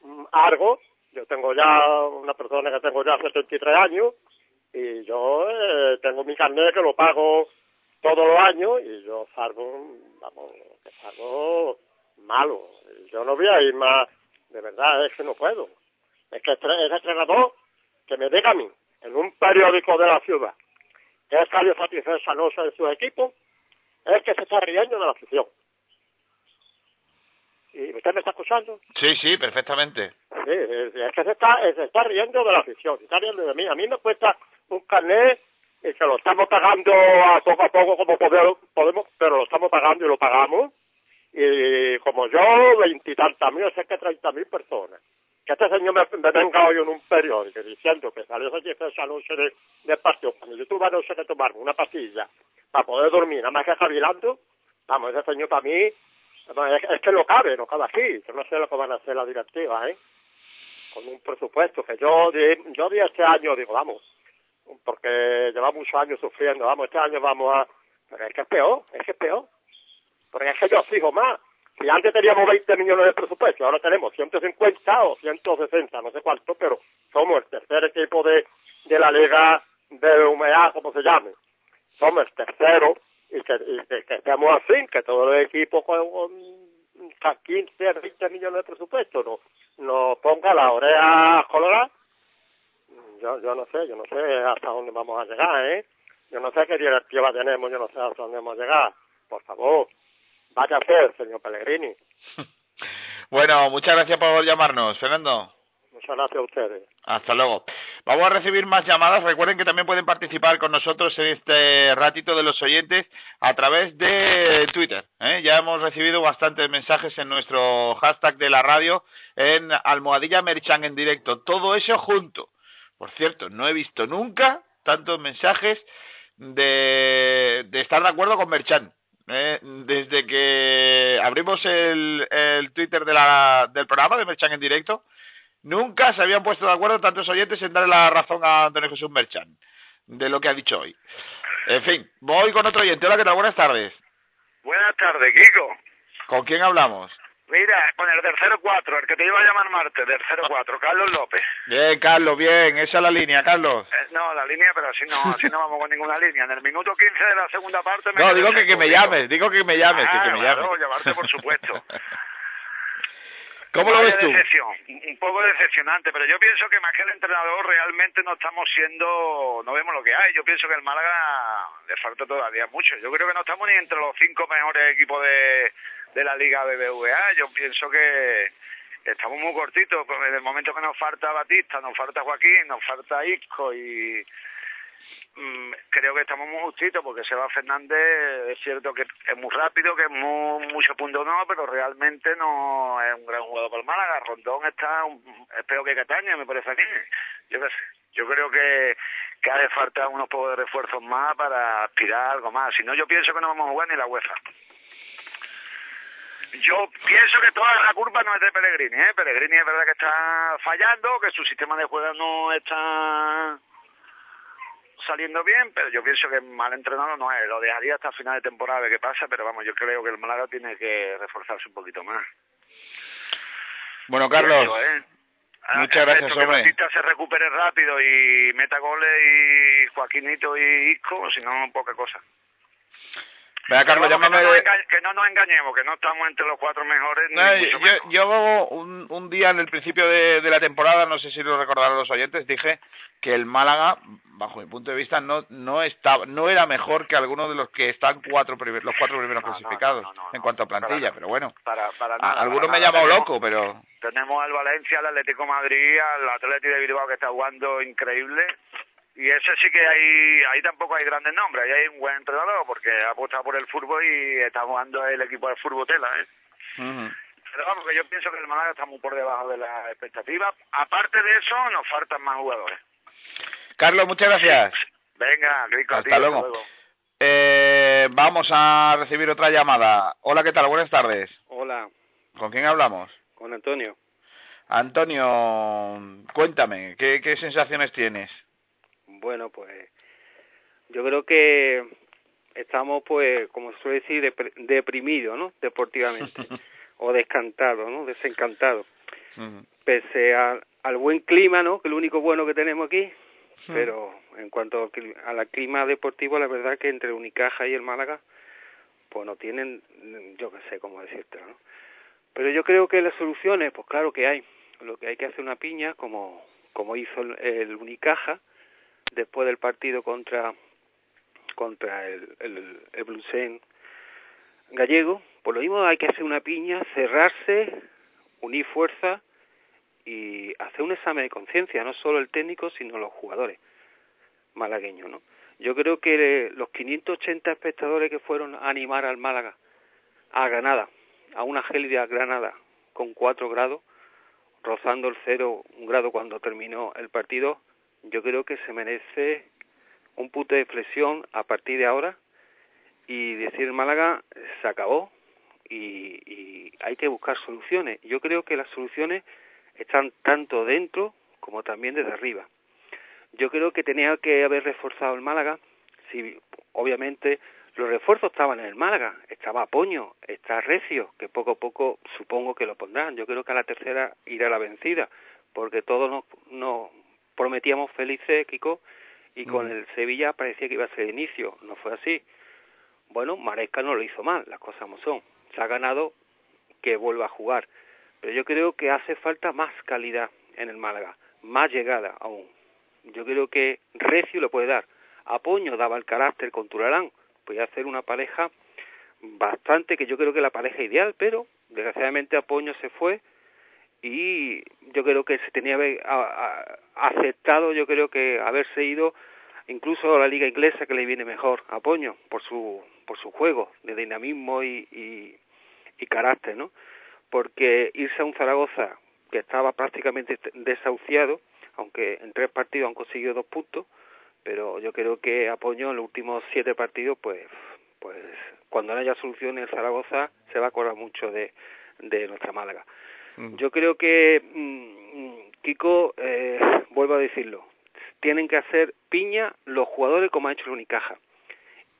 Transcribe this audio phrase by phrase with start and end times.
[0.00, 0.80] mm, algo,
[1.12, 4.14] yo tengo ya una persona que tengo ya 73 años
[4.72, 7.48] y yo eh, tengo mi carnet que lo pago
[8.04, 9.88] todos los años y yo salgo,
[10.20, 10.52] vamos,
[10.84, 11.78] que salgo
[12.18, 12.68] malo.
[13.10, 14.08] Yo no voy a ir más,
[14.50, 15.68] de verdad, es que no puedo.
[16.30, 17.54] Es que este- ese entrenador
[18.06, 18.68] que me diga a mí,
[19.00, 20.54] en un periódico de la ciudad,
[21.30, 23.32] que es salió satisfecho anoche de su equipo,
[24.04, 25.46] es que se está riendo de la afición.
[27.72, 28.78] ¿Y usted me está escuchando?
[29.00, 30.12] Sí, sí, perfectamente.
[30.44, 33.44] Sí, es, es que se está, se está riendo de la afición, se está riendo
[33.46, 33.66] de mí.
[33.66, 34.36] A mí me cuesta
[34.68, 35.40] un carnet
[35.84, 40.06] y que lo estamos pagando a poco a poco como podemos, pero lo estamos pagando
[40.06, 40.72] y lo pagamos.
[41.30, 45.00] Y como yo, veintitantas mil, sé que treinta mil personas.
[45.44, 49.36] Que este señor me, me venga hoy en un periódico diciendo que salió satisfecho anoche
[49.36, 49.52] de,
[49.84, 52.26] del partido, cuando yo tuve anoche que tomarme una pastilla
[52.70, 54.38] para poder dormir, nada más que jabilando,
[54.86, 58.22] vamos, ese señor para mí, es, que no cabe, no cabe aquí.
[58.26, 59.98] Yo no sé lo que van a hacer la directiva, ¿eh?
[60.94, 64.02] Con un presupuesto que yo yo di este año, digo, vamos,
[64.84, 67.66] porque llevamos muchos años sufriendo, vamos, este año vamos a...
[68.10, 69.44] Pero es que es peor, es que es peor.
[70.30, 71.40] Porque es que yo fijo más.
[71.78, 76.54] Si antes teníamos 20 millones de presupuesto, ahora tenemos 150 o 160, no sé cuánto,
[76.54, 76.78] pero
[77.12, 78.46] somos el tercer equipo de,
[78.84, 81.30] de la Liga de Humedad, como se llame.
[81.98, 82.94] Somos el tercero
[83.30, 86.30] y que, y que, que estemos así, que todos los equipos con, con
[87.44, 89.40] 15, 20 millones de presupuesto nos
[89.78, 91.90] no ponga la oreja colorada.
[93.24, 95.86] Yo, yo no sé, yo no sé hasta dónde vamos a llegar, ¿eh?
[96.30, 98.92] Yo no sé qué directiva tenemos, yo no sé hasta dónde vamos a llegar.
[99.30, 99.88] Por favor,
[100.54, 101.94] vaya a hacer, señor Pellegrini.
[103.30, 105.50] Bueno, muchas gracias por llamarnos, Fernando.
[105.92, 106.82] Muchas gracias a ustedes.
[107.04, 107.64] Hasta luego.
[108.04, 109.24] Vamos a recibir más llamadas.
[109.24, 113.06] Recuerden que también pueden participar con nosotros en este ratito de los oyentes
[113.40, 115.04] a través de Twitter.
[115.20, 115.42] ¿eh?
[115.42, 119.02] Ya hemos recibido bastantes mensajes en nuestro hashtag de la radio
[119.34, 121.40] en Almohadilla Merchan en directo.
[121.40, 122.50] Todo eso junto.
[123.04, 125.78] Por cierto, no he visto nunca tantos mensajes
[126.38, 128.90] de, de estar de acuerdo con Merchan.
[129.28, 129.58] ¿eh?
[129.60, 135.04] Desde que abrimos el, el Twitter de la, del programa de Merchan en directo,
[135.64, 139.10] Nunca se habían puesto de acuerdo tantos oyentes en darle la razón a Antonio Jesús
[139.10, 139.54] Merchan
[140.06, 140.96] de lo que ha dicho hoy.
[141.66, 143.06] En fin, voy con otro oyente.
[143.06, 143.34] Hola, ¿qué tal?
[143.34, 143.92] Buenas tardes.
[144.62, 145.76] Buenas tardes, Kiko.
[146.26, 147.10] ¿Con quién hablamos?
[147.48, 150.18] Mira, con el del 04, el que te iba a llamar Marte, del
[150.48, 151.42] 04, Carlos López.
[151.66, 152.78] Bien, Carlos, bien.
[152.78, 153.86] Esa es la línea, Carlos.
[153.92, 156.44] Eh, no, la línea, pero así no, así no vamos con ninguna línea.
[156.44, 159.28] En el minuto 15 de la segunda parte me No, digo que, que me llames,
[159.28, 160.80] digo que me llames, que, Ah, que me claro, llames.
[160.80, 161.84] llamarte por supuesto.
[163.74, 164.30] ¿Cómo lo ves tú?
[164.86, 169.62] un poco decepcionante, pero yo pienso que más que el entrenador realmente no estamos siendo,
[169.64, 170.32] no vemos lo que hay.
[170.32, 172.96] Yo pienso que el Málaga le falta todavía mucho.
[172.98, 175.72] Yo creo que no estamos ni entre los cinco mejores equipos de,
[176.14, 177.32] de la Liga BBVA.
[177.36, 178.52] Yo pienso que
[179.04, 180.06] estamos muy cortitos.
[180.28, 184.24] En el momento que nos falta Batista, nos falta Joaquín, nos falta Isco y
[185.90, 187.98] creo que estamos muy justitos porque Seba Fernández
[188.50, 193.02] es cierto que es muy rápido, que es muy, mucho punto no, pero realmente no
[193.02, 194.20] es un gran jugador para el Málaga.
[194.20, 195.22] Rondón está un,
[195.58, 196.82] es que Cataña, me parece a mí.
[197.50, 197.60] Yo,
[198.12, 198.96] yo creo que,
[199.42, 202.74] que hace falta unos pocos de refuerzos más para aspirar algo más.
[202.74, 204.34] Si no, yo pienso que no vamos a jugar ni la UEFA.
[206.52, 209.14] Yo pienso que toda la culpa no es de Pellegrini, ¿eh?
[209.16, 213.58] Pellegrini es verdad que está fallando, que su sistema de juego no está
[215.06, 217.46] saliendo bien, pero yo pienso que mal entrenado no es.
[217.48, 220.18] Lo dejaría hasta final de temporada de qué pasa, pero vamos, yo creo que el
[220.18, 222.24] Málaga tiene que reforzarse un poquito más.
[224.08, 225.02] Bueno, Carlos, ¿eh?
[225.76, 226.74] muchas A- gracias, que hombre.
[226.92, 232.20] Se recupere rápido y meta goles y Joaquinito y Isco, si no, poca cosa.
[233.68, 234.36] Venga, Carlos, llámame...
[234.38, 237.30] que, no nos enga- que no nos engañemos, que no estamos entre los cuatro mejores,
[237.30, 238.00] ni No, yo, menos.
[238.10, 241.58] yo un, un día en el principio de, de la temporada, no sé si lo
[241.58, 242.78] recordarán los oyentes, dije
[243.22, 243.96] que el Málaga,
[244.36, 247.70] bajo mi punto de vista, no no estaba, no era mejor que algunos de los
[247.70, 250.04] que están cuatro primer- los cuatro primeros clasificados
[250.34, 253.80] en cuanto a plantilla, pero bueno, Para, para nada, algunos para me Tenemos- loco, pero
[254.00, 258.42] Tenemos al Valencia, al Atlético de Madrid, al Atlético de Bilbao que está jugando increíble.
[259.16, 262.66] Y ese sí que hay, ahí tampoco hay grandes nombres, ahí hay un buen entrenador
[262.66, 266.26] porque ha apostado por el fútbol y está jugando el equipo de fútbol tela, ¿eh?
[266.76, 270.52] Pero vamos, que yo pienso que el Málaga está muy por debajo de las expectativas.
[270.72, 272.78] Aparte de eso, nos faltan más jugadores.
[273.76, 274.74] Carlos, muchas gracias.
[275.16, 276.52] Venga, Crico, Hasta tío, luego.
[277.20, 280.14] Eh, vamos a recibir otra llamada.
[280.22, 280.66] Hola, ¿qué tal?
[280.66, 281.30] Buenas tardes.
[281.46, 281.88] Hola,
[282.36, 283.08] ¿Con quién hablamos?
[283.34, 283.96] con Antonio.
[284.68, 288.30] Antonio, cuéntame, ¿qué, qué sensaciones tienes?
[289.24, 289.70] Bueno, pues
[290.90, 291.82] yo creo que
[292.54, 295.52] estamos, pues, como se suele decir, deprimidos, ¿no?
[295.60, 296.42] Deportivamente.
[296.98, 298.04] o descantados, ¿no?
[298.04, 298.86] Desencantados.
[299.84, 301.80] Pese a- al buen clima, ¿no?
[301.80, 303.10] Que es lo único bueno que tenemos aquí.
[303.74, 307.72] Pero en cuanto al cli- a la clima deportivo, la verdad que entre Unicaja y
[307.74, 308.20] el Málaga,
[309.08, 309.80] pues no tienen,
[310.38, 311.56] yo qué sé cómo decirte, ¿no?
[312.34, 314.44] Pero yo creo que las soluciones, pues claro que hay.
[314.82, 316.44] Lo que hay que hacer una piña, como,
[316.74, 318.38] como hizo el, el Unicaja,
[319.14, 320.54] después del partido contra
[321.54, 323.60] contra el, el, el Blusen
[324.70, 327.82] gallego, por lo mismo hay que hacer una piña, cerrarse,
[328.40, 329.20] unir fuerza
[330.04, 333.58] y hacer un examen de conciencia, no solo el técnico, sino los jugadores
[334.54, 335.22] malagueños, ¿no?
[335.58, 339.56] Yo creo que los 580 espectadores que fueron a animar al Málaga
[340.32, 340.88] a Granada,
[341.34, 342.54] a una gélida Granada
[342.92, 343.80] con 4 grados,
[344.62, 347.60] rozando el cero un grado cuando terminó el partido,
[348.04, 349.44] yo creo que se merece
[350.16, 352.16] un punto de flexión a partir de ahora
[353.06, 354.22] y decir Málaga
[354.62, 355.10] se acabó
[355.68, 358.00] y, y hay que buscar soluciones.
[358.02, 359.24] Yo creo que las soluciones
[359.76, 362.46] están tanto dentro como también desde arriba.
[363.32, 365.58] Yo creo que tenía que haber reforzado el Málaga,
[366.10, 366.38] si
[366.72, 367.40] obviamente
[367.76, 372.54] los refuerzos estaban en el Málaga, estaba Poño, está Recio, que poco a poco supongo
[372.54, 373.16] que lo pondrán.
[373.16, 375.08] Yo creo que a la tercera irá la vencida,
[375.52, 376.90] porque todos nos, nos
[377.36, 378.80] prometíamos felices, Kiko,
[379.34, 382.22] y con el Sevilla parecía que iba a ser el inicio, no fue así.
[383.08, 385.22] Bueno, Maresca no lo hizo mal, las cosas como son.
[385.54, 386.12] Se ha ganado
[386.82, 387.66] que vuelva a jugar.
[388.20, 392.46] Pero yo creo que hace falta más calidad en el Málaga, más llegada aún.
[393.04, 394.84] Yo creo que Recio lo puede dar.
[395.26, 397.10] Apoño daba el carácter con Turarán,
[397.44, 398.50] podía hacer una pareja
[399.20, 403.20] bastante, que yo creo que la pareja ideal, pero desgraciadamente Apoño se fue
[404.02, 404.62] y
[404.92, 409.14] yo creo que se tenía a- a- aceptado, yo creo que haberse ido
[409.66, 413.30] incluso a la liga inglesa que le viene mejor a Apoño por su por su
[413.32, 416.70] juego de dinamismo y, y, carácter, ¿no?
[417.30, 418.98] Porque irse a un Zaragoza
[419.30, 421.40] que estaba prácticamente desahuciado,
[421.76, 423.86] aunque en tres partidos han conseguido dos puntos,
[424.42, 427.46] pero yo creo que Apoño en los últimos siete partidos, pues,
[428.00, 428.16] pues
[428.68, 431.52] cuando no haya solución el Zaragoza se va a acordar mucho de,
[431.98, 432.84] de nuestra Málaga.
[433.36, 436.58] Yo creo que, mm, Kiko, eh,
[436.90, 437.64] vuelvo a decirlo,
[438.20, 441.18] tienen que hacer piña los jugadores como ha hecho el Unicaja.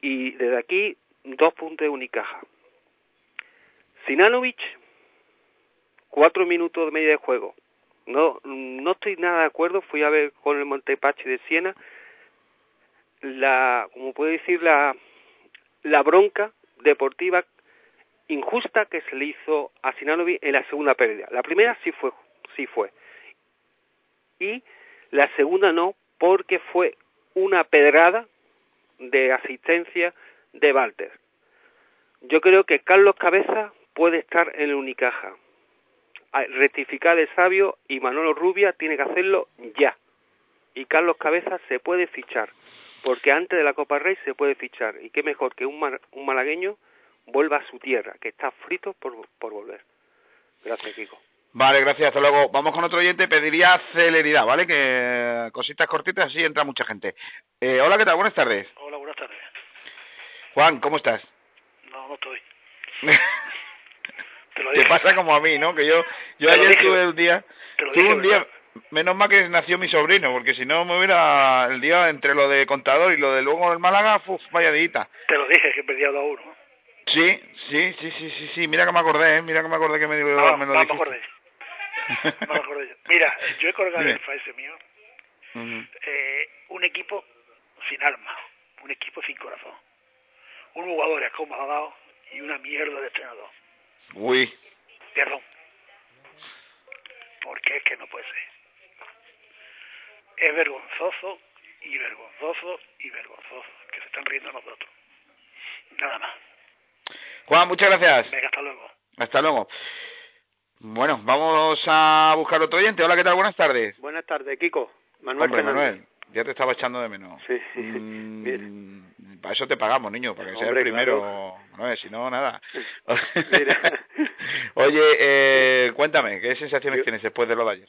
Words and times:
Y 0.01 0.33
desde 0.33 0.59
aquí, 0.59 0.97
dos 1.25 1.55
puntos 1.55 1.85
de 1.85 1.89
Unicaja. 1.89 2.41
Sinanovic, 4.07 4.59
cuatro 6.11 6.47
minutos 6.47 6.87
de 6.87 6.93
media 6.93 7.11
de 7.11 7.17
juego. 7.17 7.55
No, 8.07 8.39
no 8.45 8.93
estoy 8.93 9.17
nada 9.17 9.41
de 9.41 9.47
acuerdo, 9.47 9.81
fui 9.81 10.03
a 10.03 10.11
ver 10.11 10.33
con 10.43 10.59
el 10.59 10.67
Montepache 10.67 11.29
de 11.29 11.39
Siena 11.49 11.75
la, 13.25 13.89
como 13.93 14.13
puede 14.13 14.33
decir, 14.33 14.63
la, 14.63 14.95
la 15.83 16.03
bronca 16.03 16.53
deportiva 16.83 17.45
injusta 18.29 18.87
que 18.87 19.01
se 19.03 19.17
le 19.17 19.27
hizo 19.27 19.73
a 19.83 19.93
Sinanovic 19.95 20.43
en 20.43 20.53
la 20.53 20.65
segunda 20.69 20.95
pérdida. 20.95 21.29
La 21.31 21.43
primera 21.43 21.77
sí 21.85 21.93
fue, 21.93 22.11
sí 22.57 22.67
fue. 22.67 22.91
Y 24.39 24.63
la 25.11 25.29
segunda 25.37 25.73
no, 25.73 25.95
porque 26.19 26.59
fue 26.59 26.97
una 27.35 27.65
pedrada 27.65 28.27
de 28.99 29.33
asistencia 29.33 30.15
de 30.53 30.73
Walter. 30.73 31.13
Yo 32.23 32.41
creo 32.41 32.65
que 32.65 32.81
Carlos 32.81 33.17
Cabeza 33.17 33.73
puede 33.93 34.19
estar 34.19 34.53
en 34.55 34.71
el 34.71 34.75
Unicaja. 34.75 35.35
Rectificar 36.33 37.17
de 37.17 37.29
sabio 37.35 37.79
y 37.87 38.01
Manolo 38.01 38.35
Rubia 38.35 38.73
tiene 38.73 38.97
que 38.97 39.03
hacerlo 39.03 39.49
ya. 39.79 39.97
Y 40.75 40.87
Carlos 40.87 41.17
Cabeza 41.17 41.61
se 41.69 41.79
puede 41.79 42.09
fichar, 42.09 42.51
porque 43.05 43.31
antes 43.31 43.57
de 43.57 43.65
la 43.65 43.75
Copa 43.75 44.01
Rey 44.01 44.17
se 44.25 44.35
puede 44.35 44.57
fichar. 44.57 44.97
Y 45.01 45.11
qué 45.11 45.23
mejor 45.23 45.55
que 45.55 45.67
un, 45.67 45.99
un 46.13 46.27
malagueño 46.27 46.77
vuelva 47.27 47.59
a 47.59 47.67
su 47.71 47.79
tierra, 47.79 48.15
que 48.21 48.29
está 48.29 48.51
frito 48.67 48.93
por, 48.95 49.15
por 49.39 49.53
volver. 49.53 49.81
Gracias, 50.65 50.95
Kiko. 50.95 51.19
Vale, 51.53 51.81
gracias, 51.81 52.09
hasta 52.09 52.21
luego. 52.21 52.49
Vamos 52.51 52.75
con 52.75 52.83
otro 52.83 52.99
oyente, 52.99 53.29
pediría 53.29 53.81
celeridad, 53.95 54.45
¿vale? 54.45 54.67
Que 54.67 55.51
cositas 55.53 55.87
cortitas, 55.87 56.27
así 56.27 56.43
entra 56.43 56.65
mucha 56.65 56.85
gente. 56.85 57.15
Eh, 57.61 57.81
hola, 57.81 57.97
¿qué 57.97 58.05
tal? 58.05 58.17
Buenas 58.17 58.35
tardes. 58.35 58.67
Hola, 58.77 58.97
buenas 58.97 59.17
tardes. 59.17 59.39
Juan, 60.55 60.81
¿cómo 60.81 60.97
estás? 60.97 61.23
No, 61.93 62.09
no 62.09 62.15
estoy. 62.15 62.41
Te 64.75 64.85
pasa 64.89 65.15
como 65.15 65.35
a 65.35 65.41
mí, 65.41 65.59
¿no? 65.59 65.75
Que 65.75 65.87
yo, 65.87 66.05
yo 66.39 66.51
ayer 66.51 66.69
dije. 66.69 66.83
tuve 66.85 67.07
un 67.09 67.17
día, 67.17 67.45
Te 67.77 67.85
lo 67.85 67.93
tuve 67.93 68.03
dije, 68.03 68.15
un 68.17 68.23
día, 68.23 68.47
menos 68.91 69.15
mal 69.17 69.29
que 69.29 69.49
nació 69.49 69.79
mi 69.79 69.89
sobrino, 69.89 70.33
porque 70.33 70.55
si 70.55 70.65
no 70.65 70.85
me 70.85 70.97
hubiera 70.97 71.67
el 71.71 71.81
día 71.81 72.09
entre 72.09 72.35
lo 72.35 72.49
de 72.49 72.65
contador 72.67 73.13
y 73.13 73.17
lo 73.17 73.33
de 73.33 73.43
luego 73.43 73.71
del 73.71 73.79
Málaga, 73.81 74.23
uf, 74.27 74.41
vaya 74.53 74.71
dita. 74.73 75.09
Te 75.29 75.37
lo 75.37 75.47
dije, 75.49 75.73
que 75.75 75.85
perdía 75.85 76.09
2 76.11 76.17
a 76.17 76.23
1. 76.23 76.54
Sí, 77.07 77.41
sí, 77.69 77.93
sí, 78.01 78.11
sí, 78.11 78.31
sí, 78.31 78.51
sí, 78.55 78.69
mira 78.69 78.87
que 78.87 78.93
me 78.93 78.99
acordé, 78.99 79.37
¿eh? 79.37 79.43
mira 79.43 79.63
que 79.63 79.69
me 79.69 79.77
acordé 79.77 79.99
que 79.99 80.07
me, 80.07 80.17
me 80.17 80.31
No, 80.31 80.57
lo 80.57 80.57
no 80.57 80.67
me 80.67 80.81
acordé. 80.81 81.21
No 82.41 82.55
me 82.55 82.61
acordé 82.61 82.89
yo. 82.89 82.95
Mira, 83.09 83.39
yo 83.61 83.69
he 83.69 83.73
colgado 83.73 84.03
en 84.03 84.11
el 84.11 84.21
face 84.21 84.53
mío 84.55 84.77
eh, 85.55 86.49
un 86.69 86.85
equipo 86.85 87.25
sin 87.89 88.03
alma, 88.03 88.37
un 88.83 88.91
equipo 88.91 89.23
sin 89.23 89.37
corazón, 89.37 89.75
un 90.75 90.85
jugador 90.85 91.25
acomodado 91.25 91.95
y 92.33 92.41
una 92.41 92.59
mierda 92.59 93.01
de 93.01 93.07
entrenador. 93.07 93.51
Uy, 94.15 94.53
Perdón. 95.15 95.41
Porque 97.43 97.77
es 97.77 97.83
que 97.85 97.97
no 97.97 98.07
puede 98.09 98.25
ser. 98.25 98.35
Es 100.37 100.55
vergonzoso 100.57 101.41
y 101.83 101.99
vergonzoso 101.99 102.81
y 102.99 103.11
vergonzoso 103.11 103.67
que 103.93 104.01
se 104.01 104.07
están 104.07 104.25
riendo 104.25 104.51
nosotros. 104.53 104.91
Nada 105.99 106.19
más. 106.19 106.31
Juan, 107.47 107.69
muchas 107.69 107.91
gracias. 107.91 108.31
Venga, 108.31 108.47
hasta 108.47 108.63
luego. 108.63 108.81
Hasta 109.19 109.43
luego. 109.43 109.69
Bueno, 110.81 111.21
vamos 111.25 111.81
a 111.87 112.35
buscar 112.37 112.61
otro 112.63 112.79
oyente. 112.79 113.03
Hola, 113.05 113.17
¿qué 113.17 113.25
tal? 113.25 113.35
Buenas 113.35 113.57
tardes. 113.57 113.99
Buenas 113.99 114.25
tardes, 114.27 114.59
Kiko. 114.59 114.91
Manuel 115.23 115.51
Hombre. 115.51 115.63
Manuel, 115.63 116.05
ya 116.33 116.45
te 116.45 116.51
estaba 116.51 116.73
echando 116.73 117.01
de 117.01 117.09
menos. 117.09 117.41
Sí. 117.47 117.61
Mm, 117.81 119.39
para 119.43 119.55
eso 119.55 119.67
te 119.67 119.77
pagamos, 119.77 120.11
niño, 120.11 120.35
para 120.35 120.51
que 120.51 120.59
seas 120.59 120.71
el 120.71 120.83
primero. 120.83 121.57
Manuel, 121.73 121.99
si 121.99 122.09
no, 122.11 122.31
nada. 122.31 122.61
Oye, 124.75 125.03
eh, 125.19 125.93
cuéntame, 125.95 126.41
¿qué 126.41 126.57
sensaciones 126.57 127.03
tienes 127.03 127.23
después 127.23 127.49
de 127.49 127.57
lo 127.57 127.65
de 127.67 127.73
ayer? 127.73 127.89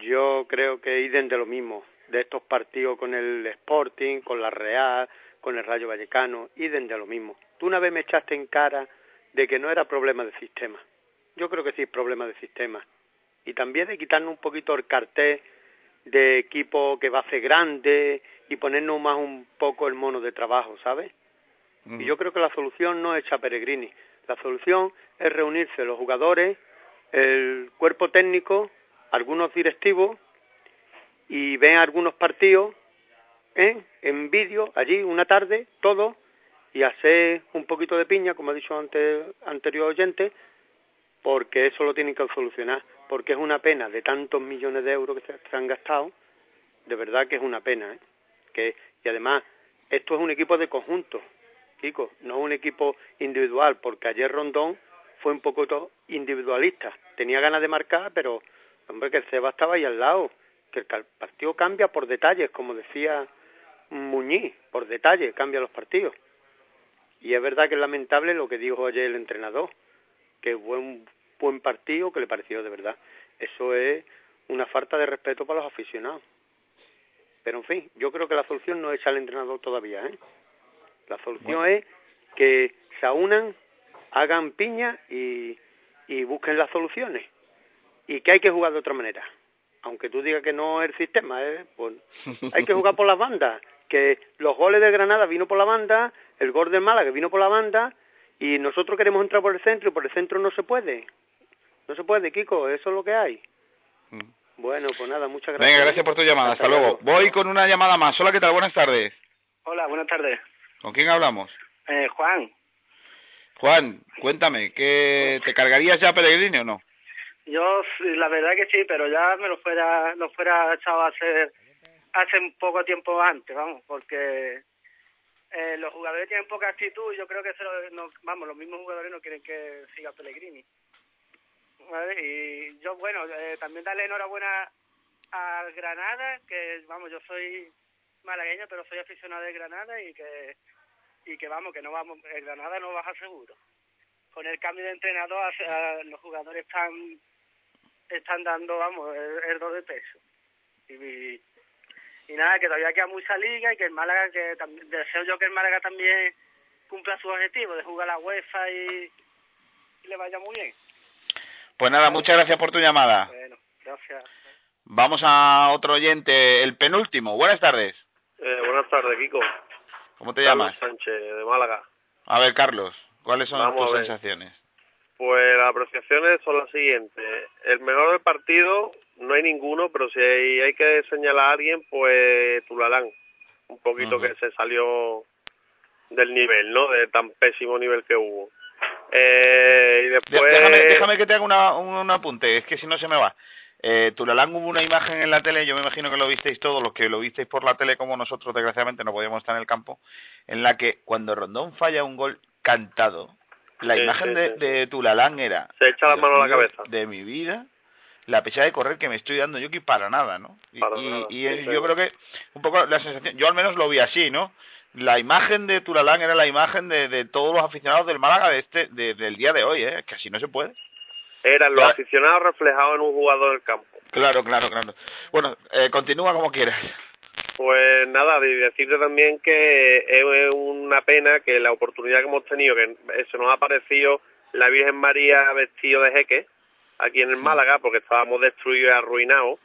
Yo 0.00 0.46
creo 0.48 0.80
que 0.80 1.00
iden 1.00 1.28
de 1.28 1.36
lo 1.36 1.46
mismo, 1.46 1.84
de 2.08 2.20
estos 2.20 2.42
partidos 2.42 2.98
con 2.98 3.14
el 3.14 3.46
Sporting, 3.46 4.20
con 4.20 4.40
la 4.40 4.50
Real, 4.50 5.08
con 5.40 5.56
el 5.56 5.64
Rayo 5.64 5.88
Vallecano, 5.88 6.48
iden 6.56 6.88
de 6.88 6.98
lo 6.98 7.06
mismo. 7.06 7.36
Tú 7.58 7.66
una 7.66 7.78
vez 7.78 7.92
me 7.92 8.00
echaste 8.00 8.34
en 8.34 8.46
cara 8.46 8.88
de 9.32 9.46
que 9.46 9.58
no 9.58 9.70
era 9.70 9.84
problema 9.84 10.24
de 10.24 10.32
sistema. 10.38 10.78
Yo 11.36 11.48
creo 11.48 11.62
que 11.62 11.72
sí 11.72 11.82
es 11.82 11.88
problema 11.88 12.26
de 12.26 12.34
sistema. 12.34 12.84
Y 13.44 13.54
también 13.54 13.88
de 13.88 13.98
quitarnos 13.98 14.30
un 14.30 14.36
poquito 14.38 14.74
el 14.74 14.86
cartel 14.86 15.40
de 16.04 16.38
equipo 16.38 16.98
que 16.98 17.08
va 17.08 17.20
a 17.20 17.30
ser 17.30 17.40
grande 17.40 18.22
y 18.48 18.56
ponernos 18.56 19.00
más 19.00 19.16
un 19.16 19.46
poco 19.58 19.88
el 19.88 19.94
mono 19.94 20.20
de 20.20 20.32
trabajo, 20.32 20.76
¿sabes? 20.82 21.12
Y 21.86 22.04
yo 22.04 22.18
creo 22.18 22.32
que 22.32 22.40
la 22.40 22.52
solución 22.54 23.00
no 23.00 23.16
es 23.16 23.24
echar 23.24 23.40
Peregrini. 23.40 23.90
La 24.26 24.36
solución 24.42 24.92
es 25.18 25.32
reunirse 25.32 25.84
los 25.86 25.96
jugadores, 25.96 26.58
el 27.12 27.70
cuerpo 27.78 28.10
técnico, 28.10 28.70
algunos 29.10 29.54
directivos 29.54 30.18
y 31.28 31.56
ven 31.56 31.76
algunos 31.76 32.12
partidos 32.14 32.74
¿eh? 33.58 33.76
en 34.02 34.30
vídeo 34.30 34.72
allí 34.74 35.02
una 35.02 35.26
tarde, 35.26 35.66
todo, 35.82 36.16
y 36.72 36.82
hacer 36.84 37.42
un 37.52 37.66
poquito 37.66 37.98
de 37.98 38.06
piña, 38.06 38.34
como 38.34 38.52
ha 38.52 38.54
dicho 38.54 38.78
antes 38.78 39.26
anterior 39.44 39.88
oyente, 39.88 40.32
porque 41.22 41.66
eso 41.66 41.84
lo 41.84 41.92
tienen 41.92 42.14
que 42.14 42.26
solucionar, 42.34 42.82
porque 43.08 43.32
es 43.32 43.38
una 43.38 43.58
pena 43.58 43.90
de 43.90 44.00
tantos 44.00 44.40
millones 44.40 44.84
de 44.84 44.92
euros 44.92 45.20
que 45.20 45.32
se, 45.32 45.56
han 45.56 45.66
gastado, 45.66 46.12
de 46.86 46.94
verdad 46.94 47.26
que 47.26 47.36
es 47.36 47.42
una 47.42 47.60
pena, 47.60 47.92
¿eh? 47.92 47.98
que 48.54 48.76
y 49.04 49.08
además 49.08 49.42
esto 49.90 50.14
es 50.14 50.20
un 50.20 50.30
equipo 50.30 50.56
de 50.56 50.68
conjunto, 50.68 51.20
Kiko, 51.80 52.12
no 52.20 52.38
un 52.38 52.52
equipo 52.52 52.96
individual, 53.18 53.78
porque 53.78 54.08
ayer 54.08 54.30
Rondón 54.30 54.78
fue 55.20 55.32
un 55.32 55.40
poco 55.40 55.90
individualista, 56.06 56.92
tenía 57.16 57.40
ganas 57.40 57.60
de 57.60 57.68
marcar, 57.68 58.12
pero 58.14 58.40
hombre 58.88 59.10
que 59.10 59.18
el 59.18 59.24
Ceba 59.24 59.50
estaba 59.50 59.74
ahí 59.74 59.84
al 59.84 59.98
lado, 59.98 60.30
que 60.70 60.80
el 60.80 60.86
partido 61.18 61.54
cambia 61.54 61.88
por 61.88 62.06
detalles, 62.06 62.50
como 62.50 62.74
decía 62.74 63.26
Muñiz, 63.90 64.54
por 64.70 64.86
detalles 64.86 65.34
cambia 65.34 65.60
los 65.60 65.70
partidos. 65.70 66.14
Y 67.20 67.34
es 67.34 67.42
verdad 67.42 67.68
que 67.68 67.74
es 67.74 67.80
lamentable 67.80 68.34
lo 68.34 68.48
que 68.48 68.58
dijo 68.58 68.86
ayer 68.86 69.04
el 69.06 69.16
entrenador, 69.16 69.70
que 70.40 70.56
fue 70.56 70.78
un 70.78 71.06
buen 71.38 71.60
partido 71.60 72.12
que 72.12 72.20
le 72.20 72.26
pareció 72.26 72.62
de 72.62 72.70
verdad. 72.70 72.96
Eso 73.38 73.74
es 73.74 74.04
una 74.48 74.66
falta 74.66 74.96
de 74.98 75.06
respeto 75.06 75.46
para 75.46 75.60
los 75.60 75.72
aficionados. 75.72 76.22
Pero 77.42 77.58
en 77.58 77.64
fin, 77.64 77.90
yo 77.96 78.12
creo 78.12 78.28
que 78.28 78.34
la 78.34 78.46
solución 78.46 78.82
no 78.82 78.92
es 78.92 79.04
al 79.06 79.16
entrenador 79.16 79.60
todavía, 79.60 80.04
¿eh? 80.06 80.18
La 81.08 81.18
solución 81.24 81.66
es 81.66 81.84
que 82.36 82.74
se 83.00 83.06
aunan, 83.06 83.54
hagan 84.10 84.52
piña 84.52 84.98
y, 85.08 85.58
y 86.08 86.24
busquen 86.24 86.58
las 86.58 86.70
soluciones. 86.70 87.24
Y 88.06 88.20
que 88.20 88.32
hay 88.32 88.40
que 88.40 88.50
jugar 88.50 88.72
de 88.72 88.78
otra 88.78 88.92
manera. 88.92 89.24
Aunque 89.82 90.10
tú 90.10 90.22
digas 90.22 90.42
que 90.42 90.52
no 90.52 90.82
es 90.82 90.90
el 90.90 90.96
sistema, 90.96 91.42
¿eh? 91.42 91.64
Pues 91.76 91.94
hay 92.52 92.64
que 92.64 92.74
jugar 92.74 92.94
por 92.96 93.06
las 93.06 93.18
bandas. 93.18 93.62
Que 93.88 94.18
los 94.38 94.56
goles 94.56 94.80
de 94.80 94.90
Granada 94.90 95.26
vino 95.26 95.46
por 95.46 95.58
la 95.58 95.64
banda, 95.64 96.12
el 96.38 96.52
gol 96.52 96.70
del 96.70 96.80
Málaga 96.80 97.10
vino 97.10 97.30
por 97.30 97.40
la 97.40 97.48
banda, 97.48 97.94
y 98.38 98.58
nosotros 98.58 98.96
queremos 98.96 99.22
entrar 99.22 99.42
por 99.42 99.54
el 99.54 99.62
centro 99.62 99.88
y 99.88 99.92
por 99.92 100.04
el 100.04 100.12
centro 100.12 100.38
no 100.38 100.50
se 100.50 100.62
puede. 100.62 101.06
No 101.88 101.94
se 101.94 102.04
puede, 102.04 102.30
Kiko, 102.30 102.68
eso 102.68 102.90
es 102.90 102.94
lo 102.94 103.02
que 103.02 103.14
hay. 103.14 103.40
Bueno, 104.58 104.90
pues 104.96 105.08
nada, 105.08 105.28
muchas 105.28 105.54
gracias. 105.54 105.68
Mm. 105.68 105.72
Venga, 105.72 105.84
gracias 105.84 106.04
por 106.04 106.14
tu 106.14 106.22
llamada. 106.22 106.52
Hasta 106.52 106.68
luego. 106.68 106.98
Voy 107.02 107.30
con 107.30 107.46
una 107.46 107.66
llamada 107.66 107.96
más. 107.96 108.18
Hola, 108.20 108.32
¿qué 108.32 108.40
tal? 108.40 108.52
Buenas 108.52 108.74
tardes. 108.74 109.14
Hola, 109.64 109.86
buenas 109.86 110.06
tardes. 110.06 110.38
¿Con 110.82 110.92
quién 110.92 111.08
hablamos? 111.08 111.50
Eh, 111.88 112.08
Juan, 112.08 112.50
Juan, 113.60 114.00
cuéntame, 114.20 114.72
¿qué 114.72 115.40
te 115.44 115.52
cargarías 115.52 115.98
ya 115.98 116.12
Pellegrini 116.12 116.58
o 116.58 116.64
no? 116.64 116.80
yo 117.46 117.82
la 118.00 118.28
verdad 118.28 118.50
que 118.56 118.66
sí, 118.66 118.84
pero 118.86 119.08
ya 119.08 119.36
me 119.40 119.48
lo 119.48 119.56
fuera, 119.58 120.14
lo 120.16 120.28
fuera 120.30 120.74
echado 120.74 121.00
a 121.00 121.08
hacer 121.08 121.50
hace 122.20 122.38
un 122.38 122.56
poco 122.58 122.84
tiempo 122.84 123.20
antes, 123.20 123.54
vamos, 123.54 123.82
porque 123.86 124.62
eh, 125.50 125.76
los 125.78 125.92
jugadores 125.92 126.28
tienen 126.28 126.48
poca 126.48 126.68
actitud 126.68 127.12
y 127.12 127.16
yo 127.16 127.26
creo 127.26 127.42
que 127.42 127.54
se 127.54 127.64
lo- 127.64 127.90
no- 127.90 128.10
vamos, 128.22 128.48
los 128.48 128.56
mismos 128.56 128.80
jugadores 128.80 129.10
no 129.10 129.20
quieren 129.20 129.42
que 129.42 129.84
siga 129.94 130.12
Pellegrini. 130.12 130.64
Y 132.20 132.78
yo, 132.80 132.96
bueno, 132.96 133.24
eh, 133.26 133.56
también 133.58 133.84
darle 133.84 134.04
enhorabuena 134.04 134.70
al 135.30 135.72
Granada, 135.72 136.40
que 136.46 136.84
vamos, 136.86 137.10
yo 137.10 137.18
soy 137.20 137.72
malagueño, 138.24 138.66
pero 138.68 138.84
soy 138.84 138.98
aficionado 138.98 139.42
de 139.42 139.52
Granada 139.52 140.00
y 140.02 140.12
que 140.14 140.56
y 141.24 141.36
que 141.36 141.48
vamos, 141.48 141.72
que 141.74 141.82
no 141.82 141.92
vamos, 141.92 142.18
el 142.24 142.44
Granada 142.44 142.78
no 142.80 142.92
baja 142.92 143.12
seguro. 143.14 143.54
Con 144.32 144.46
el 144.46 144.58
cambio 144.60 144.84
de 144.84 144.92
entrenador, 144.92 145.52
los 146.04 146.20
jugadores 146.20 146.64
están 146.64 147.20
están 148.08 148.42
dando, 148.44 148.78
vamos, 148.78 149.14
el, 149.14 149.44
el 149.50 149.58
do 149.58 149.70
de 149.72 149.82
peso. 149.82 150.18
Y, 150.88 151.40
y 152.28 152.34
nada, 152.34 152.58
que 152.58 152.66
todavía 152.66 152.92
queda 152.92 153.06
mucha 153.06 153.36
liga 153.38 153.72
y 153.72 153.76
que 153.76 153.84
el 153.84 153.90
Málaga, 153.90 154.30
que 154.30 154.54
también, 154.56 154.88
deseo 154.90 155.24
yo 155.24 155.38
que 155.38 155.46
el 155.46 155.50
Málaga 155.50 155.80
también 155.80 156.34
cumpla 156.88 157.18
su 157.18 157.28
objetivo 157.28 157.74
de 157.74 157.82
jugar 157.82 158.06
la 158.06 158.18
UEFA 158.18 158.70
y, 158.70 159.10
y 160.04 160.08
le 160.08 160.16
vaya 160.16 160.38
muy 160.38 160.54
bien. 160.54 160.74
Pues 161.76 161.90
nada, 161.90 162.10
muchas 162.10 162.36
gracias 162.36 162.58
por 162.58 162.70
tu 162.70 162.78
llamada. 162.78 163.26
Bueno, 163.26 163.56
gracias. 163.84 164.24
Vamos 164.84 165.20
a 165.24 165.70
otro 165.72 165.94
oyente, 165.94 166.62
el 166.62 166.76
penúltimo. 166.76 167.36
Buenas 167.36 167.60
tardes. 167.60 167.94
Eh, 168.38 168.60
buenas 168.64 168.88
tardes, 168.88 169.18
Kiko. 169.18 169.40
¿Cómo 170.18 170.34
te 170.34 170.42
Carlos 170.42 170.66
llamas? 170.66 170.78
Sánchez, 170.80 171.36
de 171.36 171.44
Málaga. 171.44 171.82
A 172.26 172.40
ver, 172.40 172.52
Carlos, 172.54 172.94
¿cuáles 173.22 173.48
son 173.48 173.58
Vamos 173.58 173.90
tus 173.90 173.96
a 173.96 173.98
sensaciones? 174.00 174.52
Pues 175.16 175.56
las 175.56 175.70
apreciaciones 175.70 176.40
son 176.42 176.58
las 176.58 176.70
siguientes. 176.70 177.50
El 177.64 177.80
mejor 177.80 178.12
del 178.12 178.20
partido 178.20 178.92
no 179.18 179.34
hay 179.34 179.42
ninguno, 179.42 179.90
pero 179.90 180.08
si 180.10 180.20
hay, 180.20 180.60
hay 180.60 180.74
que 180.74 181.02
señalar 181.10 181.44
a 181.46 181.50
alguien, 181.52 181.82
pues 181.90 182.64
Tulalán. 182.66 183.08
Un 183.68 183.78
poquito 183.80 184.18
que 184.18 184.34
se 184.36 184.50
salió 184.52 185.22
del 186.10 186.32
nivel, 186.32 186.72
¿no? 186.72 186.88
De 186.88 187.06
tan 187.08 187.30
pésimo 187.38 187.78
nivel 187.78 188.02
que 188.04 188.16
hubo. 188.16 188.48
Eh, 189.12 190.02
y 190.04 190.08
De- 190.08 190.20
después... 190.20 190.52
déjame, 190.52 190.78
déjame 190.78 191.16
que 191.18 191.26
te 191.26 191.34
haga 191.34 191.44
una, 191.44 191.76
un, 191.76 191.88
un 191.88 192.10
apunte, 192.10 192.58
es 192.58 192.64
que 192.64 192.78
si 192.78 192.86
no 192.86 192.96
se 192.98 193.08
me 193.08 193.16
va. 193.16 193.34
Eh, 193.82 194.12
Tulalán 194.16 194.54
hubo 194.54 194.66
una 194.66 194.82
imagen 194.82 195.22
en 195.22 195.30
la 195.30 195.40
tele, 195.42 195.64
yo 195.66 195.74
me 195.74 195.82
imagino 195.82 196.10
que 196.10 196.16
lo 196.16 196.26
visteis 196.26 196.58
todos, 196.58 196.82
los 196.82 196.92
que 196.92 197.08
lo 197.08 197.20
visteis 197.20 197.46
por 197.46 197.62
la 197.62 197.74
tele 197.74 197.96
como 197.96 198.16
nosotros, 198.16 198.54
desgraciadamente 198.54 199.04
no 199.04 199.12
podíamos 199.12 199.38
estar 199.42 199.54
en 199.54 199.60
el 199.60 199.66
campo, 199.68 199.98
en 200.46 200.62
la 200.62 200.76
que 200.76 200.98
cuando 201.04 201.34
Rondón 201.34 201.74
falla 201.74 202.02
un 202.04 202.16
gol 202.16 202.38
cantado, 202.62 203.28
la 203.80 203.94
Sí, 203.94 204.00
imagen 204.00 204.28
sí, 204.30 204.34
de, 204.34 204.52
sí, 204.54 204.58
de 204.58 204.86
Tulalán 204.88 205.38
era... 205.38 205.68
Se 205.78 205.88
echa 205.90 206.08
la 206.08 206.16
mano 206.16 206.36
a 206.42 206.46
la 206.46 206.56
cabeza. 206.56 206.82
De 206.88 207.06
mi 207.06 207.22
vida, 207.22 207.66
la 208.28 208.42
pesada 208.42 208.66
de 208.66 208.72
correr 208.72 208.96
que 208.98 209.08
me 209.08 209.16
estoy 209.16 209.36
dando 209.38 209.58
yo 209.58 209.68
que 209.70 209.80
para 209.80 210.08
nada, 210.08 210.38
¿no? 210.38 210.58
Y, 210.72 210.80
Para 210.80 210.96
y- 210.98 211.44
nada, 211.44 211.72
yo 211.72 211.82
creo 211.82 211.96
que 211.96 212.12
un 212.54 212.62
poco 212.62 212.84
la 212.86 212.98
sensación, 213.00 213.36
yo 213.36 213.46
al 213.48 213.54
menos 213.54 213.74
lo 213.76 213.88
vi 213.88 213.98
así, 213.98 214.30
¿no? 214.30 214.52
La 214.94 215.18
imagen 215.18 215.66
de 215.66 215.80
Tulalán 215.82 216.22
era 216.22 216.34
la 216.34 216.46
imagen 216.46 216.88
de, 216.88 217.08
de 217.08 217.24
todos 217.26 217.54
los 217.54 217.62
aficionados 217.62 218.06
del 218.06 218.18
Málaga 218.18 218.50
de 218.50 218.58
este, 218.60 218.86
de- 218.92 219.14
del 219.14 219.36
día 219.36 219.52
de 219.52 219.64
hoy, 219.64 219.82
¿eh? 219.84 220.02
Que 220.06 220.14
así 220.14 220.30
no 220.30 220.38
se 220.40 220.48
puede. 220.48 220.72
Eran 221.42 221.72
los 221.72 221.84
Claro. 221.84 221.92
aficionados 221.92 222.42
reflejados 222.42 222.94
en 222.96 223.00
un 223.02 223.12
jugador 223.12 223.50
del 223.52 223.62
campo. 223.62 223.86
Claro, 224.10 224.42
claro, 224.44 224.68
claro. 224.70 224.94
Bueno, 225.32 225.56
eh, 225.72 225.88
continúa 225.90 226.32
como 226.32 226.50
quieras. 226.50 226.78
Pues 227.56 228.08
nada, 228.08 228.40
de 228.40 228.48
decirte 228.56 228.98
también 228.98 229.38
que 229.40 229.98
es 229.98 230.50
una 230.54 231.00
pena 231.02 231.40
que 231.40 231.58
la 231.60 231.72
oportunidad 231.72 232.18
que 232.20 232.26
hemos 232.26 232.44
tenido, 232.44 232.74
que 232.74 232.96
se 233.30 233.38
nos 233.38 233.52
ha 233.52 233.56
parecido 233.58 234.20
la 234.52 234.68
Virgen 234.68 234.96
María 234.96 235.52
vestido 235.54 236.02
de 236.02 236.12
jeque 236.12 236.46
aquí 236.98 237.22
en 237.22 237.30
el 237.30 237.36
Málaga 237.36 237.78
porque 237.78 237.98
estábamos 237.98 238.40
destruidos 238.40 238.90
y 238.90 238.92
arruinados. 238.92 239.58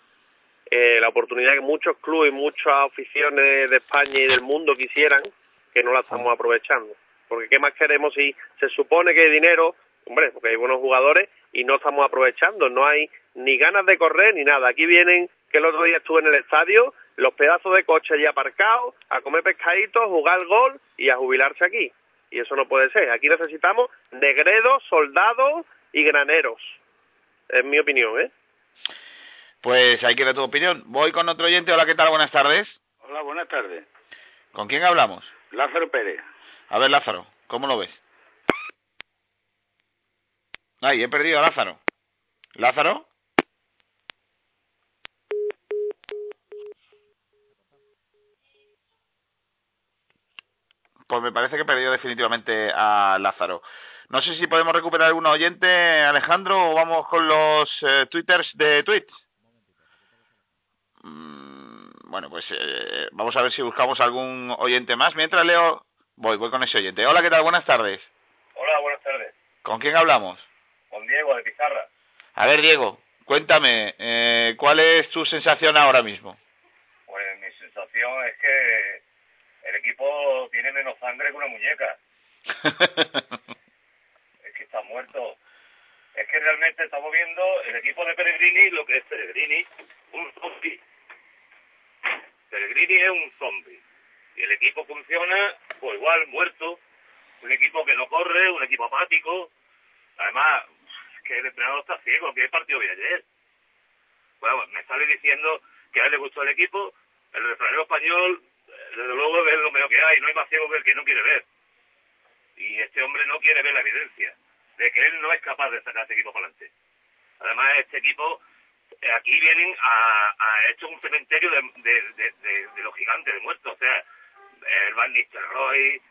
Eh, 0.69 0.99
la 1.01 1.09
oportunidad 1.09 1.53
que 1.53 1.61
muchos 1.61 1.97
clubes 1.97 2.31
y 2.31 2.35
muchas 2.35 2.73
aficiones 2.85 3.69
de 3.69 3.77
España 3.77 4.19
y 4.19 4.27
del 4.27 4.41
mundo 4.41 4.75
quisieran, 4.75 5.23
que 5.73 5.83
no 5.83 5.91
la 5.91 5.99
estamos 5.99 6.31
aprovechando. 6.31 6.95
Porque 7.27 7.49
¿qué 7.49 7.59
más 7.59 7.73
queremos 7.73 8.13
si 8.13 8.35
se 8.59 8.69
supone 8.69 9.13
que 9.13 9.21
hay 9.21 9.31
dinero? 9.31 9.75
Hombre, 10.05 10.31
porque 10.31 10.49
hay 10.49 10.55
buenos 10.55 10.79
jugadores 10.79 11.29
y 11.51 11.63
no 11.63 11.75
estamos 11.75 12.05
aprovechando. 12.05 12.69
No 12.69 12.85
hay 12.85 13.09
ni 13.35 13.57
ganas 13.57 13.85
de 13.85 13.97
correr 13.97 14.35
ni 14.35 14.43
nada. 14.43 14.69
Aquí 14.69 14.85
vienen, 14.85 15.29
que 15.51 15.57
el 15.59 15.65
otro 15.65 15.83
día 15.83 15.97
estuve 15.97 16.21
en 16.21 16.27
el 16.27 16.35
estadio, 16.35 16.93
los 17.15 17.33
pedazos 17.35 17.75
de 17.75 17.83
coche 17.83 18.19
ya 18.19 18.31
aparcados, 18.31 18.95
a 19.09 19.21
comer 19.21 19.43
pescaditos, 19.43 20.05
jugar 20.05 20.45
gol 20.45 20.79
y 20.97 21.09
a 21.09 21.17
jubilarse 21.17 21.65
aquí. 21.65 21.91
Y 22.31 22.39
eso 22.39 22.55
no 22.55 22.67
puede 22.67 22.89
ser. 22.89 23.11
Aquí 23.11 23.29
necesitamos 23.29 23.89
negredos, 24.11 24.83
soldados 24.89 25.65
y 25.91 26.03
graneros. 26.03 26.59
Es 27.49 27.65
mi 27.65 27.79
opinión, 27.79 28.19
¿eh? 28.21 28.31
Pues 29.61 30.03
ahí 30.03 30.15
queda 30.15 30.33
tu 30.33 30.41
opinión. 30.41 30.83
Voy 30.87 31.11
con 31.11 31.27
otro 31.29 31.45
oyente. 31.45 31.71
Hola, 31.71 31.85
¿qué 31.85 31.95
tal? 31.95 32.09
Buenas 32.09 32.31
tardes. 32.31 32.67
Hola, 32.99 33.21
buenas 33.21 33.47
tardes. 33.47 33.85
¿Con 34.51 34.67
quién 34.67 34.83
hablamos? 34.85 35.23
Lázaro 35.51 35.89
Pérez. 35.89 36.19
A 36.69 36.79
ver, 36.79 36.89
Lázaro, 36.89 37.25
¿cómo 37.47 37.67
lo 37.67 37.77
ves? 37.77 37.89
Ay, 40.81 41.01
he 41.03 41.07
perdido 41.07 41.39
a 41.39 41.41
Lázaro. 41.41 41.79
¿Lázaro? 42.55 43.07
Pues 51.07 51.21
me 51.21 51.31
parece 51.31 51.55
que 51.55 51.61
he 51.61 51.65
perdido 51.65 51.91
definitivamente 51.91 52.71
a 52.73 53.17
Lázaro. 53.19 53.61
No 54.13 54.21
sé 54.21 54.37
si 54.37 54.45
podemos 54.45 54.75
recuperar 54.75 55.07
algún 55.07 55.25
oyente, 55.25 55.65
Alejandro, 55.65 56.69
o 56.69 56.75
vamos 56.75 57.07
con 57.07 57.27
los 57.27 57.67
eh, 57.81 58.05
twitters 58.11 58.47
de 58.53 58.83
tweets. 58.83 59.11
Mm, 61.01 61.89
bueno, 62.11 62.29
pues 62.29 62.45
eh, 62.51 63.07
vamos 63.13 63.35
a 63.35 63.41
ver 63.41 63.51
si 63.53 63.63
buscamos 63.63 63.99
algún 63.99 64.53
oyente 64.59 64.95
más. 64.95 65.15
Mientras 65.15 65.43
leo, 65.43 65.83
voy, 66.15 66.37
voy 66.37 66.51
con 66.51 66.61
ese 66.61 66.77
oyente. 66.77 67.03
Hola, 67.07 67.23
¿qué 67.23 67.31
tal? 67.31 67.41
Buenas 67.41 67.65
tardes. 67.65 67.99
Hola, 68.53 68.79
buenas 68.81 69.01
tardes. 69.01 69.33
¿Con 69.63 69.79
quién 69.79 69.95
hablamos? 69.95 70.39
Con 70.91 71.07
Diego 71.07 71.35
de 71.35 71.41
Pizarra. 71.41 71.87
A 72.35 72.45
ver, 72.45 72.61
Diego, 72.61 72.99
cuéntame, 73.25 73.95
eh, 73.97 74.55
¿cuál 74.59 74.79
es 74.79 75.09
tu 75.09 75.25
sensación 75.25 75.75
ahora 75.75 76.03
mismo? 76.03 76.37
Pues 77.07 77.39
mi 77.39 77.51
sensación 77.53 78.25
es 78.27 78.37
que 78.37 79.01
el 79.69 79.75
equipo 79.77 80.47
tiene 80.51 80.71
menos 80.71 80.99
sangre 80.99 81.31
que 81.31 81.35
una 81.35 81.47
muñeca. 81.47 81.97
está 84.73 84.81
muerto. 84.87 85.37
Es 86.15 86.27
que 86.27 86.39
realmente 86.39 86.83
estamos 86.83 87.11
viendo 87.11 87.61
el 87.63 87.75
equipo 87.75 88.03
de 88.05 88.15
Peregrini, 88.15 88.71
lo 88.71 88.85
que 88.85 88.97
es 88.97 89.03
Peregrini, 89.05 89.65
un 90.13 90.31
zombie. 90.33 90.79
Peregrini 92.49 92.95
es 92.95 93.09
un 93.09 93.31
zombie. 93.37 93.79
Y 94.35 94.41
el 94.41 94.51
equipo 94.53 94.83
funciona, 94.85 95.55
pues 95.79 95.95
igual, 95.95 96.27
muerto. 96.27 96.79
Un 97.43 97.51
equipo 97.51 97.85
que 97.85 97.95
no 97.95 98.07
corre, 98.07 98.49
un 98.49 98.63
equipo 98.63 98.85
apático. 98.85 99.51
Además, 100.17 100.63
que 101.23 101.37
el 101.37 101.45
entrenador 101.45 101.81
está 101.81 101.99
ciego, 101.99 102.33
que 102.33 102.49
partido 102.49 102.79
de 102.79 102.89
ayer. 102.89 103.23
Bueno, 104.39 104.65
me 104.73 104.83
sale 104.85 105.05
diciendo 105.05 105.61
que 105.93 106.01
a 106.01 106.05
él 106.05 106.11
le 106.11 106.17
gustó 106.17 106.41
el 106.41 106.49
equipo, 106.49 106.93
el 107.33 107.43
refranero 107.43 107.83
español, 107.83 108.41
desde 108.67 109.07
luego 109.07 109.47
es 109.47 109.59
lo 109.59 109.71
mejor 109.71 109.89
que 109.89 110.01
hay, 110.01 110.19
no 110.19 110.27
hay 110.27 110.33
más 110.33 110.49
ciego 110.49 110.69
que 110.69 110.77
el 110.77 110.83
que 110.83 110.95
no 110.95 111.03
quiere 111.03 111.21
ver. 111.21 111.45
Y 112.57 112.79
este 112.81 113.03
hombre 113.03 113.25
no 113.27 113.39
quiere 113.39 113.61
ver 113.61 113.73
la 113.73 113.81
evidencia 113.81 114.35
de 114.77 114.91
que 114.91 115.05
él 115.05 115.21
no 115.21 115.31
es 115.33 115.41
capaz 115.41 115.69
de 115.69 115.81
sacar 115.81 116.03
este 116.03 116.13
equipo 116.13 116.33
para 116.33 116.47
adelante. 116.47 116.71
Además, 117.39 117.73
este 117.79 117.97
equipo, 117.97 118.41
eh, 119.01 119.11
aquí 119.11 119.39
vienen 119.39 119.75
a, 119.79 120.35
a 120.37 120.65
esto 120.69 120.87
es 120.87 120.93
un 120.93 121.01
cementerio 121.01 121.49
de, 121.51 121.61
de, 121.77 122.01
de, 122.13 122.67
de, 122.75 122.83
los 122.83 122.95
gigantes, 122.95 123.33
de 123.33 123.39
muertos, 123.41 123.73
o 123.73 123.77
sea, 123.77 124.03
el 124.87 124.93
Van 124.93 125.13
Nistelrooy, 125.13 126.01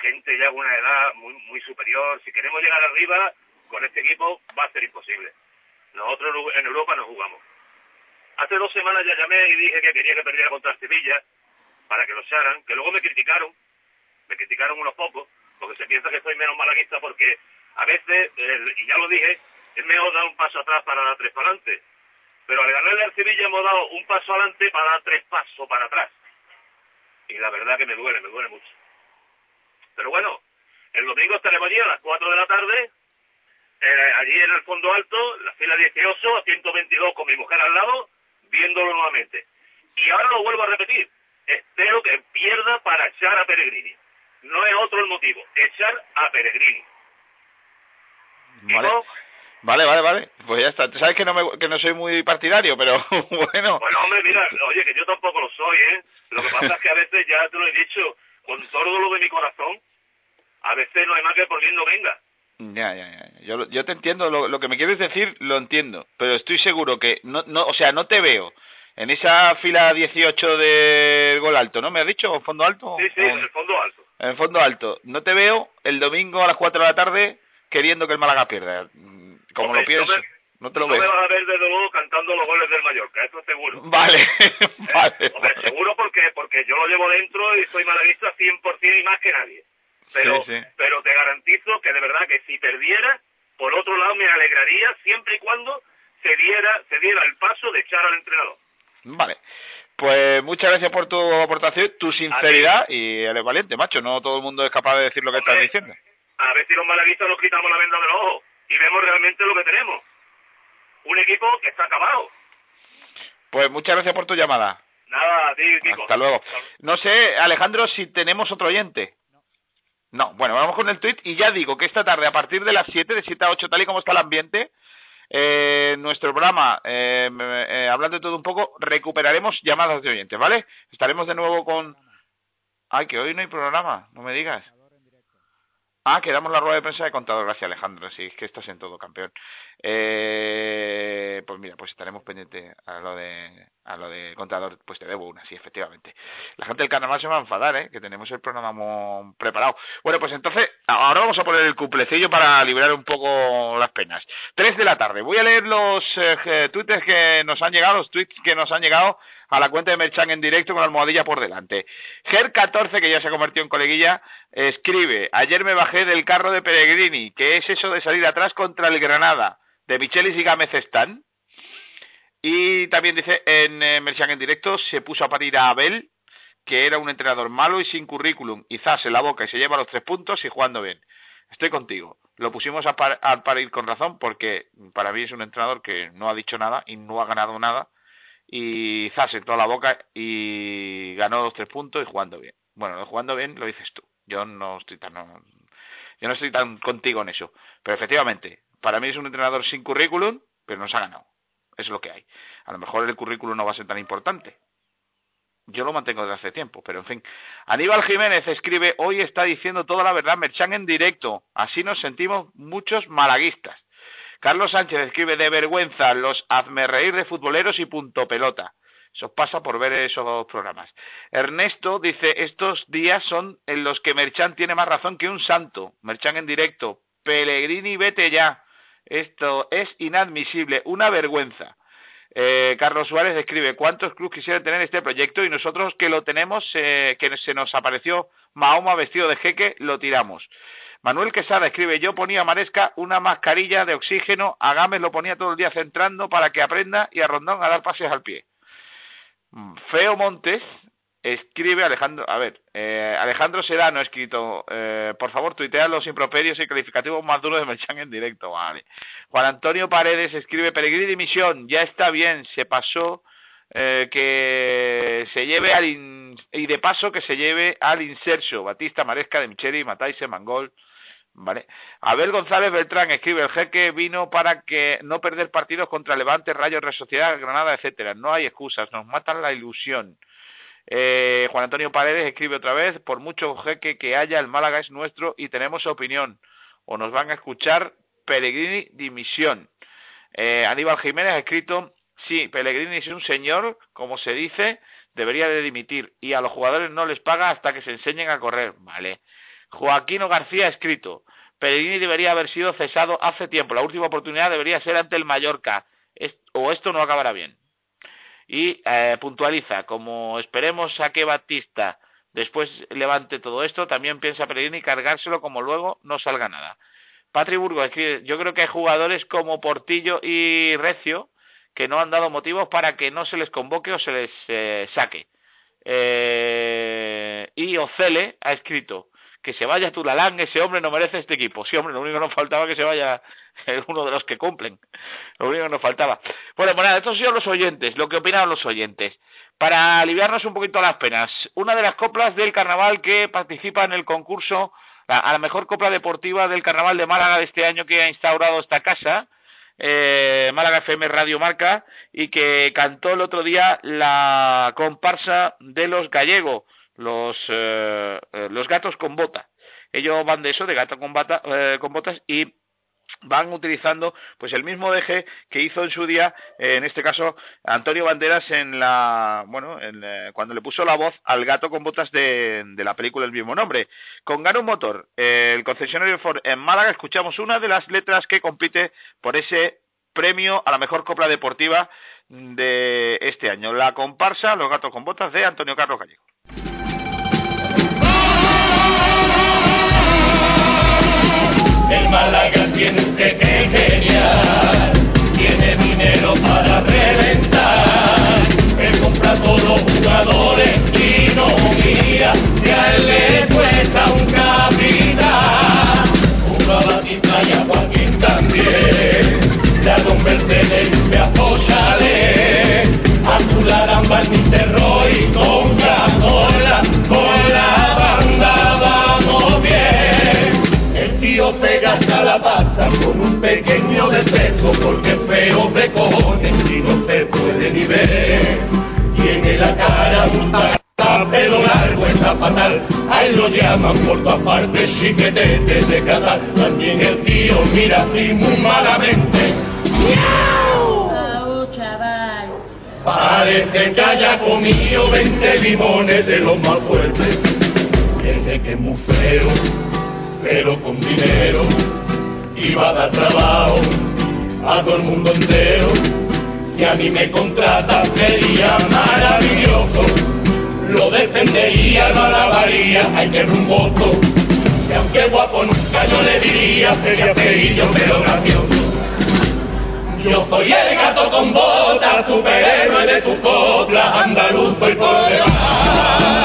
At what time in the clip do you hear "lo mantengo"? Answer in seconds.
205.86-206.20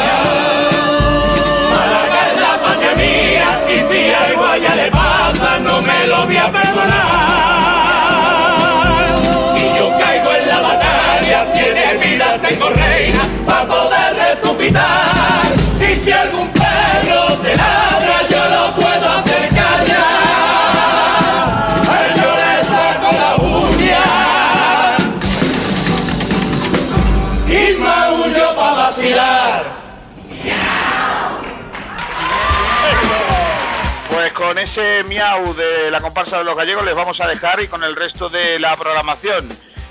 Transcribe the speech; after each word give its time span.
ese 34.71 35.03
miau 35.03 35.53
de 35.55 35.89
la 35.89 35.99
comparsa 35.99 36.37
de 36.37 36.43
los 36.43 36.55
gallegos 36.55 36.85
les 36.85 36.93
vamos 36.93 37.19
a 37.19 37.27
dejar 37.27 37.61
y 37.61 37.67
con 37.67 37.83
el 37.83 37.95
resto 37.95 38.29
de 38.29 38.59
la 38.59 38.75
programación. 38.77 39.47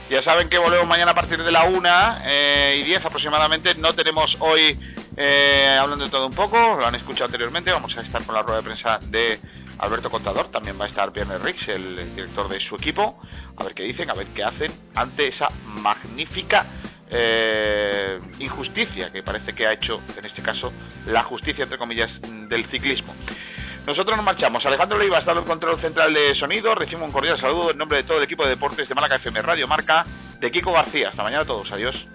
Ya 0.08 0.22
saben 0.22 0.48
que 0.48 0.56
volvemos 0.56 0.86
mañana 0.86 1.10
a 1.10 1.14
partir 1.14 1.42
de 1.42 1.50
la 1.50 1.64
1 1.64 1.88
y 2.76 2.84
10 2.84 3.04
aproximadamente. 3.04 3.74
No 3.74 3.92
tenemos 3.92 4.30
hoy, 4.38 4.78
eh, 5.16 5.76
hablando 5.80 6.04
de 6.04 6.10
todo 6.10 6.26
un 6.26 6.32
poco, 6.32 6.76
lo 6.76 6.86
han 6.86 6.94
escuchado 6.94 7.26
anteriormente, 7.26 7.72
vamos 7.72 7.96
a 7.96 8.02
estar 8.02 8.24
con 8.24 8.34
la 8.34 8.42
rueda 8.42 8.58
de 8.58 8.62
prensa 8.62 8.98
de 9.06 9.38
Alberto 9.78 10.10
Contador. 10.10 10.48
También 10.50 10.80
va 10.80 10.84
a 10.84 10.88
estar 10.88 11.12
Pierre 11.12 11.38
Rix, 11.38 11.66
el 11.68 12.14
director 12.14 12.48
de 12.48 12.60
su 12.60 12.76
equipo. 12.76 13.20
A 13.56 13.64
ver 13.64 13.74
qué 13.74 13.82
dicen, 13.82 14.10
a 14.10 14.14
ver 14.14 14.28
qué 14.28 14.44
hacen 14.44 14.70
ante 14.94 15.28
esa 15.28 15.48
magnífica 15.64 16.66
eh, 17.10 18.18
injusticia 18.38 19.10
que 19.10 19.22
parece 19.22 19.52
que 19.52 19.66
ha 19.66 19.72
hecho, 19.72 20.00
en 20.16 20.24
este 20.24 20.42
caso, 20.42 20.72
la 21.06 21.24
justicia, 21.24 21.64
entre 21.64 21.78
comillas, 21.78 22.10
del 22.48 22.64
ciclismo. 22.66 23.14
Nosotros 23.88 24.18
nos 24.18 24.24
marchamos. 24.26 24.64
Alejandro 24.66 24.98
Leiva 24.98 25.18
está 25.18 25.32
en 25.32 25.38
el 25.38 25.44
control 25.44 25.80
central 25.80 26.12
de 26.12 26.34
sonido. 26.34 26.74
Recibo 26.74 27.06
un 27.06 27.10
cordial 27.10 27.40
saludo 27.40 27.70
en 27.70 27.78
nombre 27.78 27.96
de 27.96 28.04
todo 28.04 28.18
el 28.18 28.24
equipo 28.24 28.44
de 28.44 28.50
deportes 28.50 28.86
de 28.86 28.94
Málaga 28.94 29.16
FM 29.16 29.40
Radio 29.40 29.66
Marca, 29.66 30.04
de 30.38 30.50
Kiko 30.50 30.72
García. 30.72 31.08
Hasta 31.08 31.22
mañana 31.22 31.44
a 31.44 31.46
todos. 31.46 31.72
Adiós. 31.72 32.06